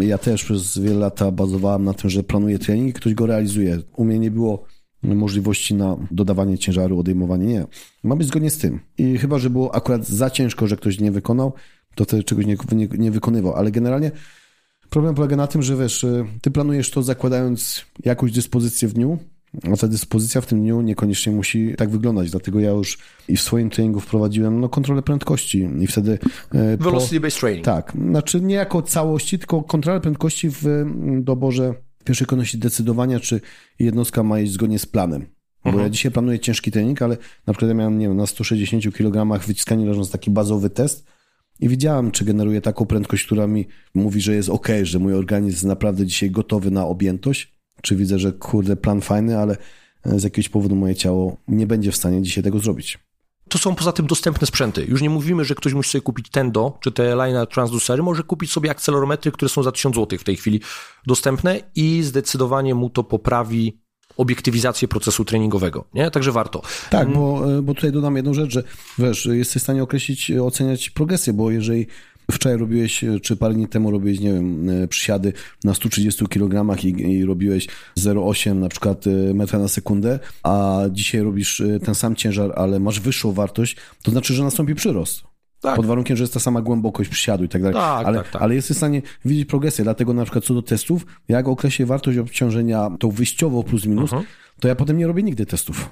e, 0.00 0.04
ja 0.04 0.18
też 0.18 0.44
przez 0.44 0.78
wiele 0.78 0.96
lat 0.96 1.20
bazowałem 1.32 1.84
na 1.84 1.94
tym, 1.94 2.10
że 2.10 2.22
planuję 2.22 2.58
trening 2.58 2.90
i 2.90 2.92
ktoś 2.92 3.14
go 3.14 3.26
realizuje. 3.26 3.78
U 3.96 4.04
mnie 4.04 4.18
nie 4.18 4.30
było 4.30 4.64
możliwości 5.02 5.74
na 5.74 5.96
dodawanie 6.10 6.58
ciężaru, 6.58 6.98
odejmowanie, 6.98 7.46
nie. 7.46 7.66
Ma 8.02 8.16
być 8.16 8.26
zgodnie 8.26 8.50
z 8.50 8.58
tym. 8.58 8.80
I 8.98 9.18
chyba, 9.18 9.38
że 9.38 9.50
było 9.50 9.74
akurat 9.74 10.06
za 10.06 10.30
ciężko, 10.30 10.66
że 10.66 10.76
ktoś 10.76 11.00
nie 11.00 11.12
wykonał, 11.12 11.52
to 11.94 12.04
wtedy 12.04 12.24
czegoś 12.24 12.46
nie, 12.46 12.56
nie, 12.72 12.88
nie 12.98 13.10
wykonywał. 13.10 13.54
Ale 13.54 13.70
generalnie 13.70 14.10
Problem 14.90 15.14
polega 15.14 15.36
na 15.36 15.46
tym, 15.46 15.62
że 15.62 15.76
wiesz, 15.76 16.04
y, 16.04 16.24
ty 16.40 16.50
planujesz 16.50 16.90
to 16.90 17.02
zakładając 17.02 17.84
jakąś 18.04 18.32
dyspozycję 18.32 18.88
w 18.88 18.92
dniu, 18.92 19.18
a 19.72 19.76
ta 19.76 19.88
dyspozycja 19.88 20.40
w 20.40 20.46
tym 20.46 20.60
dniu 20.60 20.80
niekoniecznie 20.80 21.32
musi 21.32 21.74
tak 21.76 21.90
wyglądać. 21.90 22.30
Dlatego 22.30 22.60
ja 22.60 22.70
już 22.70 22.98
i 23.28 23.36
w 23.36 23.40
swoim 23.40 23.70
treningu 23.70 24.00
wprowadziłem 24.00 24.60
no, 24.60 24.68
kontrolę 24.68 25.02
prędkości 25.02 25.68
i 25.78 25.86
wtedy... 25.86 26.18
E, 26.54 26.76
Velocity-based 26.76 27.40
training. 27.40 27.64
Tak. 27.64 27.92
Znaczy 28.08 28.40
nie 28.40 28.54
jako 28.54 28.82
całości, 28.82 29.38
tylko 29.38 29.62
kontrolę 29.62 30.00
prędkości 30.00 30.50
w 30.50 30.66
mm, 30.66 31.24
doborze 31.24 31.74
pierwszej 32.04 32.26
kolejności 32.26 32.58
decydowania, 32.58 33.20
czy 33.20 33.40
jednostka 33.78 34.22
ma 34.22 34.40
iść 34.40 34.52
zgodnie 34.52 34.78
z 34.78 34.86
planem. 34.86 35.26
Bo 35.64 35.70
mhm. 35.70 35.84
ja 35.84 35.90
dzisiaj 35.90 36.12
planuję 36.12 36.38
ciężki 36.38 36.70
trening, 36.70 37.02
ale 37.02 37.16
na 37.46 37.52
przykład 37.52 37.68
ja 37.68 37.74
miałem, 37.74 37.98
nie 37.98 38.08
wiem, 38.08 38.16
na 38.16 38.26
160 38.26 38.94
kg 38.96 39.46
wyciskanie 39.46 39.86
leżąc 39.86 40.10
taki 40.10 40.30
bazowy 40.30 40.70
test, 40.70 41.06
i 41.60 41.68
widziałem, 41.68 42.10
czy 42.10 42.24
generuje 42.24 42.60
taką 42.60 42.86
prędkość, 42.86 43.26
która 43.26 43.46
mi 43.46 43.66
mówi, 43.94 44.20
że 44.20 44.34
jest 44.34 44.48
ok, 44.48 44.68
że 44.82 44.98
mój 44.98 45.14
organizm 45.14 45.54
jest 45.54 45.64
naprawdę 45.64 46.06
dzisiaj 46.06 46.30
gotowy 46.30 46.70
na 46.70 46.86
objętość, 46.86 47.58
czy 47.82 47.96
widzę, 47.96 48.18
że 48.18 48.32
kurde, 48.32 48.76
plan 48.76 49.00
fajny, 49.00 49.38
ale 49.38 49.56
z 50.04 50.24
jakiegoś 50.24 50.48
powodu 50.48 50.76
moje 50.76 50.94
ciało 50.94 51.36
nie 51.48 51.66
będzie 51.66 51.92
w 51.92 51.96
stanie 51.96 52.22
dzisiaj 52.22 52.44
tego 52.44 52.58
zrobić. 52.58 52.98
To 53.48 53.58
są 53.58 53.74
poza 53.74 53.92
tym 53.92 54.06
dostępne 54.06 54.46
sprzęty. 54.46 54.84
Już 54.84 55.02
nie 55.02 55.10
mówimy, 55.10 55.44
że 55.44 55.54
ktoś 55.54 55.74
musi 55.74 55.90
sobie 55.90 56.02
kupić 56.02 56.30
Tendo 56.30 56.78
czy 56.80 56.92
te 56.92 57.16
Line 57.16 57.46
Transducery, 57.46 58.02
może 58.02 58.22
kupić 58.22 58.52
sobie 58.52 58.70
akcelerometry, 58.70 59.32
które 59.32 59.48
są 59.48 59.62
za 59.62 59.72
1000 59.72 59.96
zł 59.96 60.18
w 60.18 60.24
tej 60.24 60.36
chwili 60.36 60.60
dostępne 61.06 61.60
i 61.74 62.02
zdecydowanie 62.02 62.74
mu 62.74 62.90
to 62.90 63.04
poprawi 63.04 63.80
obiektywizację 64.18 64.88
procesu 64.88 65.24
treningowego, 65.24 65.84
nie? 65.94 66.10
Także 66.10 66.32
warto. 66.32 66.62
Tak, 66.90 67.02
mm. 67.02 67.14
bo, 67.14 67.56
e, 67.58 67.62
bo 67.62 67.74
tutaj 67.74 67.92
dodam 67.92 68.16
jedną 68.16 68.34
rzecz, 68.34 68.52
że 68.52 68.62
wiesz, 68.98 69.26
jesteś 69.26 69.62
w 69.62 69.64
stanie 69.64 69.82
określić, 69.82 70.30
e, 70.30 70.42
oceniać 70.42 70.90
progresję, 70.90 71.32
bo 71.32 71.50
jeżeli 71.50 71.86
wczoraj 72.30 72.58
robiłeś, 72.58 73.04
e, 73.04 73.20
czy 73.20 73.36
parę 73.36 73.54
dni 73.54 73.68
temu 73.68 73.90
robiłeś, 73.90 74.20
nie 74.20 74.32
wiem, 74.32 74.70
przysiady 74.88 75.32
na 75.64 75.74
130 75.74 76.28
kg 76.28 76.84
i, 76.84 76.88
i 76.88 77.24
robiłeś 77.24 77.66
0,8 77.96 78.54
na 78.54 78.68
przykład 78.68 79.04
metra 79.34 79.58
na 79.58 79.68
sekundę, 79.68 80.18
a 80.42 80.80
dzisiaj 80.90 81.20
robisz 81.20 81.62
ten 81.84 81.94
sam 81.94 82.16
ciężar, 82.16 82.52
ale 82.56 82.80
masz 82.80 83.00
wyższą 83.00 83.32
wartość, 83.32 83.76
to 84.02 84.10
znaczy, 84.10 84.34
że 84.34 84.44
nastąpi 84.44 84.74
przyrost. 84.74 85.22
Tak. 85.60 85.76
Pod 85.76 85.86
warunkiem, 85.86 86.16
że 86.16 86.22
jest 86.22 86.34
ta 86.34 86.40
sama 86.40 86.62
głębokość 86.62 87.10
przysiadu 87.10 87.44
i 87.44 87.48
tak 87.48 87.62
dalej. 87.62 87.74
Tak, 87.74 88.06
ale, 88.06 88.18
tak, 88.18 88.30
tak. 88.30 88.42
ale 88.42 88.54
jesteś 88.54 88.76
w 88.76 88.78
stanie 88.78 89.02
widzieć 89.24 89.48
progresję. 89.48 89.84
Dlatego 89.84 90.14
na 90.14 90.22
przykład 90.22 90.44
co 90.44 90.54
do 90.54 90.62
testów, 90.62 91.06
jak 91.28 91.48
określę 91.48 91.86
wartość 91.86 92.18
obciążenia 92.18 92.90
tą 92.98 93.10
wyjściową 93.10 93.62
plus 93.62 93.86
minus, 93.86 94.12
uh 94.12 94.18
mhm. 94.18 94.22
-huh. 94.22 94.60
to 94.60 94.68
ja 94.68 94.74
potem 94.74 94.98
nie 94.98 95.06
robię 95.06 95.22
nigdy 95.22 95.46
testów. 95.46 95.90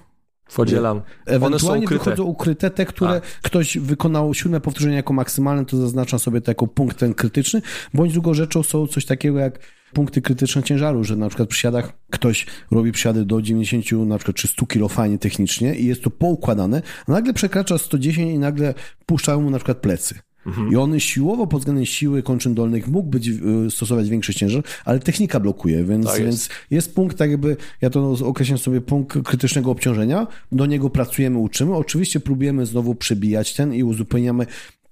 Podzielam. 0.54 1.02
Ewentualnie 1.26 1.84
ukryte. 1.84 2.04
wychodzą 2.04 2.24
ukryte, 2.24 2.70
te, 2.70 2.86
które 2.86 3.10
A. 3.10 3.20
ktoś 3.42 3.78
wykonał 3.78 4.34
siódme 4.34 4.60
powtórzenie 4.60 4.96
jako 4.96 5.12
maksymalne, 5.12 5.64
to 5.64 5.76
zaznacza 5.76 6.18
sobie 6.18 6.40
to 6.40 6.50
jako 6.50 6.66
punkt 6.66 6.98
ten 6.98 7.14
krytyczny, 7.14 7.62
bądź 7.94 8.12
drugą 8.12 8.34
rzeczą 8.34 8.62
są 8.62 8.86
coś 8.86 9.04
takiego 9.04 9.38
jak 9.38 9.58
punkty 9.92 10.22
krytyczne 10.22 10.62
ciężaru, 10.62 11.04
że 11.04 11.16
na 11.16 11.28
przykład 11.28 11.48
przy 11.48 11.60
siadach 11.60 11.92
ktoś 12.10 12.46
robi 12.70 12.92
przysiady 12.92 13.24
do 13.24 13.42
90 13.42 13.92
na 13.92 14.18
przykład 14.18 14.36
czy 14.36 14.48
100 14.48 14.66
kg 14.66 14.94
fajnie 14.94 15.18
technicznie 15.18 15.74
i 15.74 15.86
jest 15.86 16.02
to 16.02 16.10
poukładane, 16.10 16.82
a 17.06 17.12
nagle 17.12 17.32
przekracza 17.32 17.78
110 17.78 18.32
i 18.32 18.38
nagle 18.38 18.74
puszczają 19.06 19.40
mu 19.40 19.50
na 19.50 19.58
przykład 19.58 19.78
plecy. 19.78 20.14
Mhm. 20.46 20.72
I 20.72 20.76
on 20.76 21.00
siłowo 21.00 21.46
pod 21.46 21.60
względem 21.60 21.86
siły 21.86 22.22
kończyn 22.22 22.54
dolnych 22.54 22.88
mógł 22.88 23.10
być, 23.10 23.28
y, 23.28 23.70
stosować 23.70 24.08
większy 24.08 24.34
ciężar, 24.34 24.62
ale 24.84 24.98
technika 24.98 25.40
blokuje, 25.40 25.84
więc, 25.84 26.06
tak 26.06 26.14
jest. 26.14 26.26
więc 26.26 26.48
jest 26.70 26.94
punkt 26.94 27.18
tak 27.18 27.30
jakby, 27.30 27.56
ja 27.80 27.90
to 27.90 28.10
określam 28.24 28.58
sobie 28.58 28.80
punkt 28.80 29.22
krytycznego 29.24 29.70
obciążenia, 29.70 30.26
do 30.52 30.66
niego 30.66 30.90
pracujemy, 30.90 31.38
uczymy. 31.38 31.74
Oczywiście 31.74 32.20
próbujemy 32.20 32.66
znowu 32.66 32.94
przebijać 32.94 33.54
ten 33.54 33.74
i 33.74 33.82
uzupełniamy 33.82 34.46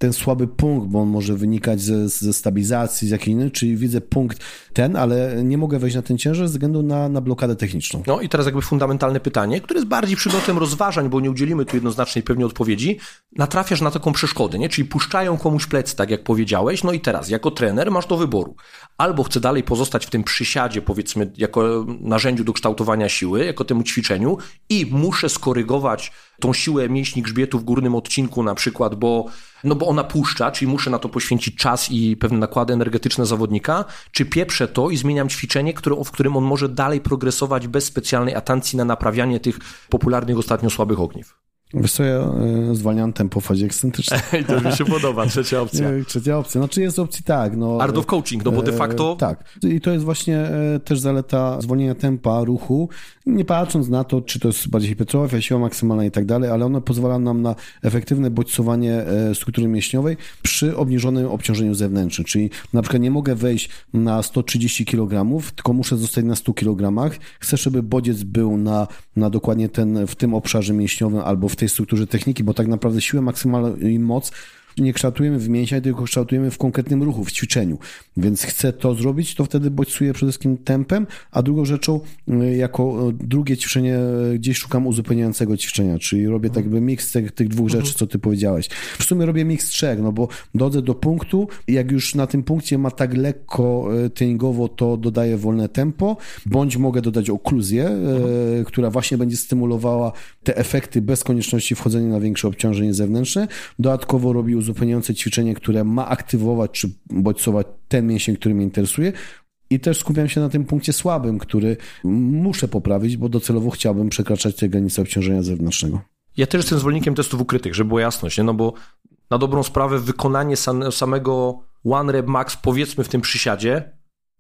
ten 0.05 0.13
słaby 0.13 0.47
punkt, 0.49 0.89
bo 0.89 1.01
on 1.01 1.09
może 1.09 1.35
wynikać 1.35 1.81
ze, 1.81 2.09
ze 2.09 2.33
stabilizacji, 2.33 3.09
z 3.09 3.11
jakiejś 3.11 3.29
innej, 3.29 3.51
czyli 3.51 3.77
widzę 3.77 4.01
punkt 4.01 4.39
ten, 4.73 4.97
ale 4.97 5.45
nie 5.45 5.59
mogę 5.59 5.79
wejść 5.79 5.97
na 5.97 6.03
ten 6.03 6.19
ciężar 6.19 6.47
ze 6.47 6.53
względu 6.53 6.83
na, 6.83 7.09
na 7.09 7.21
blokadę 7.21 7.57
techniczną. 7.57 8.03
No 8.07 8.21
i 8.21 8.29
teraz 8.29 8.47
jakby 8.47 8.63
fundamentalne 8.63 9.21
pytanie, 9.21 9.61
które 9.61 9.79
jest 9.79 9.89
bardziej 9.89 10.17
przedmiotem 10.17 10.59
rozważań, 10.59 11.09
bo 11.09 11.21
nie 11.21 11.31
udzielimy 11.31 11.65
tu 11.65 11.77
jednoznacznej 11.77 12.23
pewnie 12.23 12.47
odpowiedzi. 12.47 12.99
Natrafiasz 13.37 13.81
na 13.81 13.91
taką 13.91 14.13
przeszkodę, 14.13 14.59
nie? 14.59 14.69
Czyli 14.69 14.89
puszczają 14.89 15.39
komuś 15.39 15.67
plecy, 15.67 15.97
tak 15.97 16.11
jak 16.11 16.25
powiedziałeś, 16.25 16.85
no 16.85 16.93
i 16.93 17.01
teraz 17.01 17.29
jako 17.29 17.51
trener 17.51 17.91
masz 17.91 18.07
do 18.07 18.17
wyboru. 18.17 18.57
Albo 18.99 19.23
chcę 19.23 19.41
dalej 19.41 19.63
pozostać 19.63 20.07
w 20.07 20.11
tym 20.11 20.25
przysiadzie, 20.25 20.83
powiedzmy, 20.83 21.33
jako 21.37 21.87
narzędziu 22.01 22.45
do 22.45 22.53
kształtowania 22.53 23.09
siły, 23.09 23.45
jako 23.45 23.65
temu 23.65 23.83
ćwiczeniu 23.83 24.39
i 24.69 24.87
muszę 24.91 25.29
skorygować 25.29 26.13
tą 26.41 26.53
siłę 26.53 26.89
mięśni 26.89 27.23
grzbietu 27.23 27.59
w 27.59 27.65
górnym 27.65 27.95
odcinku 27.95 28.43
na 28.43 28.55
przykład, 28.55 28.95
bo, 28.95 29.27
no 29.65 29.75
bo 29.75 29.87
ona 29.87 30.05
puszcza, 30.05 30.51
czyli 30.51 30.71
muszę 30.71 30.91
na 30.91 30.99
to 30.99 31.09
poświęcić 31.09 31.57
czas 31.57 31.91
i 31.91 32.17
pewne 32.17 32.39
nakłady 32.39 32.73
energetyczne 32.73 33.27
zawodnika, 33.27 33.85
czy 34.13 34.25
pieprzę 34.25 34.69
to 34.69 34.91
i 34.91 34.97
zmieniam 34.97 35.29
ćwiczenie, 35.29 35.75
które, 35.75 35.97
w 36.05 36.11
którym 36.11 36.37
on 36.37 36.45
może 36.45 36.69
dalej 36.69 37.01
progresować 37.01 37.69
bez 37.69 37.85
specjalnej 37.85 38.35
atencji 38.35 38.77
na 38.77 38.85
naprawianie 38.85 39.41
tych 39.41 39.59
popularnych 39.89 40.39
ostatnio 40.39 40.71
słabych 40.71 41.01
ogniw. 41.01 41.45
Wiesz 41.75 41.93
co, 41.93 42.05
ja 42.05 42.31
y, 42.71 42.75
zwalniam 42.77 43.13
tempo 43.13 43.41
w 43.41 43.45
fazie 43.45 43.67
ekscentrycznej. 43.67 44.21
I 44.43 44.45
to 44.45 44.61
mi 44.61 44.73
się 44.73 44.85
podoba, 44.85 45.27
trzecia 45.27 45.61
opcja. 45.61 45.89
trzecia 46.07 46.39
opcja. 46.39 46.61
Znaczy 46.61 46.83
jest 46.83 46.99
opcji 46.99 47.25
tak. 47.25 47.57
No, 47.57 47.79
Art 47.81 47.97
of 47.97 48.07
coaching, 48.07 48.45
no 48.45 48.53
bo 48.53 48.63
de 48.63 48.73
facto... 48.73 49.17
tak. 49.17 49.45
I 49.63 49.81
to 49.81 49.91
jest 49.91 50.05
właśnie 50.05 50.49
też 50.85 51.01
zaleta 51.01 51.61
zwolnienia 51.61 51.95
tempa, 51.95 52.45
ruchu, 52.45 52.89
nie 53.27 53.45
patrząc 53.45 53.89
na 53.89 54.05
to, 54.05 54.21
czy 54.21 54.41
to 54.41 54.49
jest 54.49 54.69
bardziej 54.69 54.91
hipertrofia, 54.91 55.41
siła 55.41 55.61
maksymalna 55.61 56.05
i 56.05 56.11
tak 56.11 56.25
dalej, 56.25 56.51
ale 56.51 56.65
ono 56.65 56.81
pozwala 56.81 57.19
nam 57.19 57.43
na 57.43 57.55
efektywne 57.83 58.31
bodźcowanie 58.31 59.05
struktury 59.35 59.69
mięśniowej 59.69 60.17
przy 60.43 60.77
obniżonym 60.77 61.27
obciążeniu 61.27 61.75
zewnętrznym. 61.75 62.25
Czyli 62.25 62.51
na 62.73 62.83
przykład 62.83 63.03
nie 63.03 63.11
mogę 63.11 63.35
wejść 63.35 63.71
na 63.93 64.23
130 64.23 64.85
kg, 64.85 65.43
tylko 65.55 65.73
muszę 65.73 65.97
zostać 65.97 66.25
na 66.25 66.37
100 66.37 66.55
kg. 66.55 67.11
Chcę, 67.41 67.57
żeby 67.57 67.83
bodziec 67.83 68.23
był 68.23 68.57
na, 68.57 68.87
na 69.17 69.31
dokładnie 69.31 69.69
ten, 69.69 70.07
w 70.07 70.15
tym 70.15 70.35
obszarze 70.35 70.73
mięśniowym 70.73 71.21
albo 71.21 71.49
w 71.49 71.54
tej 71.57 71.69
strukturze 71.69 72.07
techniki, 72.07 72.45
bo 72.45 72.55
tak 72.55 72.67
naprawdę 72.67 73.01
siłę 73.01 73.23
maksymalną 73.23 73.77
i 73.77 73.99
moc 73.99 74.33
nie 74.79 74.93
kształtujemy 74.93 75.39
w 75.39 75.49
mięsiach, 75.49 75.83
tylko 75.83 76.05
kształtujemy 76.05 76.51
w 76.51 76.59
konkretnym 76.59 77.03
ruchu, 77.03 77.25
w 77.25 77.33
ćwiczeniu. 77.33 77.79
Więc 78.17 78.43
chcę 78.43 78.73
to 78.73 78.95
zrobić, 78.95 79.35
to 79.35 79.45
wtedy 79.45 79.71
bodźcuję 79.71 80.13
przede 80.13 80.33
wszystkim 80.33 80.57
tempem, 80.57 81.07
a 81.31 81.43
drugą 81.43 81.65
rzeczą, 81.65 82.01
y, 82.29 82.57
jako 82.57 83.09
y, 83.11 83.13
drugie 83.13 83.57
ćwiczenie, 83.57 83.99
y, 84.35 84.39
gdzieś 84.39 84.59
szukam 84.59 84.87
uzupełniającego 84.87 85.57
ćwiczenia, 85.57 85.99
czyli 85.99 86.27
robię 86.27 86.49
tak 86.49 86.57
jakby 86.57 86.81
miks 86.81 87.13
tych, 87.13 87.33
tych 87.33 87.49
dwóch 87.49 87.69
rzeczy, 87.69 87.79
mhm. 87.79 87.97
co 87.97 88.07
ty 88.07 88.19
powiedziałeś. 88.19 88.69
W 88.99 89.05
sumie 89.05 89.27
robię 89.27 89.45
miks 89.45 89.69
trzech, 89.69 90.01
no 90.01 90.13
bo 90.13 90.29
dochodzę 90.55 90.83
do 90.83 90.95
punktu, 90.95 91.49
jak 91.69 91.93
już 91.93 92.15
na 92.15 92.27
tym 92.27 92.43
punkcie 92.43 92.79
ma 92.79 92.91
tak 92.91 93.17
lekko 93.17 93.89
treningowo, 94.15 94.69
to 94.69 94.97
dodaję 94.97 95.37
wolne 95.37 95.69
tempo, 95.69 96.17
bądź 96.47 96.77
mogę 96.77 97.03
dodać 97.03 97.31
okluzję, 97.31 97.89
mhm. 97.89 98.65
która 98.65 98.91
właśnie 98.91 99.19
będzie 99.19 99.37
stymulowała 99.37 100.13
te 100.45 100.57
efekty 100.57 101.03
bez 101.03 101.25
konieczności 101.25 101.75
wchodzenia 101.75 102.09
na 102.09 102.21
większe 102.21 102.49
obciążenie 102.49 102.95
zewnętrzne. 102.95 103.49
Dodatkowo 103.79 104.33
robi 104.33 104.55
uzupełniające 104.65 105.15
ćwiczenie, 105.15 105.55
które 105.55 105.85
ma 105.85 106.09
aktywować 106.09 106.71
czy 106.71 106.91
bodźcować 107.11 107.67
ten 107.89 108.07
mięsień, 108.07 108.37
który 108.37 108.55
mnie 108.55 108.65
interesuje. 108.65 109.13
I 109.71 109.81
też 109.81 109.99
skupiam 109.99 110.29
się 110.29 110.41
na 110.41 110.49
tym 110.49 110.65
punkcie 110.65 110.93
słabym, 110.93 111.39
który 111.39 111.77
muszę 112.05 112.69
poprawić, 112.69 113.17
bo 113.17 113.29
docelowo 113.29 113.71
chciałbym 113.71 114.09
przekraczać 114.09 114.57
te 114.57 114.69
granice 114.69 115.03
obciążenia 115.03 115.43
zewnętrznego. 115.43 116.01
Ja 116.37 116.47
też 116.47 116.59
jestem 116.59 116.79
zwolennikiem 116.79 117.15
testów 117.15 117.41
ukrytych, 117.41 117.75
żeby 117.75 117.89
była 117.89 118.01
jasność, 118.01 118.39
nie? 118.39 118.45
no 118.45 118.55
bo 118.55 118.73
na 119.31 119.39
dobrą 119.39 119.63
sprawę 119.63 119.99
wykonanie 119.99 120.57
samego 120.91 121.61
one 121.85 122.13
rep 122.13 122.27
max, 122.27 122.57
powiedzmy 122.57 123.05
w 123.05 123.09
tym 123.09 123.21
przysiadzie, 123.21 123.91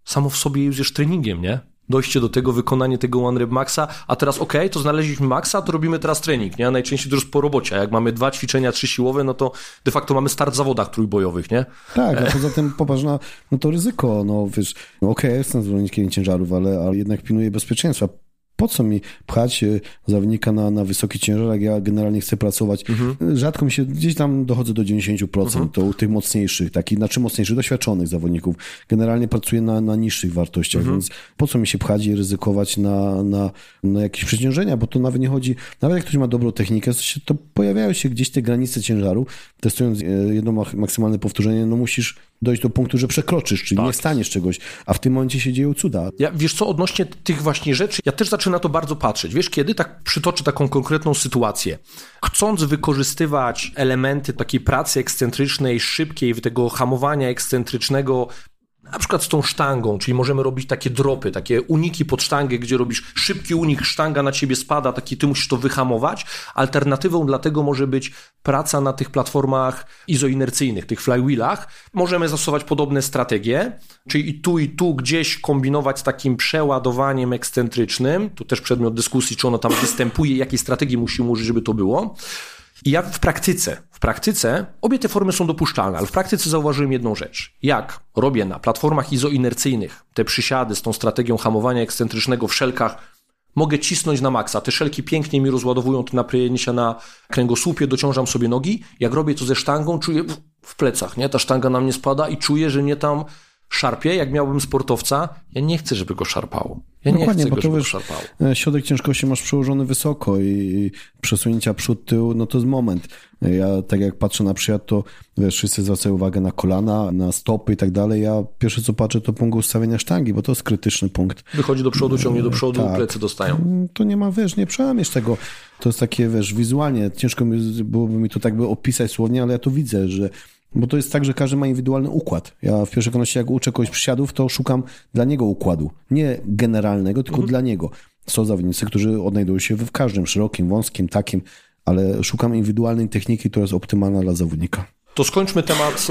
samo 0.05 0.31
w 0.31 0.37
sobie 0.37 0.65
już 0.65 0.79
jest 0.79 0.97
treningiem, 0.97 1.43
nie? 1.43 1.74
Dojście 1.89 2.21
do 2.21 2.29
tego, 2.29 2.53
wykonanie 2.53 2.99
tego 2.99 3.25
One 3.25 3.41
Rep 3.41 3.51
Maxa, 3.51 3.89
a 4.07 4.17
teraz 4.17 4.39
ok, 4.39 4.53
to 4.71 4.81
znaleźliśmy 4.81 5.27
Maxa, 5.27 5.63
to 5.63 5.73
robimy 5.73 5.99
teraz 5.99 6.21
trening, 6.21 6.59
nie? 6.59 6.67
A 6.67 6.71
najczęściej 6.71 7.11
to 7.11 7.17
już 7.17 7.25
po 7.25 7.41
robocie, 7.41 7.77
a 7.77 7.79
jak 7.79 7.91
mamy 7.91 8.13
dwa 8.13 8.31
ćwiczenia, 8.31 8.73
trzy 8.73 8.87
siłowe, 8.87 9.25
no 9.25 9.35
to 9.35 9.53
de 9.85 9.91
facto 9.91 10.15
mamy 10.15 10.29
start 10.29 10.53
w 10.53 10.57
zawodach 10.57 10.91
trójbojowych, 10.91 11.51
nie? 11.51 11.67
Tak, 11.95 12.19
a 12.19 12.31
poza 12.33 12.51
tym 12.51 12.73
popatrz 12.73 13.03
na 13.03 13.19
no 13.53 13.59
to 13.59 13.71
ryzyko, 13.71 14.25
no 14.27 14.49
wiesz, 14.57 14.75
no 15.03 15.11
okej, 15.11 15.31
okay, 15.31 15.39
jestem 15.39 15.63
zwolennikiem 15.63 16.11
ciężarów, 16.11 16.53
ale, 16.53 16.81
ale 16.87 16.97
jednak 16.97 17.23
pilnuję 17.23 17.51
bezpieczeństwa 17.51 18.09
po 18.57 18.69
co 18.69 18.83
mi 18.83 19.01
pchać 19.27 19.65
e, 19.65 19.81
zawodnika 20.07 20.53
na, 20.53 20.71
na 20.71 20.85
wysoki 20.85 21.19
ciężar, 21.19 21.47
jak 21.47 21.63
ja 21.63 21.81
generalnie 21.81 22.21
chcę 22.21 22.37
pracować. 22.37 22.91
Mhm. 22.91 23.37
Rzadko 23.37 23.65
mi 23.65 23.73
się, 23.73 23.85
gdzieś 23.85 24.15
tam 24.15 24.47
dochodzę 24.47 24.75
do 24.75 24.83
90%, 24.83 25.43
mhm. 25.43 25.69
to 25.69 25.83
u 25.83 25.95
tych 25.95 26.11
mocniejszych, 26.11 26.71
takich, 26.71 26.99
znaczy 26.99 27.21
mocniejszych, 27.21 27.57
doświadczonych 27.57 28.09
zawodników. 28.09 28.57
Generalnie 28.89 29.29
pracuję 29.29 29.63
na, 29.63 29.81
na 29.81 29.97
niższych 29.97 30.33
wartościach, 30.33 30.81
mhm. 30.81 31.01
więc 31.01 31.11
po 31.37 31.47
co 31.47 31.59
mi 31.59 31.67
się 31.67 31.79
pchać 31.79 32.07
i 32.07 32.15
ryzykować 32.15 32.77
na, 32.77 33.23
na, 33.23 33.51
na 33.83 34.03
jakieś 34.03 34.25
przeciążenia, 34.25 34.77
bo 34.77 34.87
to 34.87 34.99
nawet 34.99 35.21
nie 35.21 35.29
chodzi, 35.29 35.57
nawet 35.83 35.97
jak 35.97 36.05
ktoś 36.05 36.17
ma 36.17 36.29
dobrą 36.29 36.53
technikę, 36.53 36.91
to 37.25 37.35
pojawiają 37.55 37.93
się 37.93 38.09
gdzieś 38.09 38.31
te 38.31 38.43
granice 38.43 38.83
ciężaru, 38.83 39.27
testując 39.61 40.03
e, 40.03 40.05
jedno 40.35 40.53
maksymalne 40.75 41.19
powtórzenie, 41.19 41.67
no 41.67 41.77
musisz 41.77 42.17
dojść 42.45 42.63
do 42.63 42.71
punktu, 42.71 42.99
że 42.99 43.09
przekroczysz, 43.09 43.65
czyli 43.65 43.77
tak. 43.77 43.87
nie 43.87 43.93
staniesz 43.93 44.31
czegoś, 44.31 44.59
a 44.87 44.95
w 44.95 44.99
tym 44.99 45.13
momencie 45.13 45.41
się 45.41 45.53
dzieją 45.53 45.75
cuda. 45.75 46.11
Ja, 46.19 46.33
wiesz 46.33 46.55
co, 46.55 46.67
odnośnie 46.67 47.05
tych 47.05 47.43
właśnie 47.43 47.75
rzeczy, 47.75 48.03
ja 48.05 48.13
też 48.13 48.29
zaczynam 48.29 48.53
na 48.53 48.61
to 48.61 48.69
bardzo 48.69 48.97
patrzeć. 48.97 49.35
Wiesz, 49.35 49.51
kiedy 49.51 49.75
tak 49.75 50.03
przytoczę 50.03 50.45
taką 50.45 50.69
konkretną 50.69 51.15
sytuację, 51.15 51.79
chcąc 52.25 52.65
wykorzystywać 52.65 53.73
elementy 53.75 54.33
takiej 54.33 54.61
pracy 54.61 55.01
ekscentrycznej, 55.01 55.81
szybkiej, 55.81 56.35
tego 56.35 56.69
hamowania 56.69 57.29
ekscentrycznego 57.29 58.29
na 58.93 58.99
przykład 58.99 59.23
z 59.23 59.29
tą 59.29 59.43
sztangą, 59.43 59.99
czyli 59.99 60.15
możemy 60.15 60.43
robić 60.43 60.67
takie 60.67 60.91
dropy, 60.91 61.31
takie 61.31 61.63
uniki 61.63 62.05
pod 62.05 62.23
sztangę, 62.23 62.59
gdzie 62.59 62.77
robisz 62.77 63.03
szybki 63.15 63.55
unik, 63.55 63.83
sztanga 63.83 64.23
na 64.23 64.33
ciebie 64.33 64.57
spada, 64.57 64.93
taki 64.93 65.17
ty 65.17 65.27
musisz 65.27 65.49
to 65.49 65.57
wyhamować. 65.57 66.27
Alternatywą 66.55 67.27
dla 67.27 67.39
tego 67.39 67.63
może 67.63 67.87
być 67.87 68.13
praca 68.43 68.81
na 68.81 68.93
tych 68.93 69.11
platformach 69.11 69.87
izoinercyjnych, 70.09 70.87
tych 70.87 71.01
flywheelach. 71.01 71.69
Możemy 71.93 72.29
zastosować 72.29 72.65
podobne 72.65 73.03
strategie, 73.03 73.79
czyli 74.09 74.29
i 74.29 74.41
tu 74.41 74.59
i 74.59 74.69
tu 74.69 74.95
gdzieś 74.95 75.39
kombinować 75.39 75.99
z 75.99 76.03
takim 76.03 76.37
przeładowaniem 76.37 77.33
ekscentrycznym. 77.33 78.31
Tu 78.31 78.45
też 78.45 78.61
przedmiot 78.61 78.95
dyskusji, 78.95 79.37
czy 79.37 79.49
ono 79.49 79.59
tam 79.59 79.73
występuje, 79.81 80.37
jakiej 80.37 80.59
strategii 80.59 80.99
musimy 80.99 81.29
użyć, 81.31 81.47
żeby 81.47 81.63
to 81.63 81.75
było. 81.75 82.15
I 82.85 82.91
ja 82.91 83.03
w 83.03 83.19
praktyce, 83.19 83.77
w 83.91 83.99
praktyce 83.99 84.67
obie 84.83 84.99
te 84.99 85.09
formy 85.09 85.33
są 85.33 85.47
dopuszczalne, 85.47 85.99
ale 85.99 86.07
w 86.07 86.13
praktyce 86.13 86.51
zauważyłem 86.51 86.93
jedną 86.93 87.15
rzecz. 87.15 87.55
Jak 87.63 88.01
robię 88.17 88.45
na 88.45 88.59
platformach 88.59 89.13
izoinercyjnych 89.13 90.05
te 90.15 90.25
przysiady 90.25 90.75
z 90.75 90.83
tą 90.83 90.93
strategią 90.93 91.37
hamowania 91.37 91.83
ekscentrycznego 91.83 92.49
w 92.49 92.55
szelkach, 92.55 92.97
mogę 93.57 93.79
cisnąć 93.79 94.21
na 94.21 94.31
maksa. 94.31 94.61
Te 94.61 94.73
szelki 94.73 95.03
pięknie 95.03 95.41
mi 95.41 95.51
rozładowują 95.51 96.05
napryjenie 96.13 96.59
się 96.59 96.73
na 96.73 97.01
kręgosłupie, 97.29 97.87
dociążam 97.87 98.27
sobie 98.27 98.49
nogi. 98.49 98.85
Jak 99.01 99.15
robię 99.15 99.35
to 99.35 99.45
ze 99.45 99.55
sztangą, 99.55 99.99
czuję 99.99 100.25
w 100.63 100.77
plecach, 100.77 101.17
nie? 101.17 101.29
Ta 101.29 101.39
sztanga 101.39 101.71
na 101.71 101.81
mnie 101.81 101.93
spada 101.93 102.29
i 102.29 102.37
czuję, 102.37 102.71
że 102.71 102.83
nie 102.83 102.97
tam 102.97 103.25
szarpie, 103.69 104.15
jak 104.15 104.33
miałbym 104.33 104.61
sportowca, 104.61 105.29
ja 105.53 105.61
nie 105.61 105.79
chcę, 105.79 105.95
żeby 105.95 106.15
go 106.15 106.25
szarpało. 106.25 106.81
Ja 107.05 107.13
Dokładnie, 107.13 107.45
nie 107.45 107.51
chcę, 107.51 107.57
bo 107.57 107.63
to 107.63 107.73
wiesz, 107.73 107.97
e, 108.41 108.57
środek 108.57 108.85
ciężkości 108.85 109.27
masz 109.27 109.43
przełożony 109.43 109.85
wysoko 109.85 110.39
i 110.39 110.91
przesunięcia 111.21 111.75
przód, 111.75 112.05
tył, 112.05 112.35
no 112.35 112.47
to 112.47 112.59
jest 112.59 112.69
moment. 112.69 113.09
Ja 113.43 113.83
tak 113.83 114.01
jak 114.01 114.19
patrzę 114.19 114.45
na 114.45 114.55
przyjad, 114.55 114.87
to 114.87 115.05
wiesz, 115.39 115.57
wszyscy 115.57 115.83
zwracają 115.83 116.15
uwagę 116.15 116.41
na 116.41 116.53
kolana, 116.53 117.13
na 117.13 117.33
stopy 117.33 117.73
i 117.73 117.77
tak 117.77 117.91
dalej. 117.91 118.23
Ja 118.23 118.45
pierwsze 118.59 118.83
co 118.83 118.93
patrzę, 118.93 119.21
to 119.21 119.33
punkt 119.33 119.57
ustawienia 119.57 119.99
sztangi, 119.99 120.35
bo 120.35 120.43
to 120.43 120.53
jest 120.53 120.63
krytyczny 120.63 121.09
punkt. 121.09 121.45
Wychodzi 121.55 121.83
do 121.83 121.91
przodu, 121.91 122.19
ciągnie 122.19 122.43
do 122.43 122.51
przodu, 122.51 122.81
tak. 122.81 122.97
plecy 122.97 123.19
dostają. 123.19 123.87
To 123.93 124.05
nie 124.05 124.17
ma, 124.17 124.31
wiesz, 124.31 124.57
nie 124.57 124.67
przełamiesz 124.67 125.11
tego. 125.11 125.37
To 125.81 125.89
jest 125.89 126.01
takie, 126.01 126.29
wiesz, 126.29 126.55
wizualnie, 126.55 127.11
ciężko 127.11 127.45
byłoby 127.85 128.15
mi 128.15 128.29
to 128.29 128.41
tak 128.41 128.57
by 128.57 128.67
opisać 128.67 129.11
słownie, 129.11 129.43
ale 129.43 129.53
ja 129.53 129.59
to 129.59 129.71
widzę, 129.71 130.09
że 130.09 130.31
bo 130.75 130.87
to 130.87 130.97
jest 130.97 131.13
tak, 131.13 131.25
że 131.25 131.35
każdy 131.35 131.57
ma 131.57 131.67
indywidualny 131.67 132.11
układ. 132.11 132.57
Ja 132.63 132.85
w 132.85 132.91
pierwszej 132.91 133.13
kolejności, 133.13 133.39
jak 133.39 133.51
uczę 133.51 133.73
kogoś 133.73 133.91
przysiadów, 133.91 134.33
to 134.33 134.49
szukam 134.49 134.83
dla 135.15 135.25
niego 135.25 135.45
układu. 135.45 135.91
Nie 136.11 136.41
generalnego, 136.45 137.23
tylko 137.23 137.37
mhm. 137.37 137.49
dla 137.49 137.61
niego. 137.61 137.91
Są 138.27 138.45
zawodnicy, 138.45 138.87
którzy 138.87 139.23
odnajdują 139.23 139.59
się 139.59 139.77
w 139.77 139.91
każdym, 139.91 140.27
szerokim, 140.27 140.69
wąskim, 140.69 141.09
takim, 141.09 141.43
ale 141.85 142.25
szukam 142.25 142.55
indywidualnej 142.55 143.09
techniki, 143.09 143.51
która 143.51 143.63
jest 143.63 143.75
optymalna 143.75 144.21
dla 144.21 144.33
zawodnika. 144.33 144.87
To 145.15 145.25
skończmy 145.25 145.63
temat 145.63 146.07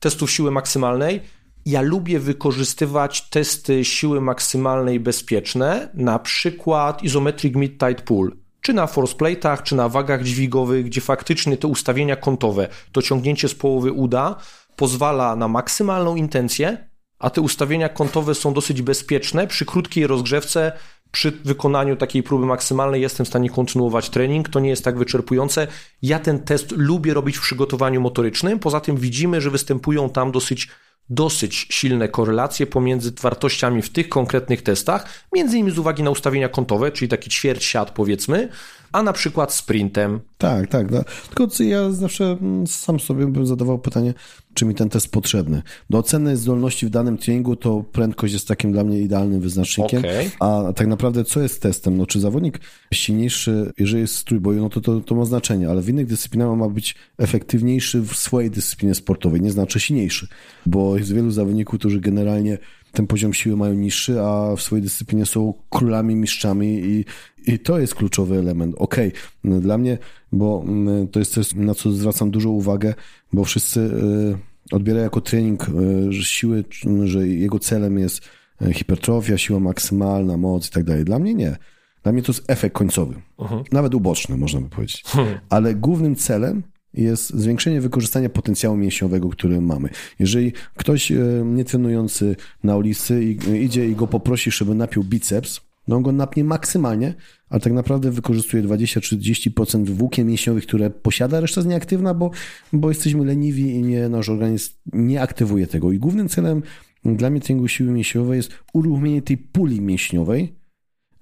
testów 0.00 0.30
siły 0.30 0.50
maksymalnej. 0.50 1.20
Ja 1.66 1.80
lubię 1.82 2.20
wykorzystywać 2.20 3.28
testy 3.28 3.84
siły 3.84 4.20
maksymalnej 4.20 5.00
bezpieczne, 5.00 5.88
na 5.94 6.18
przykład 6.18 7.02
isometric 7.02 7.54
mid-tight 7.54 8.02
pull, 8.02 8.36
czy 8.64 8.72
na 8.72 8.86
force 8.86 9.14
plate'ach, 9.14 9.62
czy 9.62 9.76
na 9.76 9.88
wagach 9.88 10.22
dźwigowych, 10.22 10.84
gdzie 10.84 11.00
faktycznie 11.00 11.56
te 11.56 11.68
ustawienia 11.68 12.16
kątowe, 12.16 12.68
to 12.92 13.02
ciągnięcie 13.02 13.48
z 13.48 13.54
połowy 13.54 13.92
uda 13.92 14.36
pozwala 14.76 15.36
na 15.36 15.48
maksymalną 15.48 16.16
intencję, 16.16 16.88
a 17.18 17.30
te 17.30 17.40
ustawienia 17.40 17.88
kątowe 17.88 18.34
są 18.34 18.54
dosyć 18.54 18.82
bezpieczne. 18.82 19.46
Przy 19.46 19.64
krótkiej 19.64 20.06
rozgrzewce, 20.06 20.72
przy 21.10 21.30
wykonaniu 21.30 21.96
takiej 21.96 22.22
próby 22.22 22.46
maksymalnej 22.46 23.02
jestem 23.02 23.26
w 23.26 23.28
stanie 23.28 23.50
kontynuować 23.50 24.10
trening. 24.10 24.48
To 24.48 24.60
nie 24.60 24.68
jest 24.68 24.84
tak 24.84 24.98
wyczerpujące. 24.98 25.66
Ja 26.02 26.18
ten 26.18 26.38
test 26.38 26.72
lubię 26.76 27.14
robić 27.14 27.36
w 27.36 27.40
przygotowaniu 27.40 28.00
motorycznym. 28.00 28.58
Poza 28.58 28.80
tym 28.80 28.96
widzimy, 28.96 29.40
że 29.40 29.50
występują 29.50 30.10
tam 30.10 30.32
dosyć 30.32 30.68
dosyć 31.10 31.66
silne 31.70 32.08
korelacje 32.08 32.66
pomiędzy 32.66 33.12
wartościami 33.22 33.82
w 33.82 33.90
tych 33.90 34.08
konkretnych 34.08 34.62
testach, 34.62 35.24
między 35.34 35.56
innymi 35.56 35.74
z 35.76 35.78
uwagi 35.78 36.02
na 36.02 36.10
ustawienia 36.10 36.48
kątowe, 36.48 36.92
czyli 36.92 37.08
taki 37.08 37.30
ćwierć 37.30 37.64
siat 37.64 37.90
powiedzmy, 37.90 38.48
a 38.94 39.02
na 39.02 39.12
przykład 39.12 39.52
sprintem. 39.52 40.20
Tak, 40.38 40.68
tak. 40.68 40.92
tak. 40.92 41.10
Tylko 41.28 41.64
ja 41.64 41.90
zawsze 41.90 42.24
mm, 42.24 42.66
sam 42.66 43.00
sobie 43.00 43.26
bym 43.26 43.46
zadawał 43.46 43.78
pytanie, 43.78 44.14
czy 44.54 44.64
mi 44.64 44.74
ten 44.74 44.88
test 44.88 45.10
potrzebny. 45.10 45.62
Do 45.90 45.98
oceny 45.98 46.36
zdolności 46.36 46.86
w 46.86 46.90
danym 46.90 47.18
treningu 47.18 47.56
to 47.56 47.84
prędkość 47.92 48.32
jest 48.32 48.48
takim 48.48 48.72
dla 48.72 48.84
mnie 48.84 49.00
idealnym 49.00 49.40
wyznacznikiem. 49.40 49.98
Okay. 49.98 50.30
A 50.40 50.72
tak 50.72 50.86
naprawdę 50.86 51.24
co 51.24 51.40
jest 51.40 51.62
testem? 51.62 51.96
No, 51.96 52.06
czy 52.06 52.20
zawodnik 52.20 52.60
silniejszy, 52.92 53.72
jeżeli 53.78 54.00
jest 54.00 54.18
w 54.18 54.24
trójboju, 54.24 54.62
no 54.62 54.68
to, 54.68 54.80
to 54.80 55.00
to 55.00 55.14
ma 55.14 55.24
znaczenie, 55.24 55.70
ale 55.70 55.82
w 55.82 55.88
innych 55.88 56.06
dyscyplinach 56.06 56.56
ma 56.56 56.68
być 56.68 56.94
efektywniejszy 57.18 58.00
w 58.00 58.14
swojej 58.16 58.50
dyscyplinie 58.50 58.94
sportowej, 58.94 59.40
nie 59.40 59.50
znaczy 59.50 59.80
silniejszy, 59.80 60.28
bo 60.66 60.96
jest 60.96 61.12
wielu 61.12 61.30
zawodników, 61.30 61.78
którzy 61.78 62.00
generalnie 62.00 62.58
ten 62.94 63.06
poziom 63.06 63.34
siły 63.34 63.56
mają 63.56 63.74
niższy, 63.74 64.20
a 64.20 64.56
w 64.56 64.62
swojej 64.62 64.82
dyscyplinie 64.82 65.26
są 65.26 65.54
królami, 65.70 66.16
mistrzami 66.16 66.66
i, 66.66 67.04
i 67.46 67.58
to 67.58 67.78
jest 67.78 67.94
kluczowy 67.94 68.38
element. 68.38 68.74
Okej, 68.78 69.12
okay. 69.44 69.60
dla 69.60 69.78
mnie, 69.78 69.98
bo 70.32 70.64
mm, 70.66 71.08
to 71.08 71.18
jest 71.18 71.32
coś, 71.32 71.54
na 71.54 71.74
co 71.74 71.92
zwracam 71.92 72.30
dużą 72.30 72.50
uwagę, 72.50 72.94
bo 73.32 73.44
wszyscy 73.44 73.80
y, 73.80 74.74
odbierają 74.74 75.04
jako 75.04 75.20
trening 75.20 75.66
y, 75.68 76.24
siły, 76.24 76.64
że 77.04 77.28
jego 77.28 77.58
celem 77.58 77.98
jest 77.98 78.22
y, 78.62 78.72
hipertrofia, 78.72 79.38
siła 79.38 79.60
maksymalna, 79.60 80.36
moc 80.36 80.68
i 80.68 80.70
tak 80.70 80.84
dalej. 80.84 81.04
Dla 81.04 81.18
mnie 81.18 81.34
nie. 81.34 81.56
Dla 82.02 82.12
mnie 82.12 82.22
to 82.22 82.32
jest 82.32 82.50
efekt 82.50 82.76
końcowy. 82.76 83.14
Uh 83.36 83.50
-huh. 83.50 83.64
Nawet 83.72 83.94
uboczny, 83.94 84.36
można 84.36 84.60
by 84.60 84.68
powiedzieć. 84.68 85.02
Hmm. 85.06 85.38
Ale 85.48 85.74
głównym 85.74 86.16
celem 86.16 86.62
jest 86.94 87.30
zwiększenie 87.30 87.80
wykorzystania 87.80 88.28
potencjału 88.28 88.76
mięśniowego, 88.76 89.28
który 89.28 89.60
mamy. 89.60 89.88
Jeżeli 90.18 90.52
ktoś 90.76 91.12
e, 91.12 91.16
nietrenujący 91.44 92.36
na 92.64 92.76
ulicy 92.76 93.24
idzie 93.60 93.88
i 93.88 93.94
go 93.94 94.06
poprosi, 94.06 94.50
żeby 94.50 94.74
napił 94.74 95.04
biceps, 95.04 95.60
no 95.88 95.96
on 95.96 96.02
go 96.02 96.12
napnie 96.12 96.44
maksymalnie, 96.44 97.14
ale 97.48 97.60
tak 97.60 97.72
naprawdę 97.72 98.10
wykorzystuje 98.10 98.62
20-30% 98.62 99.90
włókien 99.90 100.26
mięśniowych, 100.26 100.66
które 100.66 100.90
posiada, 100.90 101.40
reszta 101.40 101.60
jest 101.60 101.68
nieaktywna, 101.68 102.14
bo, 102.14 102.30
bo 102.72 102.88
jesteśmy 102.88 103.24
leniwi 103.24 103.70
i 103.70 103.82
nie, 103.82 104.08
nasz 104.08 104.28
organizm 104.28 104.72
nie 104.92 105.22
aktywuje 105.22 105.66
tego. 105.66 105.92
I 105.92 105.98
głównym 105.98 106.28
celem 106.28 106.62
dla 107.04 107.30
mnie 107.30 107.40
treningu 107.40 107.68
siły 107.68 107.90
mięśniowej 107.90 108.36
jest 108.36 108.50
uruchomienie 108.72 109.22
tej 109.22 109.38
puli 109.38 109.80
mięśniowej. 109.80 110.54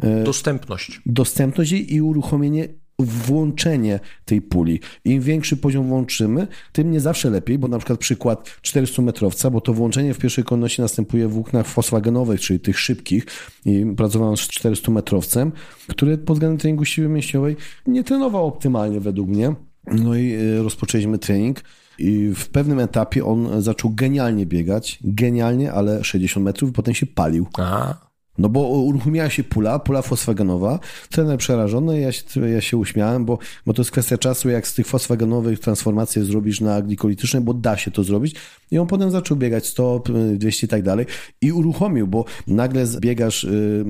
E, 0.03 0.25
dostępność. 0.25 1.01
Dostępność 1.07 1.73
i 1.73 2.03
uruchomienie 2.03 2.69
włączenie 3.05 4.00
tej 4.24 4.42
puli. 4.42 4.80
Im 5.05 5.20
większy 5.20 5.57
poziom 5.57 5.88
włączymy, 5.88 6.46
tym 6.72 6.90
nie 6.90 7.00
zawsze 7.00 7.30
lepiej, 7.30 7.59
bo 7.59 7.68
na 7.68 7.78
przykład 7.78 8.00
przykład 8.00 8.48
400-metrowca, 8.62 9.50
bo 9.50 9.61
to 9.61 9.72
włączenie 9.72 10.14
w 10.14 10.18
pierwszej 10.18 10.44
kolejności 10.44 10.82
następuje 10.82 11.28
w 11.28 11.32
włóknach 11.32 11.66
fosfagenowych, 11.66 12.40
czyli 12.40 12.61
tych 12.61 12.78
szybkich 12.78 13.26
i 13.64 13.86
pracowałem 13.96 14.36
z 14.36 14.40
400-metrowcem, 14.40 15.50
który 15.88 16.18
pod 16.18 16.36
względem 16.36 16.59
treningu 16.59 16.84
siły 16.84 17.09
mięśniowej 17.09 17.57
nie 17.86 18.05
trenował 18.05 18.46
optymalnie 18.46 19.00
według 19.00 19.28
mnie. 19.28 19.55
No 19.86 20.14
i 20.14 20.32
e, 20.32 20.62
rozpoczęliśmy 20.62 21.18
trening. 21.18 21.61
I 21.98 22.32
w 22.34 22.48
pewnym 22.48 22.78
etapie 22.78 23.24
on 23.24 23.62
zaczął 23.62 23.90
genialnie 23.90 24.46
biegać, 24.46 24.98
genialnie, 25.05 25.72
ale 25.72 26.05
60 26.05 26.44
metrów, 26.44 26.72
potem 26.72 26.94
się 26.94 27.07
palił. 27.07 27.46
Aha. 27.59 28.12
No 28.39 28.49
bo 28.49 28.61
uruchomiła 28.61 29.30
się 29.30 29.45
pula, 29.45 29.78
pula 29.78 30.03
fosfagenowa. 30.03 30.78
Trener 31.11 31.39
przerażony, 31.39 32.01
ja 32.01 32.12
się, 32.12 32.49
ja 32.49 32.61
się 32.61 32.76
uśmiałem, 32.76 33.24
bo, 33.24 33.39
bo 33.66 33.74
to 33.74 33.83
jest 33.83 33.91
kwestia 33.91 34.18
czasu, 34.18 34.49
jak 34.49 34.66
z 34.66 34.74
tych 34.74 34.87
fosfagenowych 34.87 35.61
transformację 35.61 36.24
zrobisz 36.24 36.61
na 36.61 36.83
glikolityczne, 36.83 37.41
bo 37.41 37.55
da 37.55 37.76
się 37.76 37.91
to 37.91 38.05
zrobić. 38.05 38.35
I 38.70 38.78
on 38.78 38.87
potem 38.87 39.11
zaczął 39.11 39.37
biegać 39.37 39.66
100, 39.66 40.03
200 40.35 40.66
i 40.66 40.68
tak 40.68 40.83
dalej 40.83 41.07
i 41.41 41.53
uruchomił, 41.53 42.07
bo 42.07 42.24
nagle 42.47 42.87
biegasz, 43.01 43.45
y, 43.45 43.85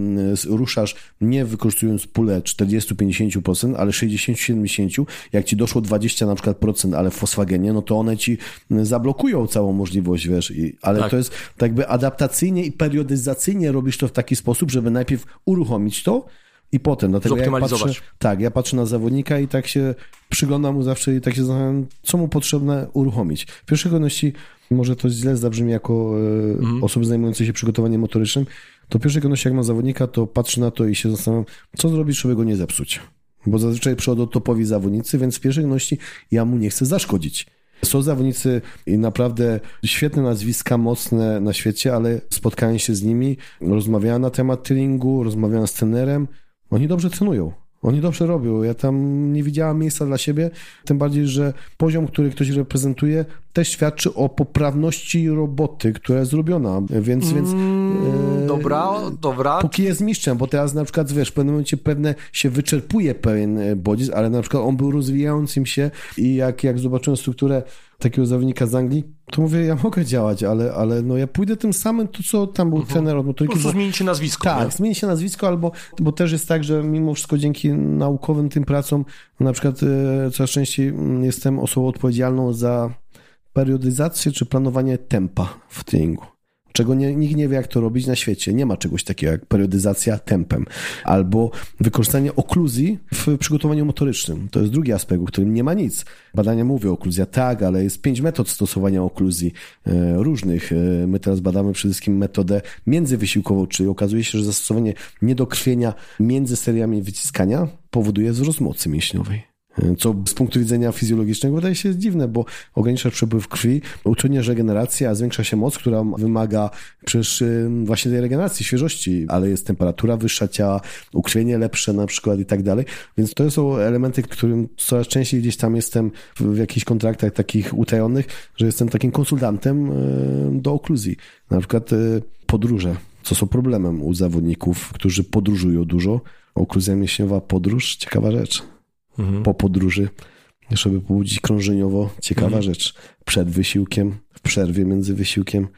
ruszasz 0.47 0.97
nie 1.20 1.45
wykorzystując 1.45 2.07
pulę 2.07 2.40
40-50%, 2.40 3.74
ale 3.76 3.90
60-70%. 3.90 5.05
Jak 5.32 5.45
ci 5.45 5.57
doszło 5.57 5.80
20 5.80 6.26
na 6.26 6.34
przykład 6.34 6.57
procent, 6.57 6.95
ale 6.95 7.11
w 7.11 7.14
fosfagenie, 7.14 7.72
no 7.72 7.82
to 7.82 7.99
one 7.99 8.16
ci 8.16 8.38
zablokują 8.70 9.47
całą 9.47 9.72
możliwość, 9.72 10.28
wiesz. 10.28 10.51
I, 10.51 10.76
ale 10.82 10.99
tak. 11.01 11.11
to 11.11 11.16
jest 11.16 11.30
tak 11.30 11.62
jakby 11.62 11.88
adaptacyjnie 11.88 12.64
i 12.64 12.72
periodyzacyjnie 12.72 13.72
robisz 13.72 13.99
to 13.99 14.09
w 14.09 14.12
taki 14.12 14.32
sposób, 14.37 14.70
żeby 14.70 14.91
najpierw 14.91 15.26
uruchomić 15.45 16.03
to, 16.03 16.26
i 16.72 16.80
potem. 16.80 17.11
Dlatego 17.11 17.37
ja 17.37 17.51
patrzę, 17.51 17.87
tak, 18.18 18.41
ja 18.41 18.51
patrzę 18.51 18.76
na 18.76 18.87
zawodnika 18.87 19.39
i 19.39 19.49
tak 19.49 19.66
się 19.66 19.95
przyglądam 20.28 20.74
mu 20.74 20.83
zawsze 20.83 21.16
i 21.16 21.20
tak 21.20 21.35
się 21.35 21.45
zastanawiam, 21.45 21.87
co 22.03 22.18
mu 22.18 22.28
potrzebne 22.28 22.87
uruchomić. 22.93 23.45
W 23.45 23.64
pierwszej 23.64 23.91
kolejności, 23.91 24.33
może 24.70 24.97
to 24.97 25.11
źle 25.11 25.37
zabrzmi 25.37 25.70
jako 25.70 26.14
e, 26.16 26.53
mhm. 26.53 26.85
osoby 26.85 27.07
zajmujące 27.07 27.47
się 27.47 27.53
przygotowaniem 27.53 28.01
motorycznym, 28.01 28.47
to 28.89 28.99
w 28.99 29.03
pierwszej 29.03 29.22
kolejności 29.22 29.49
jak 29.49 29.55
mam 29.55 29.64
zawodnika, 29.64 30.07
to 30.07 30.26
patrzę 30.26 30.61
na 30.61 30.70
to 30.70 30.87
i 30.87 30.95
się 30.95 31.11
zastanawiam, 31.11 31.45
co 31.76 31.89
zrobić, 31.89 32.20
żeby 32.20 32.37
go 32.37 32.45
nie 32.45 32.57
zepsuć. 32.57 33.01
Bo 33.47 33.59
zazwyczaj 33.59 33.97
przychodzą 33.97 34.26
topowi 34.26 34.64
zawodnicy, 34.64 35.18
więc 35.18 35.37
w 35.37 35.41
pierwszej 35.41 35.64
kolejności 35.64 35.99
ja 36.30 36.45
mu 36.45 36.57
nie 36.57 36.70
chcę 36.70 36.87
zaszkodzić. 36.87 37.47
Są 37.85 38.03
zawodnicy 38.03 38.61
i 38.87 38.99
naprawdę 38.99 39.61
świetne 39.85 40.22
nazwiska, 40.22 40.78
mocne 40.78 41.41
na 41.41 41.53
świecie, 41.53 41.95
ale 41.95 42.20
spotkałem 42.30 42.78
się 42.78 42.95
z 42.95 43.03
nimi, 43.03 43.37
rozmawiałem 43.61 44.22
na 44.22 44.30
temat 44.30 44.62
treningu, 44.62 45.22
rozmawiałem 45.22 45.66
z 45.66 45.72
trenerem. 45.72 46.28
Oni 46.70 46.89
dobrze 46.89 47.11
trenują. 47.11 47.61
Oni 47.83 48.01
dobrze 48.01 48.26
robią. 48.26 48.62
Ja 48.62 48.74
tam 48.74 49.33
nie 49.33 49.43
widziałam 49.43 49.78
miejsca 49.78 50.07
dla 50.07 50.18
siebie, 50.18 50.51
tym 50.85 50.99
bardziej, 50.99 51.26
że 51.26 51.53
poziom, 51.76 52.07
który 52.07 52.30
ktoś 52.30 52.49
reprezentuje, 52.49 53.24
też 53.53 53.68
świadczy 53.68 54.14
o 54.14 54.28
poprawności 54.28 55.28
roboty, 55.28 55.93
która 55.93 56.18
jest 56.18 56.30
zrobiona. 56.30 56.83
Więc, 56.91 57.33
więc 57.33 57.49
mm, 57.49 58.45
e, 58.45 58.47
dobra, 58.47 58.91
dobra. 59.20 59.59
Póki 59.59 59.83
jest 59.83 60.01
mistrzem, 60.01 60.39
bo 60.39 60.47
teraz 60.47 60.74
na 60.74 60.85
przykład, 60.85 61.12
wiesz, 61.12 61.28
w 61.28 61.33
pewnym 61.33 61.55
momencie 61.55 61.76
pewne 61.76 62.14
się 62.33 62.51
wyczerpuje 62.51 63.14
pewien 63.14 63.59
e, 63.59 63.76
bodziec, 63.76 64.11
ale 64.11 64.30
na 64.30 64.41
przykład 64.41 64.62
on 64.62 64.76
był 64.76 64.91
rozwijającym 64.91 65.66
się 65.66 65.91
i 66.18 66.35
jak, 66.35 66.64
jak 66.64 66.78
zobaczyłem 66.78 67.16
strukturę 67.16 67.62
takiego 68.03 68.26
zawodnika 68.26 68.66
z 68.66 68.74
Anglii, 68.74 69.05
to 69.30 69.42
mówię, 69.42 69.61
ja 69.61 69.76
mogę 69.82 70.05
działać, 70.05 70.42
ale, 70.42 70.72
ale 70.72 71.03
no 71.03 71.16
ja 71.16 71.26
pójdę 71.26 71.57
tym 71.57 71.72
samym, 71.72 72.09
to 72.09 72.22
co 72.22 72.46
tam 72.46 72.70
był 72.70 72.78
uh-huh. 72.78 72.86
trener 72.86 73.16
od 73.16 73.26
motoryki. 73.26 73.55
Po 73.55 73.61
prostu 73.61 73.78
zmienić 73.78 73.96
się 73.96 74.05
nazwisko. 74.05 74.44
Tak, 74.44 74.64
nie? 74.64 74.70
zmienić 74.70 74.98
się 74.98 75.07
nazwisko, 75.07 75.48
albo, 75.48 75.72
bo 76.00 76.12
też 76.12 76.32
jest 76.32 76.48
tak, 76.48 76.64
że 76.64 76.82
mimo 76.82 77.14
wszystko 77.14 77.38
dzięki 77.38 77.68
naukowym 77.72 78.48
tym 78.48 78.64
pracom, 78.64 79.05
na 79.40 79.53
przykład 79.53 79.80
e, 79.82 80.30
coraz 80.30 80.50
częściej 80.50 80.88
mm, 80.88 81.24
jestem 81.24 81.59
osobą 81.59 81.88
odpowiedzialną 81.88 82.53
za 82.53 82.90
periodyzację 83.53 84.32
czy 84.32 84.46
planowanie 84.46 84.98
tempa 84.98 85.55
w 85.68 85.84
treningu 85.84 86.32
czego 86.73 86.95
nie, 86.95 87.16
nikt 87.16 87.37
nie 87.37 87.49
wie, 87.49 87.57
jak 87.57 87.66
to 87.66 87.81
robić 87.81 88.07
na 88.07 88.16
świecie. 88.16 88.53
Nie 88.53 88.66
ma 88.66 88.77
czegoś 88.77 89.05
takiego 89.05 89.33
jak 89.33 89.47
periodyzacja 89.47 90.18
tempem 90.18 90.66
albo 91.05 91.51
wykorzystanie 91.81 92.37
okluzji 92.37 92.99
w 93.14 93.39
przygotowaniu 93.39 93.85
motorycznym. 93.85 94.49
To 94.49 94.61
jest 94.61 94.73
drugi 94.73 94.93
aspekt, 94.93 95.23
o 95.23 95.27
którym 95.27 95.55
nie 95.55 95.64
ma 95.64 95.75
nic. 95.75 96.05
Badania 96.35 96.64
mówią 96.64 96.93
okluzja 96.93 97.27
tak, 97.27 97.62
ale 97.62 97.85
jest 97.85 98.03
pięć 98.03 98.20
metod 98.20 98.49
stosowania 98.49 99.03
okluzji 99.03 99.53
e, 99.87 100.14
różnych. 100.16 100.73
E, 100.73 101.07
my 101.07 101.20
teraz 101.20 101.41
badamy 101.41 101.73
przede 101.73 101.93
wszystkim 101.93 102.16
metodę 102.16 102.61
międzywysiłkową, 102.87 103.66
czyli 103.66 103.89
okazuje 103.89 104.25
się, 104.25 104.39
że 104.39 104.45
zastosowanie 104.45 104.95
niedokrwienia 105.23 105.95
między 106.20 106.57
seriami 106.57 107.03
wyciskania 107.03 107.68
powoduje 107.91 108.33
wzrost 108.33 108.61
mocy 108.61 108.89
mięśniowej. 108.89 109.51
Co 109.99 110.14
z 110.29 110.35
punktu 110.35 110.59
widzenia 110.59 110.93
fizjologicznego 110.93 111.57
wydaje 111.57 111.75
się 111.75 111.97
dziwne, 111.97 112.29
bo 112.29 112.45
ogranicza 112.75 113.11
przepływ 113.11 113.49
krwi, 113.49 113.81
utrudnia 114.05 114.43
regenerację, 114.43 115.09
a 115.09 115.14
zwiększa 115.14 115.45
się 115.45 115.57
moc, 115.57 115.79
która 115.79 116.05
wymaga 116.18 116.70
przecież 117.05 117.43
właśnie 117.85 118.11
tej 118.11 118.20
regeneracji, 118.20 118.64
świeżości, 118.64 119.27
ale 119.29 119.49
jest 119.49 119.66
temperatura 119.66 120.16
wyższa 120.16 120.49
ciała, 120.49 120.81
ukrwienie 121.12 121.59
lepsze 121.59 121.93
na 121.93 122.07
przykład 122.07 122.41
i 122.41 122.47
tak 122.47 122.62
dalej. 122.62 122.85
Więc 123.18 123.35
to 123.35 123.51
są 123.51 123.77
elementy, 123.77 124.23
którym 124.23 124.68
coraz 124.77 125.07
częściej 125.07 125.41
gdzieś 125.41 125.57
tam 125.57 125.77
jestem 125.77 126.11
w 126.37 126.57
jakichś 126.57 126.85
kontraktach 126.85 127.33
takich 127.33 127.79
utajonych, 127.79 128.27
że 128.57 128.66
jestem 128.66 128.89
takim 128.89 129.11
konsultantem 129.11 129.91
do 130.61 130.73
okluzji. 130.73 131.16
Na 131.51 131.59
przykład 131.59 131.91
podróże 132.47 132.97
co 133.23 133.35
są 133.35 133.47
problemem 133.47 134.03
u 134.03 134.14
zawodników, 134.14 134.93
którzy 134.93 135.25
podróżują 135.25 135.85
dużo. 135.85 136.20
Okluzja 136.55 136.97
mięśniowa, 136.97 137.41
podróż, 137.41 137.97
ciekawa 137.97 138.33
rzecz. 138.33 138.62
Mhm. 139.18 139.42
Po 139.42 139.54
podróży, 139.54 140.08
żeby 140.70 141.00
pobudzić 141.00 141.40
krążeniowo, 141.40 142.10
ciekawa 142.22 142.46
mhm. 142.46 142.62
rzecz. 142.62 142.94
Przed 143.24 143.50
wysiłkiem, 143.50 144.16
w 144.32 144.40
przerwie 144.40 144.84
między 144.84 145.14
wysiłkiem, 145.14 145.68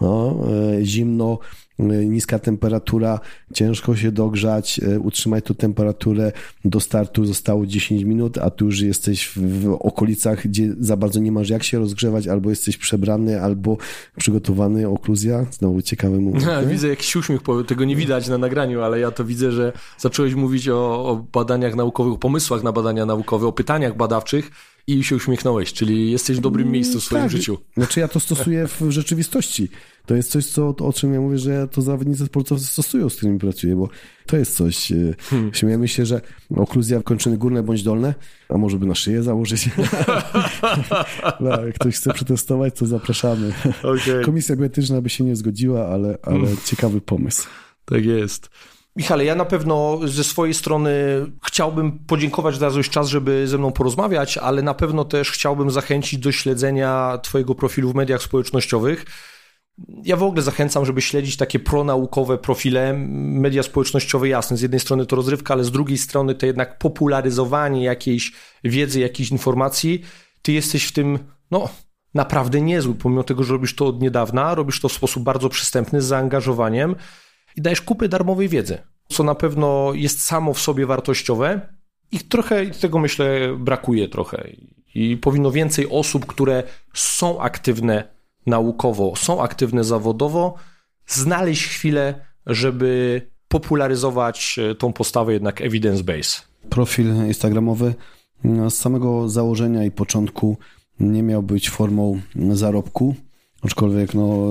no, 0.00 0.36
e, 0.80 0.84
zimno, 0.84 1.38
e, 1.78 1.82
niska 1.84 2.38
temperatura, 2.38 3.20
ciężko 3.54 3.96
się 3.96 4.12
dogrzać, 4.12 4.80
e, 4.82 5.00
utrzymaj 5.00 5.42
tu 5.42 5.54
temperaturę, 5.54 6.32
do 6.64 6.80
startu 6.80 7.24
zostało 7.24 7.66
10 7.66 8.04
minut, 8.04 8.38
a 8.38 8.50
tu 8.50 8.64
już 8.64 8.80
jesteś 8.80 9.32
w 9.36 9.76
okolicach, 9.80 10.48
gdzie 10.48 10.74
za 10.80 10.96
bardzo 10.96 11.20
nie 11.20 11.32
masz 11.32 11.48
jak 11.48 11.64
się 11.64 11.78
rozgrzewać, 11.78 12.26
albo 12.26 12.50
jesteś 12.50 12.76
przebrany, 12.76 13.42
albo 13.42 13.76
przygotowany, 14.16 14.88
okluzja, 14.88 15.46
znowu 15.50 15.82
ciekawy 15.82 16.20
moment. 16.20 16.44
Ja, 16.48 16.62
widzę 16.62 16.88
jakiś 16.88 17.16
uśmiech, 17.16 17.40
tego 17.66 17.84
nie 17.84 17.96
widać 17.96 18.28
na 18.28 18.38
nagraniu, 18.38 18.82
ale 18.82 19.00
ja 19.00 19.10
to 19.10 19.24
widzę, 19.24 19.52
że 19.52 19.72
zacząłeś 19.98 20.34
mówić 20.34 20.68
o, 20.68 21.06
o 21.06 21.26
badaniach 21.32 21.76
naukowych, 21.76 22.12
o 22.12 22.18
pomysłach 22.18 22.62
na 22.62 22.72
badania 22.72 23.06
naukowe, 23.06 23.46
o 23.46 23.52
pytaniach 23.52 23.96
badawczych, 23.96 24.50
i 24.88 25.04
się 25.04 25.16
uśmiechnąłeś, 25.16 25.72
czyli 25.72 26.10
jesteś 26.10 26.36
w 26.36 26.40
dobrym 26.40 26.70
miejscu 26.70 27.00
w 27.00 27.04
swoim 27.04 27.22
tak. 27.22 27.30
życiu. 27.30 27.58
Znaczy 27.76 28.00
ja 28.00 28.08
to 28.08 28.20
stosuję 28.20 28.68
w 28.68 28.82
rzeczywistości. 28.88 29.68
To 30.06 30.14
jest 30.14 30.30
coś, 30.30 30.46
co, 30.46 30.68
o 30.68 30.92
czym 30.92 31.14
ja 31.14 31.20
mówię, 31.20 31.38
że 31.38 31.68
to 31.68 31.82
zawodnicy 31.82 32.26
sportowcy 32.26 32.66
stosują, 32.66 33.08
z 33.08 33.16
którymi 33.16 33.38
pracuję, 33.38 33.76
bo 33.76 33.88
to 34.26 34.36
jest 34.36 34.56
coś. 34.56 34.92
E, 34.92 35.14
hmm. 35.18 35.54
Śmiejemy 35.54 35.88
się, 35.88 36.06
że 36.06 36.20
okluzja 36.56 37.02
kończyny 37.02 37.38
górne 37.38 37.62
bądź 37.62 37.82
dolne, 37.82 38.14
a 38.48 38.58
może 38.58 38.78
by 38.78 38.86
na 38.86 38.94
szyję 38.94 39.22
założyć. 39.22 39.70
no, 41.40 41.64
jak 41.66 41.74
ktoś 41.74 41.96
chce 41.96 42.12
przetestować, 42.12 42.74
to 42.74 42.86
zapraszamy. 42.86 43.52
Okay. 43.82 44.24
Komisja 44.24 44.56
bioetyczna 44.56 45.00
by 45.00 45.08
się 45.08 45.24
nie 45.24 45.36
zgodziła, 45.36 45.86
ale, 45.86 46.18
ale 46.22 46.40
hmm. 46.40 46.56
ciekawy 46.64 47.00
pomysł. 47.00 47.48
Tak 47.84 48.04
jest. 48.04 48.50
Michale, 48.98 49.24
ja 49.24 49.34
na 49.34 49.44
pewno 49.44 50.00
ze 50.04 50.24
swojej 50.24 50.54
strony 50.54 50.90
chciałbym 51.46 51.98
podziękować, 51.98 52.54
że 52.54 52.58
znalazłeś 52.58 52.88
czas, 52.88 53.08
żeby 53.08 53.48
ze 53.48 53.58
mną 53.58 53.72
porozmawiać, 53.72 54.38
ale 54.38 54.62
na 54.62 54.74
pewno 54.74 55.04
też 55.04 55.30
chciałbym 55.30 55.70
zachęcić 55.70 56.20
do 56.20 56.32
śledzenia 56.32 57.18
Twojego 57.22 57.54
profilu 57.54 57.92
w 57.92 57.94
mediach 57.94 58.22
społecznościowych. 58.22 59.04
Ja 60.04 60.16
w 60.16 60.22
ogóle 60.22 60.42
zachęcam, 60.42 60.84
żeby 60.84 61.02
śledzić 61.02 61.36
takie 61.36 61.58
pronaukowe 61.58 62.38
profile. 62.38 62.94
Media 63.18 63.62
społecznościowe, 63.62 64.28
jasne, 64.28 64.56
z 64.56 64.60
jednej 64.60 64.80
strony 64.80 65.06
to 65.06 65.16
rozrywka, 65.16 65.54
ale 65.54 65.64
z 65.64 65.70
drugiej 65.70 65.98
strony 65.98 66.34
to 66.34 66.46
jednak 66.46 66.78
popularyzowanie 66.78 67.84
jakiejś 67.84 68.32
wiedzy, 68.64 69.00
jakiejś 69.00 69.30
informacji. 69.30 70.02
Ty 70.42 70.52
jesteś 70.52 70.84
w 70.84 70.92
tym, 70.92 71.18
no, 71.50 71.68
naprawdę 72.14 72.60
niezły, 72.60 72.94
pomimo 72.94 73.24
tego, 73.24 73.44
że 73.44 73.52
robisz 73.52 73.74
to 73.74 73.86
od 73.86 74.02
niedawna, 74.02 74.54
robisz 74.54 74.80
to 74.80 74.88
w 74.88 74.92
sposób 74.92 75.22
bardzo 75.22 75.48
przystępny, 75.48 76.02
z 76.02 76.04
zaangażowaniem 76.04 76.94
i 77.58 77.62
dajesz 77.62 77.82
kupę 77.82 78.08
darmowej 78.08 78.48
wiedzy, 78.48 78.78
co 79.08 79.22
na 79.22 79.34
pewno 79.34 79.92
jest 79.94 80.24
samo 80.24 80.54
w 80.54 80.60
sobie 80.60 80.86
wartościowe 80.86 81.60
i 82.12 82.18
trochę 82.18 82.66
tego 82.66 82.98
myślę 82.98 83.56
brakuje 83.58 84.08
trochę. 84.08 84.48
I 84.94 85.16
powinno 85.16 85.50
więcej 85.50 85.86
osób, 85.90 86.26
które 86.26 86.62
są 86.94 87.40
aktywne 87.40 88.04
naukowo, 88.46 89.16
są 89.16 89.42
aktywne 89.42 89.84
zawodowo, 89.84 90.54
znaleźć 91.06 91.64
chwilę, 91.66 92.14
żeby 92.46 93.22
popularyzować 93.48 94.58
e, 94.58 94.74
tą 94.74 94.92
postawę 94.92 95.32
jednak 95.32 95.60
evidence-based. 95.60 96.42
Profil 96.68 97.26
instagramowy 97.26 97.94
no, 98.44 98.70
z 98.70 98.76
samego 98.76 99.28
założenia 99.28 99.84
i 99.84 99.90
początku 99.90 100.56
nie 101.00 101.22
miał 101.22 101.42
być 101.42 101.70
formą 101.70 102.20
zarobku, 102.50 103.14
aczkolwiek 103.62 104.14
no, 104.14 104.46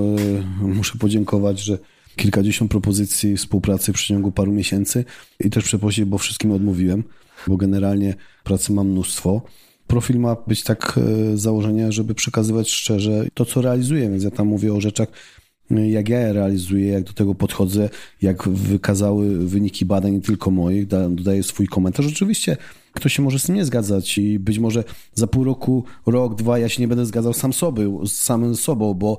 e, 0.61 0.67
muszę 0.67 0.97
podziękować, 0.97 1.59
że 1.59 1.77
kilkadziesiąt 2.17 2.71
propozycji 2.71 3.37
współpracy 3.37 3.91
w 3.93 3.95
przeciągu 3.95 4.31
paru 4.31 4.51
miesięcy 4.51 5.05
i 5.39 5.49
też 5.49 5.63
przeprosić, 5.63 6.05
bo 6.05 6.17
wszystkim 6.17 6.51
odmówiłem, 6.51 7.03
bo 7.47 7.57
generalnie 7.57 8.15
pracy 8.43 8.73
mam 8.73 8.87
mnóstwo. 8.87 9.41
Profil 9.87 10.19
ma 10.19 10.35
być 10.47 10.63
tak 10.63 10.99
e, 11.33 11.37
założenia, 11.37 11.91
żeby 11.91 12.15
przekazywać 12.15 12.69
szczerze 12.69 13.27
to, 13.33 13.45
co 13.45 13.61
realizuję, 13.61 14.09
więc 14.09 14.23
ja 14.23 14.31
tam 14.31 14.47
mówię 14.47 14.73
o 14.73 14.81
rzeczach, 14.81 15.07
e, 15.71 15.89
jak 15.89 16.09
ja 16.09 16.19
je 16.19 16.33
realizuję, 16.33 16.87
jak 16.87 17.03
do 17.03 17.13
tego 17.13 17.35
podchodzę, 17.35 17.89
jak 18.21 18.49
wykazały 18.49 19.47
wyniki 19.47 19.85
badań, 19.85 20.13
nie 20.13 20.21
tylko 20.21 20.51
moich, 20.51 20.87
dodaję 20.87 21.43
swój 21.43 21.67
komentarz. 21.67 22.07
Oczywiście 22.07 22.57
ktoś 22.97 23.13
się 23.13 23.21
może 23.23 23.39
z 23.39 23.43
tym 23.43 23.55
nie 23.55 23.65
zgadzać 23.65 24.17
i 24.17 24.39
być 24.39 24.59
może 24.59 24.83
za 25.13 25.27
pół 25.27 25.43
roku, 25.43 25.83
rok, 26.05 26.35
dwa 26.35 26.59
ja 26.59 26.69
się 26.69 26.81
nie 26.81 26.87
będę 26.87 27.05
zgadzał 27.05 27.33
sam 27.33 27.53
sobie, 27.53 27.97
z 28.05 28.11
samym 28.11 28.55
sobą, 28.55 28.93
bo 28.93 29.17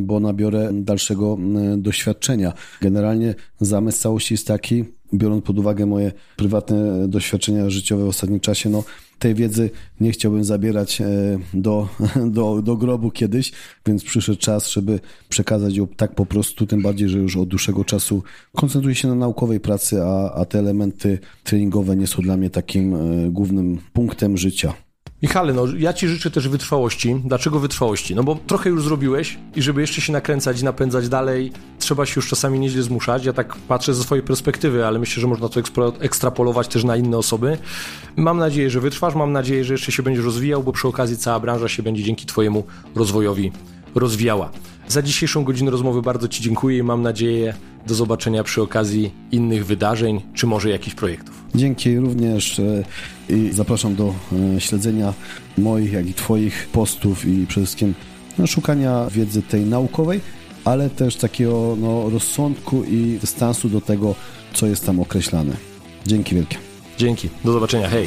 bo 0.00 0.20
nabiorę 0.20 0.70
dalszego 0.72 1.38
doświadczenia. 1.76 2.52
Generalnie 2.80 3.34
zamysł 3.60 4.00
całości 4.00 4.34
jest 4.34 4.46
taki, 4.46 4.84
biorąc 5.14 5.44
pod 5.44 5.58
uwagę 5.58 5.86
moje 5.86 6.12
prywatne 6.36 7.08
doświadczenia 7.08 7.70
życiowe 7.70 8.04
w 8.04 8.08
ostatnim 8.08 8.40
czasie, 8.40 8.70
no 8.70 8.84
tej 9.18 9.34
wiedzy 9.34 9.70
nie 10.00 10.12
chciałbym 10.12 10.44
zabierać 10.44 11.00
e, 11.00 11.06
do, 11.54 11.88
do, 12.26 12.62
do 12.62 12.76
grobu 12.76 13.10
kiedyś, 13.10 13.52
więc 13.86 14.04
przyszedł 14.04 14.38
czas, 14.38 14.70
żeby 14.70 15.00
przekazać 15.28 15.76
ją 15.76 15.86
tak 15.86 16.14
po 16.14 16.26
prostu, 16.26 16.66
tym 16.66 16.82
bardziej, 16.82 17.08
że 17.08 17.18
już 17.18 17.36
od 17.36 17.48
dłuższego 17.48 17.84
czasu 17.84 18.22
koncentruję 18.56 18.94
się 18.94 19.08
na 19.08 19.14
naukowej 19.14 19.60
pracy, 19.60 20.02
a, 20.02 20.32
a 20.32 20.44
te 20.44 20.58
elementy 20.58 21.18
treningowe 21.44 21.96
nie 21.96 22.06
są 22.06 22.22
dla 22.22 22.36
mnie 22.36 22.50
takim 22.50 22.94
e, 22.94 23.30
głównym 23.30 23.78
punktem 23.92 24.36
życia. 24.36 24.83
Michale, 25.24 25.52
no 25.52 25.66
ja 25.78 25.92
ci 25.92 26.08
życzę 26.08 26.30
też 26.30 26.48
wytrwałości. 26.48 27.16
Dlaczego 27.24 27.60
wytrwałości? 27.60 28.14
No 28.14 28.22
bo 28.22 28.38
trochę 28.46 28.70
już 28.70 28.84
zrobiłeś 28.84 29.38
i 29.56 29.62
żeby 29.62 29.80
jeszcze 29.80 30.00
się 30.00 30.12
nakręcać 30.12 30.60
i 30.60 30.64
napędzać 30.64 31.08
dalej, 31.08 31.52
trzeba 31.78 32.06
się 32.06 32.12
już 32.16 32.28
czasami 32.28 32.60
nieźle 32.60 32.82
zmuszać. 32.82 33.24
Ja 33.24 33.32
tak 33.32 33.56
patrzę 33.56 33.94
ze 33.94 34.02
swojej 34.02 34.24
perspektywy, 34.24 34.86
ale 34.86 34.98
myślę, 34.98 35.20
że 35.20 35.26
można 35.26 35.48
to 35.48 35.60
ekstrapolować 36.00 36.68
też 36.68 36.84
na 36.84 36.96
inne 36.96 37.18
osoby. 37.18 37.58
Mam 38.16 38.38
nadzieję, 38.38 38.70
że 38.70 38.80
wytrwasz, 38.80 39.14
mam 39.14 39.32
nadzieję, 39.32 39.64
że 39.64 39.74
jeszcze 39.74 39.92
się 39.92 40.02
będziesz 40.02 40.24
rozwijał, 40.24 40.62
bo 40.62 40.72
przy 40.72 40.88
okazji 40.88 41.16
cała 41.16 41.40
branża 41.40 41.68
się 41.68 41.82
będzie 41.82 42.02
dzięki 42.02 42.26
twojemu 42.26 42.64
rozwojowi 42.94 43.52
rozwijała. 43.94 44.50
Za 44.88 45.02
dzisiejszą 45.02 45.44
godzinę 45.44 45.70
rozmowy 45.70 46.02
bardzo 46.02 46.28
Ci 46.28 46.42
dziękuję 46.42 46.78
i 46.78 46.82
mam 46.82 47.02
nadzieję 47.02 47.54
do 47.86 47.94
zobaczenia 47.94 48.44
przy 48.44 48.62
okazji 48.62 49.12
innych 49.32 49.66
wydarzeń, 49.66 50.20
czy 50.34 50.46
może 50.46 50.70
jakichś 50.70 50.96
projektów. 50.96 51.44
Dzięki 51.54 51.96
również 51.96 52.58
e, 52.58 52.84
i 53.28 53.50
zapraszam 53.52 53.94
do 53.94 54.14
e, 54.56 54.60
śledzenia 54.60 55.14
moich, 55.58 55.92
jak 55.92 56.06
i 56.08 56.14
Twoich 56.14 56.68
postów 56.72 57.24
i 57.24 57.46
przede 57.46 57.66
wszystkim 57.66 57.94
no, 58.38 58.46
szukania 58.46 59.06
wiedzy 59.10 59.42
tej 59.42 59.64
naukowej, 59.64 60.20
ale 60.64 60.90
też 60.90 61.16
takiego 61.16 61.76
no, 61.80 62.10
rozsądku 62.10 62.84
i 62.84 63.18
dystansu 63.20 63.68
do 63.68 63.80
tego, 63.80 64.14
co 64.52 64.66
jest 64.66 64.86
tam 64.86 65.00
określane. 65.00 65.56
Dzięki 66.06 66.34
wielkie. 66.34 66.56
Dzięki. 66.98 67.28
Do 67.44 67.52
zobaczenia. 67.52 67.88
Hej. 67.88 68.06